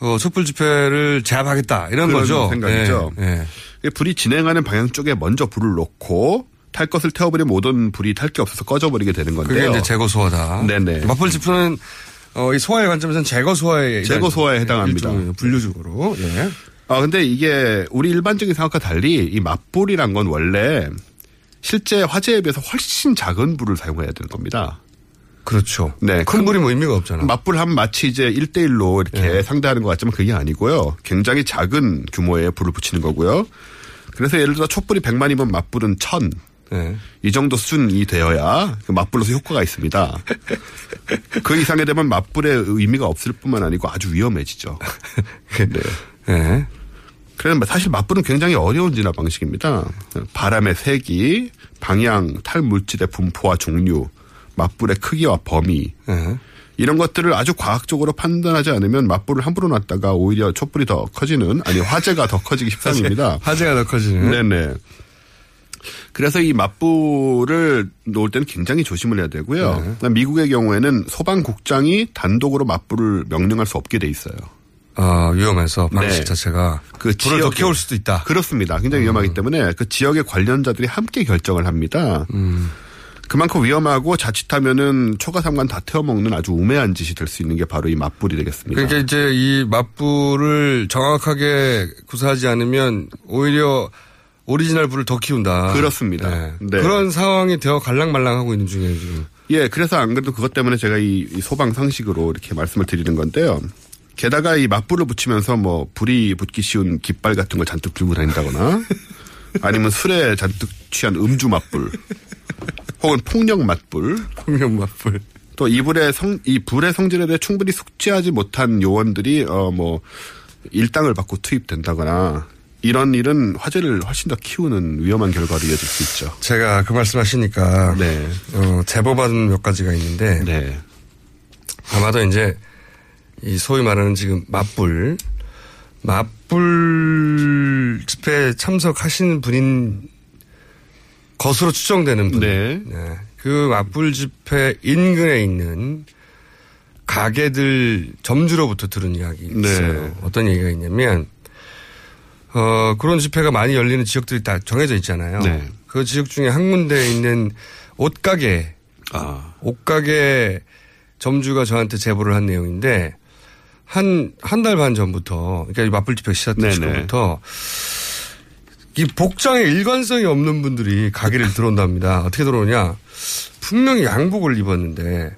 어, 0.00 0.16
촛불 0.18 0.44
집회를 0.44 1.22
제압하겠다 1.22 1.88
이런 1.90 2.08
그런 2.08 2.22
거죠. 2.22 2.48
생각이죠. 2.50 3.12
네. 3.16 3.46
네. 3.82 3.90
불이 3.90 4.14
진행하는 4.14 4.64
방향 4.64 4.88
쪽에 4.88 5.14
먼저 5.14 5.46
불을 5.46 5.74
놓고 5.74 6.46
탈 6.72 6.86
것을 6.86 7.10
태워버리면 7.10 7.48
모든 7.48 7.92
불이 7.92 8.14
탈 8.14 8.30
게 8.30 8.42
없어서 8.42 8.64
꺼져버리게 8.64 9.12
되는 9.12 9.34
그게 9.36 9.46
건데요. 9.48 9.70
이제 9.70 9.82
제거 9.82 10.08
소화다. 10.08 10.64
네네. 10.66 11.04
맞불 11.06 11.30
집회는 11.30 11.76
어, 12.34 12.52
이 12.52 12.58
소화의 12.58 12.88
관점에서는 12.88 13.24
제거 13.24 13.54
소화에 13.54 14.02
제거 14.02 14.28
소화에 14.30 14.60
해당합니다. 14.60 15.08
일종의 15.10 15.32
분류적으로. 15.34 16.16
예. 16.18 16.48
아 16.88 17.00
근데 17.00 17.22
이게 17.24 17.86
우리 17.90 18.10
일반적인 18.10 18.54
생각과 18.54 18.78
달리 18.78 19.14
이 19.24 19.40
맞불이란 19.40 20.12
건 20.14 20.26
원래 20.26 20.88
실제 21.64 22.02
화재에 22.02 22.42
비해서 22.42 22.60
훨씬 22.60 23.16
작은 23.16 23.56
불을 23.56 23.78
사용해야 23.78 24.12
되는 24.12 24.28
겁니다. 24.28 24.82
그렇죠. 25.44 25.94
네. 26.00 26.22
큰 26.24 26.44
불이 26.44 26.58
뭐 26.58 26.68
의미가 26.68 26.94
없잖아. 26.94 27.24
맞불 27.24 27.56
하면 27.58 27.74
마치 27.74 28.06
이제 28.06 28.30
1대1로 28.30 29.00
이렇게 29.00 29.36
네. 29.36 29.42
상대하는 29.42 29.82
것 29.82 29.88
같지만 29.88 30.12
그게 30.12 30.34
아니고요. 30.34 30.98
굉장히 31.04 31.42
작은 31.42 32.04
규모의 32.12 32.50
불을 32.50 32.70
붙이는 32.70 33.00
거고요. 33.00 33.46
그래서 34.14 34.38
예를 34.38 34.54
들어 34.54 34.66
촛불이 34.66 35.00
100만이면 35.00 35.50
맞불은 35.50 35.96
1000. 35.98 36.30
네. 36.70 36.96
이 37.22 37.32
정도 37.32 37.56
수준이 37.56 38.04
되어야 38.04 38.76
그 38.84 38.92
맞불로서 38.92 39.32
효과가 39.32 39.62
있습니다. 39.62 40.18
그 41.42 41.56
이상이 41.56 41.86
되면 41.86 42.10
맞불의 42.10 42.64
의미가 42.66 43.06
없을 43.06 43.32
뿐만 43.32 43.62
아니고 43.62 43.88
아주 43.88 44.12
위험해지죠. 44.12 44.78
네. 45.56 45.80
네. 46.26 46.66
그래서 47.44 47.60
사실 47.66 47.90
맞불은 47.90 48.22
굉장히 48.22 48.54
어려운 48.54 48.94
진화 48.94 49.12
방식입니다. 49.12 49.86
바람의 50.32 50.76
세기, 50.76 51.50
방향, 51.78 52.40
탈물질의 52.42 53.08
분포와 53.08 53.56
종류, 53.56 54.08
맞불의 54.54 54.96
크기와 54.96 55.38
범위, 55.44 55.92
네. 56.06 56.38
이런 56.78 56.96
것들을 56.96 57.34
아주 57.34 57.52
과학적으로 57.52 58.14
판단하지 58.14 58.70
않으면 58.70 59.06
맞불을 59.06 59.44
함부로 59.44 59.68
놨다가 59.68 60.14
오히려 60.14 60.52
촛불이 60.52 60.86
더 60.86 61.04
커지는 61.04 61.60
아니 61.66 61.80
화재가 61.80 62.28
더 62.28 62.38
커지기 62.38 62.70
십상입니다. 62.80 63.40
화재가 63.42 63.74
더 63.74 63.84
커지는. 63.84 64.30
네네. 64.30 64.74
그래서 66.14 66.40
이 66.40 66.54
맞불을 66.54 67.90
놓을 68.06 68.30
때는 68.30 68.46
굉장히 68.46 68.84
조심을 68.84 69.18
해야 69.18 69.26
되고요. 69.26 69.96
네. 70.00 70.08
미국의 70.08 70.48
경우에는 70.48 71.04
소방국장이 71.08 72.08
단독으로 72.14 72.64
맞불을 72.64 73.26
명령할 73.28 73.66
수 73.66 73.76
없게 73.76 73.98
돼 73.98 74.08
있어요. 74.08 74.34
아, 74.96 75.30
위험해서 75.34 75.88
방식 75.88 76.18
네. 76.18 76.24
자체가 76.24 76.80
그 76.98 77.12
불을 77.18 77.40
더 77.40 77.50
키울 77.50 77.74
수도 77.74 77.94
있다. 77.94 78.22
그렇습니다. 78.24 78.78
굉장히 78.78 79.02
음. 79.02 79.04
위험하기 79.04 79.34
때문에 79.34 79.72
그 79.72 79.88
지역의 79.88 80.24
관련자들이 80.24 80.86
함께 80.86 81.24
결정을 81.24 81.66
합니다. 81.66 82.26
음. 82.32 82.70
그만큼 83.26 83.64
위험하고 83.64 84.16
자칫하면은 84.16 85.16
초가 85.18 85.40
삼간 85.40 85.66
다 85.66 85.80
태워먹는 85.80 86.32
아주 86.34 86.52
우매한 86.52 86.94
짓이 86.94 87.14
될 87.14 87.26
수 87.26 87.42
있는 87.42 87.56
게 87.56 87.64
바로 87.64 87.88
이 87.88 87.96
맞불이 87.96 88.36
되겠습니다. 88.36 88.74
그러니까 88.80 88.98
이제 88.98 89.30
이 89.32 89.64
맞불을 89.68 90.88
정확하게 90.88 91.88
구사하지 92.06 92.46
않으면 92.48 93.08
오히려 93.26 93.90
오리지널 94.46 94.88
불을 94.88 95.06
더 95.06 95.18
키운다. 95.18 95.72
그렇습니다. 95.72 96.28
네. 96.28 96.52
네. 96.60 96.82
그런 96.82 97.10
상황이 97.10 97.58
되어 97.58 97.78
갈랑말랑하고 97.78 98.52
있는 98.52 98.66
중이에요 98.66 98.98
지금. 98.98 99.26
예, 99.50 99.68
그래서 99.68 99.96
안 99.96 100.14
그래도 100.14 100.32
그것 100.32 100.52
때문에 100.52 100.76
제가 100.76 100.98
이, 100.98 101.26
이 101.32 101.40
소방 101.40 101.72
상식으로 101.72 102.30
이렇게 102.30 102.54
말씀을 102.54 102.84
드리는 102.86 103.14
건데요. 103.14 103.60
게다가 104.16 104.56
이 104.56 104.66
맞불을 104.68 105.06
붙이면서 105.06 105.56
뭐 105.56 105.88
불이 105.94 106.34
붙기 106.36 106.62
쉬운 106.62 106.98
깃발 107.00 107.34
같은 107.34 107.58
걸 107.58 107.66
잔뜩 107.66 107.94
들고 107.94 108.14
다닌다거나 108.14 108.82
아니면 109.62 109.90
술에 109.90 110.36
잔뜩 110.36 110.68
취한 110.90 111.14
음주 111.16 111.48
맞불 111.48 111.90
혹은 113.02 113.18
폭력 113.24 113.62
맞불 113.64 114.16
폭력 114.36 114.72
맞불 114.72 115.20
또 115.56 115.68
이 115.68 115.82
불의 115.82 116.12
성, 116.12 116.38
이 116.44 116.58
불의 116.58 116.92
성질에 116.92 117.26
대해 117.26 117.38
충분히 117.38 117.70
숙지하지 117.70 118.32
못한 118.32 118.82
요원들이, 118.82 119.44
어, 119.48 119.70
뭐, 119.70 120.00
일당을 120.72 121.14
받고 121.14 121.36
투입된다거나, 121.38 122.46
이런 122.82 123.14
일은 123.14 123.54
화재를 123.56 124.00
훨씬 124.04 124.28
더 124.28 124.34
키우는 124.34 125.04
위험한 125.04 125.30
결과로 125.30 125.60
이어질 125.60 125.76
수 125.76 126.02
있죠. 126.02 126.36
제가 126.40 126.82
그 126.82 126.92
말씀 126.92 127.20
하시니까, 127.20 127.94
네. 127.96 128.28
어, 128.54 128.82
제보받은 128.84 129.50
몇 129.50 129.62
가지가 129.62 129.92
있는데, 129.92 130.42
네. 130.44 130.76
아마도 131.92 132.20
이제, 132.24 132.56
이 133.42 133.58
소위 133.58 133.82
말하는 133.82 134.14
지금 134.14 134.44
맞불, 134.48 135.16
맞불 136.02 138.02
집회에 138.06 138.54
참석하시는 138.54 139.40
분인 139.40 140.08
것으로 141.38 141.72
추정되는 141.72 142.30
분. 142.30 142.40
네. 142.40 142.82
그 143.36 143.68
맞불 143.68 144.12
집회 144.12 144.74
인근에 144.82 145.42
있는 145.42 146.06
가게들 147.06 148.12
점주로부터 148.22 148.86
들은 148.86 149.14
이야기 149.14 149.46
있어요. 149.46 150.04
네. 150.04 150.12
어떤 150.22 150.48
얘기가 150.48 150.70
있냐면, 150.70 151.26
어, 152.54 152.94
그런 152.98 153.18
집회가 153.18 153.50
많이 153.50 153.74
열리는 153.74 154.04
지역들이 154.04 154.42
다 154.42 154.58
정해져 154.58 154.94
있잖아요. 154.94 155.40
네. 155.40 155.68
그 155.86 156.04
지역 156.04 156.30
중에 156.30 156.48
한 156.48 156.70
군데에 156.70 157.10
있는 157.10 157.50
옷가게, 157.98 158.74
아. 159.12 159.54
옷가게 159.60 160.60
점주가 161.18 161.64
저한테 161.64 161.98
제보를 161.98 162.34
한 162.34 162.46
내용인데, 162.46 163.16
한, 163.84 164.32
한 164.42 164.62
달 164.62 164.76
반 164.76 164.94
전부터, 164.94 165.66
그러니까 165.68 165.82
이 165.84 165.90
맞불 165.90 166.16
집회. 166.16 166.32
시간부터, 166.34 167.40
이 168.96 169.04
복장에 169.06 169.60
일관성이 169.60 170.24
없는 170.24 170.62
분들이 170.62 171.10
가게를 171.12 171.52
들어온답니다. 171.52 172.22
어떻게 172.22 172.44
들어오냐. 172.44 172.96
분명히 173.60 174.04
양복을 174.04 174.56
입었는데, 174.58 175.36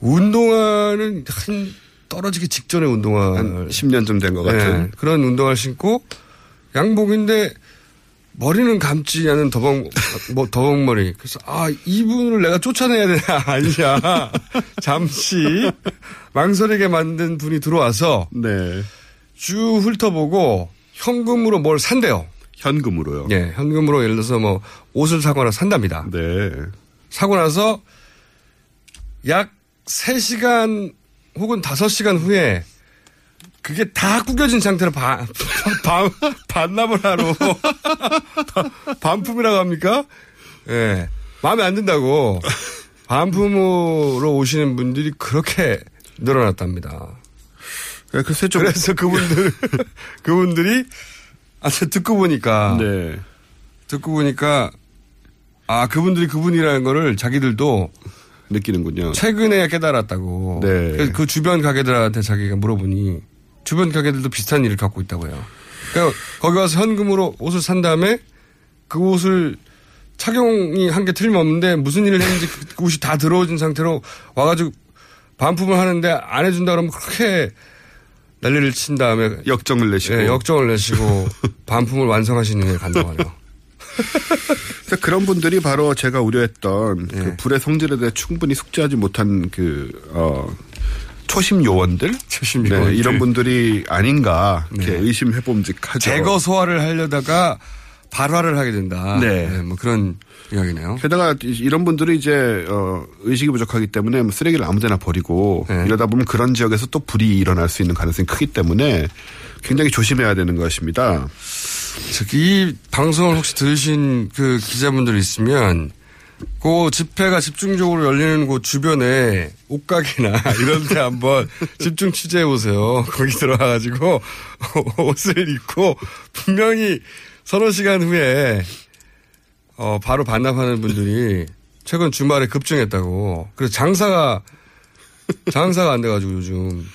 운동화는 0.00 1.24
한 1.28 1.74
떨어지기 2.08 2.48
직전에 2.48 2.86
운동화. 2.86 3.36
한 3.36 3.68
10년쯤 3.68 4.20
된 4.20 4.34
것 4.34 4.42
같은. 4.42 4.82
네, 4.84 4.90
그런 4.96 5.22
운동화를 5.22 5.56
신고, 5.56 6.04
양복인데, 6.74 7.52
머리는 8.40 8.78
감지 8.78 9.28
않은 9.28 9.50
더벅, 9.50 9.90
뭐, 10.34 10.46
더벅머리. 10.50 11.12
그래서, 11.18 11.38
아, 11.44 11.70
이분을 11.84 12.40
내가 12.40 12.56
쫓아내야 12.58 13.06
되냐, 13.06 13.22
아니냐. 13.44 14.32
잠시 14.80 15.70
망설이게 16.32 16.88
만든 16.88 17.36
분이 17.36 17.60
들어와서, 17.60 18.28
네. 18.32 18.82
쭉 19.36 19.80
훑어보고, 19.82 20.70
현금으로 20.94 21.58
뭘 21.58 21.78
산대요. 21.78 22.26
현금으로요? 22.56 23.28
예, 23.30 23.52
현금으로 23.54 24.02
예를 24.02 24.16
들어서 24.16 24.38
뭐, 24.38 24.62
옷을 24.94 25.20
사거나 25.20 25.50
산답니다. 25.50 26.06
네. 26.10 26.50
사고 27.10 27.36
나서, 27.36 27.82
약 29.28 29.50
3시간 29.84 30.94
혹은 31.38 31.60
5시간 31.60 32.18
후에, 32.18 32.64
그게 33.62 33.84
다 33.92 34.22
구겨진 34.22 34.60
상태로 34.60 34.90
반, 34.90 35.26
반, 35.84 36.10
반납을 36.48 37.04
하러 37.04 37.34
반품이라고 39.00 39.56
합니까? 39.56 40.04
예. 40.68 41.08
마음에 41.42 41.62
안 41.62 41.74
든다고 41.74 42.40
반품으로 43.06 44.36
오시는 44.36 44.76
분들이 44.76 45.10
그렇게 45.18 45.80
늘어났답니다. 46.18 47.08
네, 48.12 48.22
글쎄 48.22 48.48
좀. 48.48 48.62
그래서 48.62 48.92
그분들, 48.94 49.52
그분들이, 50.22 50.84
아, 51.60 51.70
저 51.70 51.86
듣고 51.86 52.16
보니까. 52.16 52.76
네. 52.78 53.18
듣고 53.86 54.12
보니까, 54.12 54.70
아, 55.66 55.86
그분들이 55.86 56.26
그분이라는 56.26 56.82
거를 56.82 57.16
자기들도 57.16 57.90
느끼는군요. 58.50 59.12
최근에 59.12 59.68
깨달았다고. 59.68 60.60
네. 60.62 61.10
그 61.12 61.26
주변 61.26 61.62
가게들한테 61.62 62.22
자기가 62.22 62.56
물어보니 62.56 63.20
주변 63.64 63.92
가게들도 63.92 64.28
비슷한 64.30 64.64
일을 64.64 64.76
겪고 64.76 65.00
있다고요. 65.02 65.44
그러니까 65.92 66.16
거기 66.40 66.56
가서 66.56 66.80
현금으로 66.80 67.34
옷을 67.38 67.60
산 67.62 67.80
다음에 67.82 68.18
그 68.88 68.98
옷을 68.98 69.56
착용이 70.16 70.88
한 70.90 71.04
게 71.04 71.12
틀림없는데 71.12 71.76
무슨 71.76 72.06
일을 72.06 72.20
했는지 72.20 72.46
그 72.76 72.84
옷이 72.84 72.98
다 73.00 73.16
들어오진 73.16 73.56
상태로 73.58 74.02
와가지고 74.34 74.70
반품을 75.38 75.78
하는데 75.78 76.10
안 76.10 76.44
해준다 76.44 76.72
그러면 76.72 76.90
그렇게 76.90 77.50
난리를 78.40 78.72
친 78.72 78.96
다음에 78.96 79.38
역정을 79.46 79.90
내시고. 79.90 80.20
예, 80.20 80.26
역정을 80.26 80.68
내시고 80.68 81.28
반품을 81.66 82.06
완성하시는 82.06 82.66
게 82.66 82.76
간다고 82.78 83.08
하네요. 83.10 83.32
그래서 84.84 84.96
그런 85.00 85.24
분들이 85.26 85.60
바로 85.60 85.94
제가 85.94 86.20
우려했던 86.20 87.08
예. 87.14 87.18
그 87.18 87.36
불의 87.36 87.60
성질에 87.60 87.96
대해 87.98 88.10
충분히 88.12 88.54
숙지하지 88.54 88.96
못한 88.96 89.48
그, 89.50 89.90
어, 90.10 90.54
초심 91.30 91.64
요원들? 91.64 92.12
초심 92.28 92.64
네, 92.64 92.70
요원들. 92.70 92.96
이런 92.96 93.18
분들이 93.20 93.84
아닌가, 93.88 94.66
이렇게 94.74 94.92
네. 94.92 94.98
의심해 94.98 95.40
봄직하죠. 95.40 95.98
제거 96.00 96.38
소화를 96.40 96.80
하려다가 96.80 97.58
발화를 98.10 98.58
하게 98.58 98.72
된다. 98.72 99.18
네. 99.20 99.46
뭐 99.62 99.76
그런 99.78 100.16
이야기네요. 100.52 100.96
게다가 101.00 101.36
이- 101.44 101.46
이런 101.60 101.84
분들이 101.84 102.16
이제 102.16 102.64
어 102.68 103.04
의식이 103.22 103.52
부족하기 103.52 103.86
때문에 103.88 104.22
뭐 104.22 104.32
쓰레기를 104.32 104.64
아무데나 104.66 104.96
버리고 104.96 105.64
네. 105.68 105.84
이러다 105.86 106.06
보면 106.06 106.24
그런 106.24 106.52
지역에서 106.52 106.86
또 106.86 106.98
불이 106.98 107.38
일어날 107.38 107.68
수 107.68 107.82
있는 107.82 107.94
가능성이 107.94 108.26
크기 108.26 108.46
때문에 108.46 109.06
굉장히 109.62 109.92
조심해야 109.92 110.34
되는 110.34 110.56
것입니다. 110.56 111.28
이 112.34 112.74
방송을 112.90 113.36
혹시 113.36 113.54
들으신 113.54 114.28
그 114.34 114.58
기자분들 114.60 115.16
있으면 115.16 115.92
그 116.60 116.90
집회가 116.92 117.40
집중적으로 117.40 118.04
열리는 118.04 118.46
곳 118.46 118.62
주변에 118.62 119.52
옷가게나 119.68 120.42
이런 120.60 120.86
데 120.86 120.98
한번 120.98 121.48
집중 121.78 122.12
취재해 122.12 122.44
보세요. 122.44 123.04
거기 123.10 123.32
들어가가지고 123.32 124.20
옷을 124.98 125.48
입고 125.48 125.96
분명히 126.32 127.00
서너 127.44 127.70
시간 127.70 128.02
후에 128.02 128.62
어 129.76 129.98
바로 130.02 130.24
반납하는 130.24 130.80
분들이 130.80 131.46
최근 131.84 132.10
주말에 132.10 132.46
급증했다고. 132.46 133.48
그래서 133.54 133.72
장사가 133.72 134.42
장사가 135.50 135.92
안 135.92 136.00
돼가지고 136.02 136.32
요즘 136.32 136.86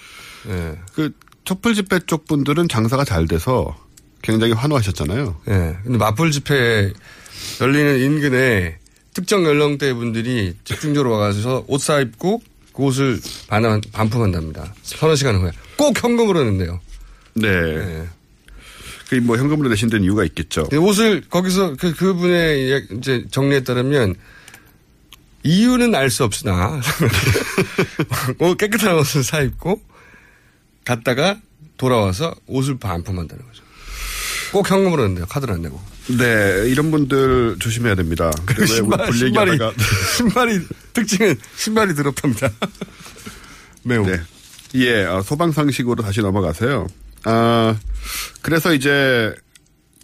예. 0.48 0.78
그 0.94 1.12
촛불 1.44 1.74
집회 1.74 2.00
쪽 2.06 2.28
분들은 2.28 2.68
장사가 2.68 3.04
잘 3.04 3.28
돼서 3.28 3.76
굉장히 4.22 4.54
환호하셨잖아요. 4.54 5.42
예. 5.50 5.78
근데 5.84 5.98
맞불 5.98 6.32
집회 6.32 6.94
열리는 7.62 8.00
인근에 8.00 8.78
특정 9.16 9.46
연령대 9.46 9.94
분들이 9.94 10.54
집중적으로 10.66 11.12
와가지고 11.14 11.66
옷 11.70 11.82
사입고 11.82 12.42
그 12.74 12.84
옷을 12.84 13.20
반환, 13.48 13.82
반품한답니다. 13.94 14.74
서너 14.84 15.16
시간 15.16 15.38
후에. 15.38 15.52
꼭 15.78 16.04
현금으로 16.04 16.44
낸대요. 16.44 16.82
네. 17.36 18.06
그뭐 19.10 19.38
현금으로 19.38 19.70
내신 19.70 19.90
데는 19.90 20.04
이유가 20.04 20.26
있겠죠. 20.26 20.64
근데 20.64 20.78
옷을 20.78 21.22
거기서 21.30 21.76
그, 21.78 21.94
그분의 21.96 22.88
이제 22.98 23.26
정리에 23.32 23.64
따르면 23.64 24.16
이유는 25.44 25.96
알 25.96 26.10
수 26.10 26.26
없으나 26.26 26.82
옷 28.40 28.58
깨끗한 28.58 28.96
옷을 28.98 29.24
사 29.24 29.40
입고 29.42 29.82
갔다가 30.84 31.40
돌아와서 31.78 32.36
옷을 32.48 32.78
반품한다는 32.80 33.46
거죠. 33.46 33.64
꼭 34.52 34.70
현금으로 34.70 35.04
낸대요. 35.04 35.26
카드를 35.28 35.54
안 35.54 35.62
내고. 35.62 35.80
네, 36.08 36.70
이런 36.70 36.92
분들 36.92 37.58
조심해야 37.60 37.96
됩니다. 37.96 38.32
그왜 38.46 38.68
신발, 38.68 39.06
불 39.08 39.18
신발이, 39.18 39.58
신발이, 40.18 40.60
특징은 40.94 41.36
신발이 41.56 41.96
더럽답니다. 41.96 42.50
매우. 43.84 44.06
네. 44.06 44.22
예, 44.76 45.06
어, 45.06 45.22
소방 45.22 45.52
상식으로 45.52 46.04
다시 46.04 46.22
넘어가세요. 46.22 46.88
아, 47.24 47.76
그래서 48.42 48.74
이제 48.74 49.34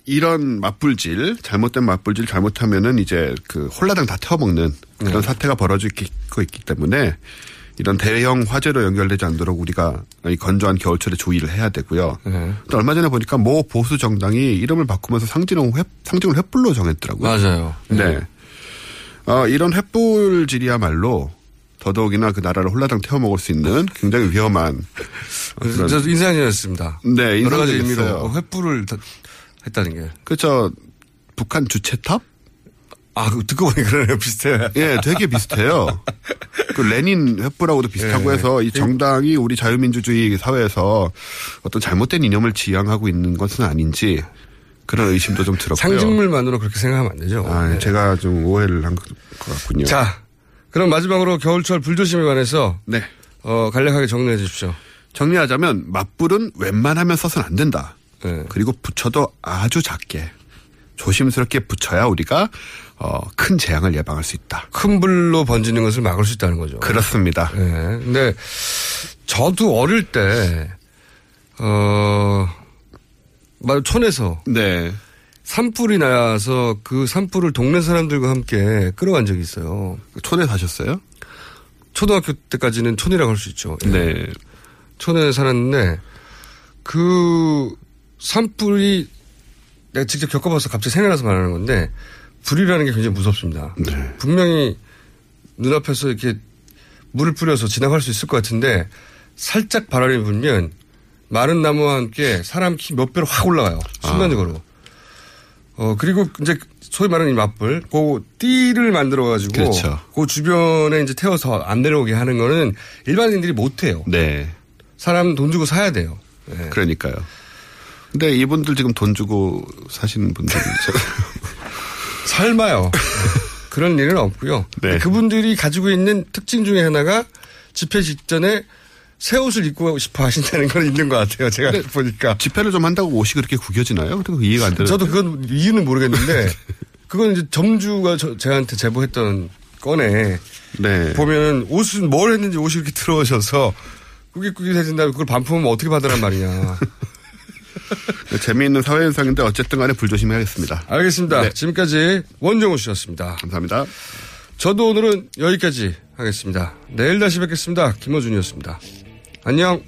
이런 0.06 0.60
맞불질, 0.60 1.38
잘못된 1.42 1.84
맞불질 1.84 2.26
잘못하면은 2.26 2.98
이제 2.98 3.36
그 3.48 3.68
홀라당 3.68 4.06
다 4.08 4.18
태워먹는 4.20 4.74
그런 4.98 5.14
네. 5.14 5.22
사태가 5.22 5.56
벌어지고 5.56 6.42
있기 6.42 6.64
때문에 6.64 7.16
이런 7.82 7.98
대형 7.98 8.44
화재로 8.48 8.84
연결되지 8.84 9.26
않도록 9.26 9.60
우리가 9.60 10.04
이 10.28 10.36
건조한 10.36 10.78
겨울철에 10.78 11.16
주의를 11.16 11.50
해야 11.50 11.70
되고요. 11.70 12.16
네. 12.26 12.54
또 12.70 12.78
얼마 12.78 12.94
전에 12.94 13.08
보니까 13.10 13.40
모 13.40 13.64
보수 13.64 13.98
정당이 13.98 14.38
이름을 14.58 14.86
바꾸면서 14.86 15.26
상징을 15.26 15.72
횃, 15.72 15.84
상징을 16.04 16.36
횃불로 16.36 16.76
정했더라고요. 16.76 17.28
맞아요. 17.28 17.76
네. 17.88 18.20
어, 19.26 19.48
이런 19.48 19.74
횃불질이야말로 19.74 21.32
더더욱이나 21.80 22.32
그 22.34 22.40
나라를 22.42 22.70
홀라당 22.70 23.02
태워 23.02 23.20
먹을 23.20 23.40
수 23.40 23.52
있는 23.52 23.88
굉장히 23.96 24.30
위험한 24.30 24.80
그런- 25.60 25.88
저 25.88 25.98
인상이었습니다. 25.98 27.02
네, 27.16 27.42
여러 27.42 27.58
가지 27.58 27.72
의미로 27.74 28.04
인상적이었어요. 28.04 28.32
횃불을 28.44 28.88
다- 28.88 28.98
했다는 29.66 29.94
게. 29.96 30.10
그렇죠. 30.24 30.72
북한 31.36 31.68
주체탑? 31.68 32.22
아, 33.14 33.30
듣고 33.46 33.70
보니 33.70 33.86
그러네요. 33.86 34.18
비슷해요. 34.18 34.70
예, 34.78 34.98
되게 35.04 35.28
비슷해요. 35.28 36.02
그 36.76 36.82
레닌 36.82 37.38
횃불하고도 37.38 37.92
비슷하고 37.92 38.32
예. 38.32 38.36
해서 38.36 38.62
이 38.62 38.72
정당이 38.72 39.36
우리 39.36 39.56
자유민주주의 39.56 40.38
사회에서 40.38 41.12
어떤 41.64 41.82
잘못된 41.82 42.24
이념을 42.24 42.54
지향하고 42.54 43.10
있는 43.10 43.36
것은 43.38 43.66
아닌지 43.66 44.24
그런 44.86 45.10
의심도 45.10 45.44
좀 45.44 45.58
들었고요. 45.58 45.76
상징물만으로 45.76 46.60
그렇게 46.60 46.80
생각하면 46.80 47.12
안 47.12 47.18
되죠. 47.20 47.46
아, 47.48 47.68
네. 47.68 47.80
제가 47.80 48.16
좀 48.16 48.46
오해를 48.46 48.86
한 48.86 48.96
것 48.96 49.06
같군요. 49.40 49.86
자, 49.86 50.22
그럼 50.70 50.90
마지막으로 50.90 51.38
겨울철 51.38 51.82
불조심에 51.82 52.24
관해서 52.24 52.80
네. 52.86 53.04
어, 53.44 53.70
간략하게 53.74 54.08
정리해 54.08 54.38
주십시오. 54.38 54.74
정리하자면 55.14 55.86
맞불은 55.92 56.52
웬만하면 56.58 57.18
써서는 57.18 57.46
안 57.46 57.56
된다. 57.58 57.96
네. 58.24 58.44
그리고 58.48 58.74
붙여도 58.82 59.34
아주 59.42 59.82
작게 59.82 60.32
조심스럽게 60.96 61.62
붙여야 61.62 62.06
우리가 62.06 62.50
어, 63.04 63.20
큰 63.36 63.58
재앙을 63.58 63.96
예방할 63.96 64.24
수 64.24 64.36
있다. 64.36 64.68
큰 64.72 65.00
불로 65.00 65.44
번지는 65.44 65.82
것을 65.82 66.04
막을 66.04 66.24
수 66.24 66.36
있다는 66.36 66.60
거죠. 66.60 66.80
그렇습니다. 66.80 67.52
네. 67.56 67.72
근데 67.98 68.36
저도 69.26 69.80
어릴 69.80 70.04
때, 70.04 70.70
어, 71.58 72.48
말 73.58 73.82
촌에서. 73.82 74.44
네. 74.46 74.94
산불이 75.44 75.98
나서 75.98 76.78
그 76.84 77.08
산불을 77.08 77.54
동네 77.54 77.82
사람들과 77.82 78.30
함께 78.30 78.92
끌어간 78.96 79.26
적이 79.26 79.42
있어요. 79.42 79.98
촌에 80.22 80.46
사셨어요? 80.46 81.02
초등학교 81.94 82.34
때까지는 82.34 82.98
촌이라고 82.98 83.32
할 83.32 83.38
수 83.38 83.50
있죠. 83.50 83.78
예. 83.86 83.90
네. 83.90 84.28
촌에 85.00 85.32
살았는데 85.32 86.00
그 86.84 87.74
산불이 88.20 89.10
내가 89.94 90.06
직접 90.06 90.30
겪어봐서 90.30 90.70
갑자기 90.70 90.94
생각나서 90.94 91.24
말하는 91.24 91.52
건데 91.52 91.90
불이라는 92.44 92.86
게 92.86 92.92
굉장히 92.92 93.14
무섭습니다. 93.16 93.76
네. 93.78 94.14
분명히 94.18 94.78
눈앞에서 95.58 96.10
이렇게 96.10 96.38
물을 97.12 97.34
뿌려서 97.34 97.68
지나갈 97.68 98.02
수 98.02 98.10
있을 98.10 98.28
것 98.28 98.38
같은데 98.38 98.88
살짝 99.36 99.90
바람이 99.90 100.24
불면 100.24 100.72
마른 101.30 101.62
나무와 101.62 101.96
함께 101.96 102.42
사람 102.44 102.76
키 102.78 102.94
몇 102.94 103.14
배로 103.14 103.26
확 103.26 103.46
올라가요. 103.48 103.80
순간적으로. 104.02 104.62
어, 105.78 105.96
그리고 105.98 106.28
이제 106.42 106.58
소위 106.82 107.10
말하는 107.10 107.32
이 107.32 107.36
맞불, 107.36 107.84
그 107.92 108.26
띠를 108.38 108.92
만들어가지고. 108.92 109.54
그렇죠. 109.54 110.00
그 110.14 110.28
주변에 110.28 111.02
이제 111.02 111.14
태워서 111.14 111.60
안 111.62 111.82
내려오게 111.82 112.14
하는 112.14 112.38
거는 112.38 112.76
일반인들이 113.08 113.54
못 113.54 113.84
해요. 113.84 114.04
네. 114.08 114.50
사람 114.98 115.36
돈 115.36 115.52
주고 115.52 115.66
사야 115.66 115.92
돼요. 115.92 116.20
네. 116.46 116.70
그러니까요. 116.70 117.16
근데 118.12 118.36
이분들 118.36 118.76
지금 118.76 118.94
돈 118.94 119.16
주고 119.16 119.66
사시는 119.90 120.34
분들 120.34 120.54
설마요. 122.26 122.92
그런 123.70 123.98
일은 123.98 124.18
없고요. 124.18 124.66
네. 124.82 124.98
그분들이 124.98 125.56
가지고 125.56 125.90
있는 125.90 126.26
특징 126.34 126.66
중에 126.66 126.82
하나가 126.84 127.24
집회 127.74 128.02
직전에 128.02 128.64
새 129.18 129.38
옷을 129.38 129.66
입고 129.66 129.98
싶어 130.00 130.26
하신다는 130.26 130.68
건 130.68 130.86
있는 130.86 131.08
것 131.08 131.16
같아요. 131.18 131.50
제가 131.50 131.72
보니까. 131.94 132.38
집회를 132.38 132.72
좀 132.72 132.84
한다고 132.86 133.10
옷이 133.10 133.34
그렇게 133.36 133.56
구겨지나요? 133.56 134.24
그리고 134.24 134.42
이해가 134.42 134.66
안 134.66 134.74
되는. 134.74 134.86
저도 134.88 135.08
그건 135.08 135.46
이유는 135.48 135.86
모르겠는데 135.86 136.52
그건 137.08 137.34
이제 137.34 137.46
점주가 137.52 138.18
저, 138.18 138.36
저한테 138.36 138.76
제보했던 138.76 139.50
건에 139.80 140.40
네. 140.80 141.14
보면 141.14 141.68
옷은 141.70 142.10
뭘 142.10 142.34
했는지 142.34 142.58
옷이 142.58 142.76
이렇게 142.76 142.92
들어오셔서 142.92 143.74
꾸깃꾸깃해진 144.34 144.96
다음에 144.96 145.12
그걸 145.12 145.26
반품하면 145.26 145.72
어떻게 145.72 145.90
받으란 145.90 146.20
말이냐. 146.20 146.80
네, 148.30 148.38
재미있는 148.40 148.82
사회현상인데 148.82 149.44
어쨌든 149.44 149.80
간에 149.80 149.94
불조심해야겠습니다. 149.94 150.84
알겠습니다. 150.88 151.42
네. 151.42 151.50
지금까지 151.54 152.24
원정우 152.40 152.78
씨였습니다. 152.78 153.36
감사합니다. 153.42 153.86
저도 154.58 154.90
오늘은 154.90 155.30
여기까지 155.38 155.96
하겠습니다. 156.16 156.76
내일 156.90 157.20
다시 157.20 157.40
뵙겠습니다. 157.40 157.94
김호준이었습니다. 157.94 158.80
안녕. 159.44 159.82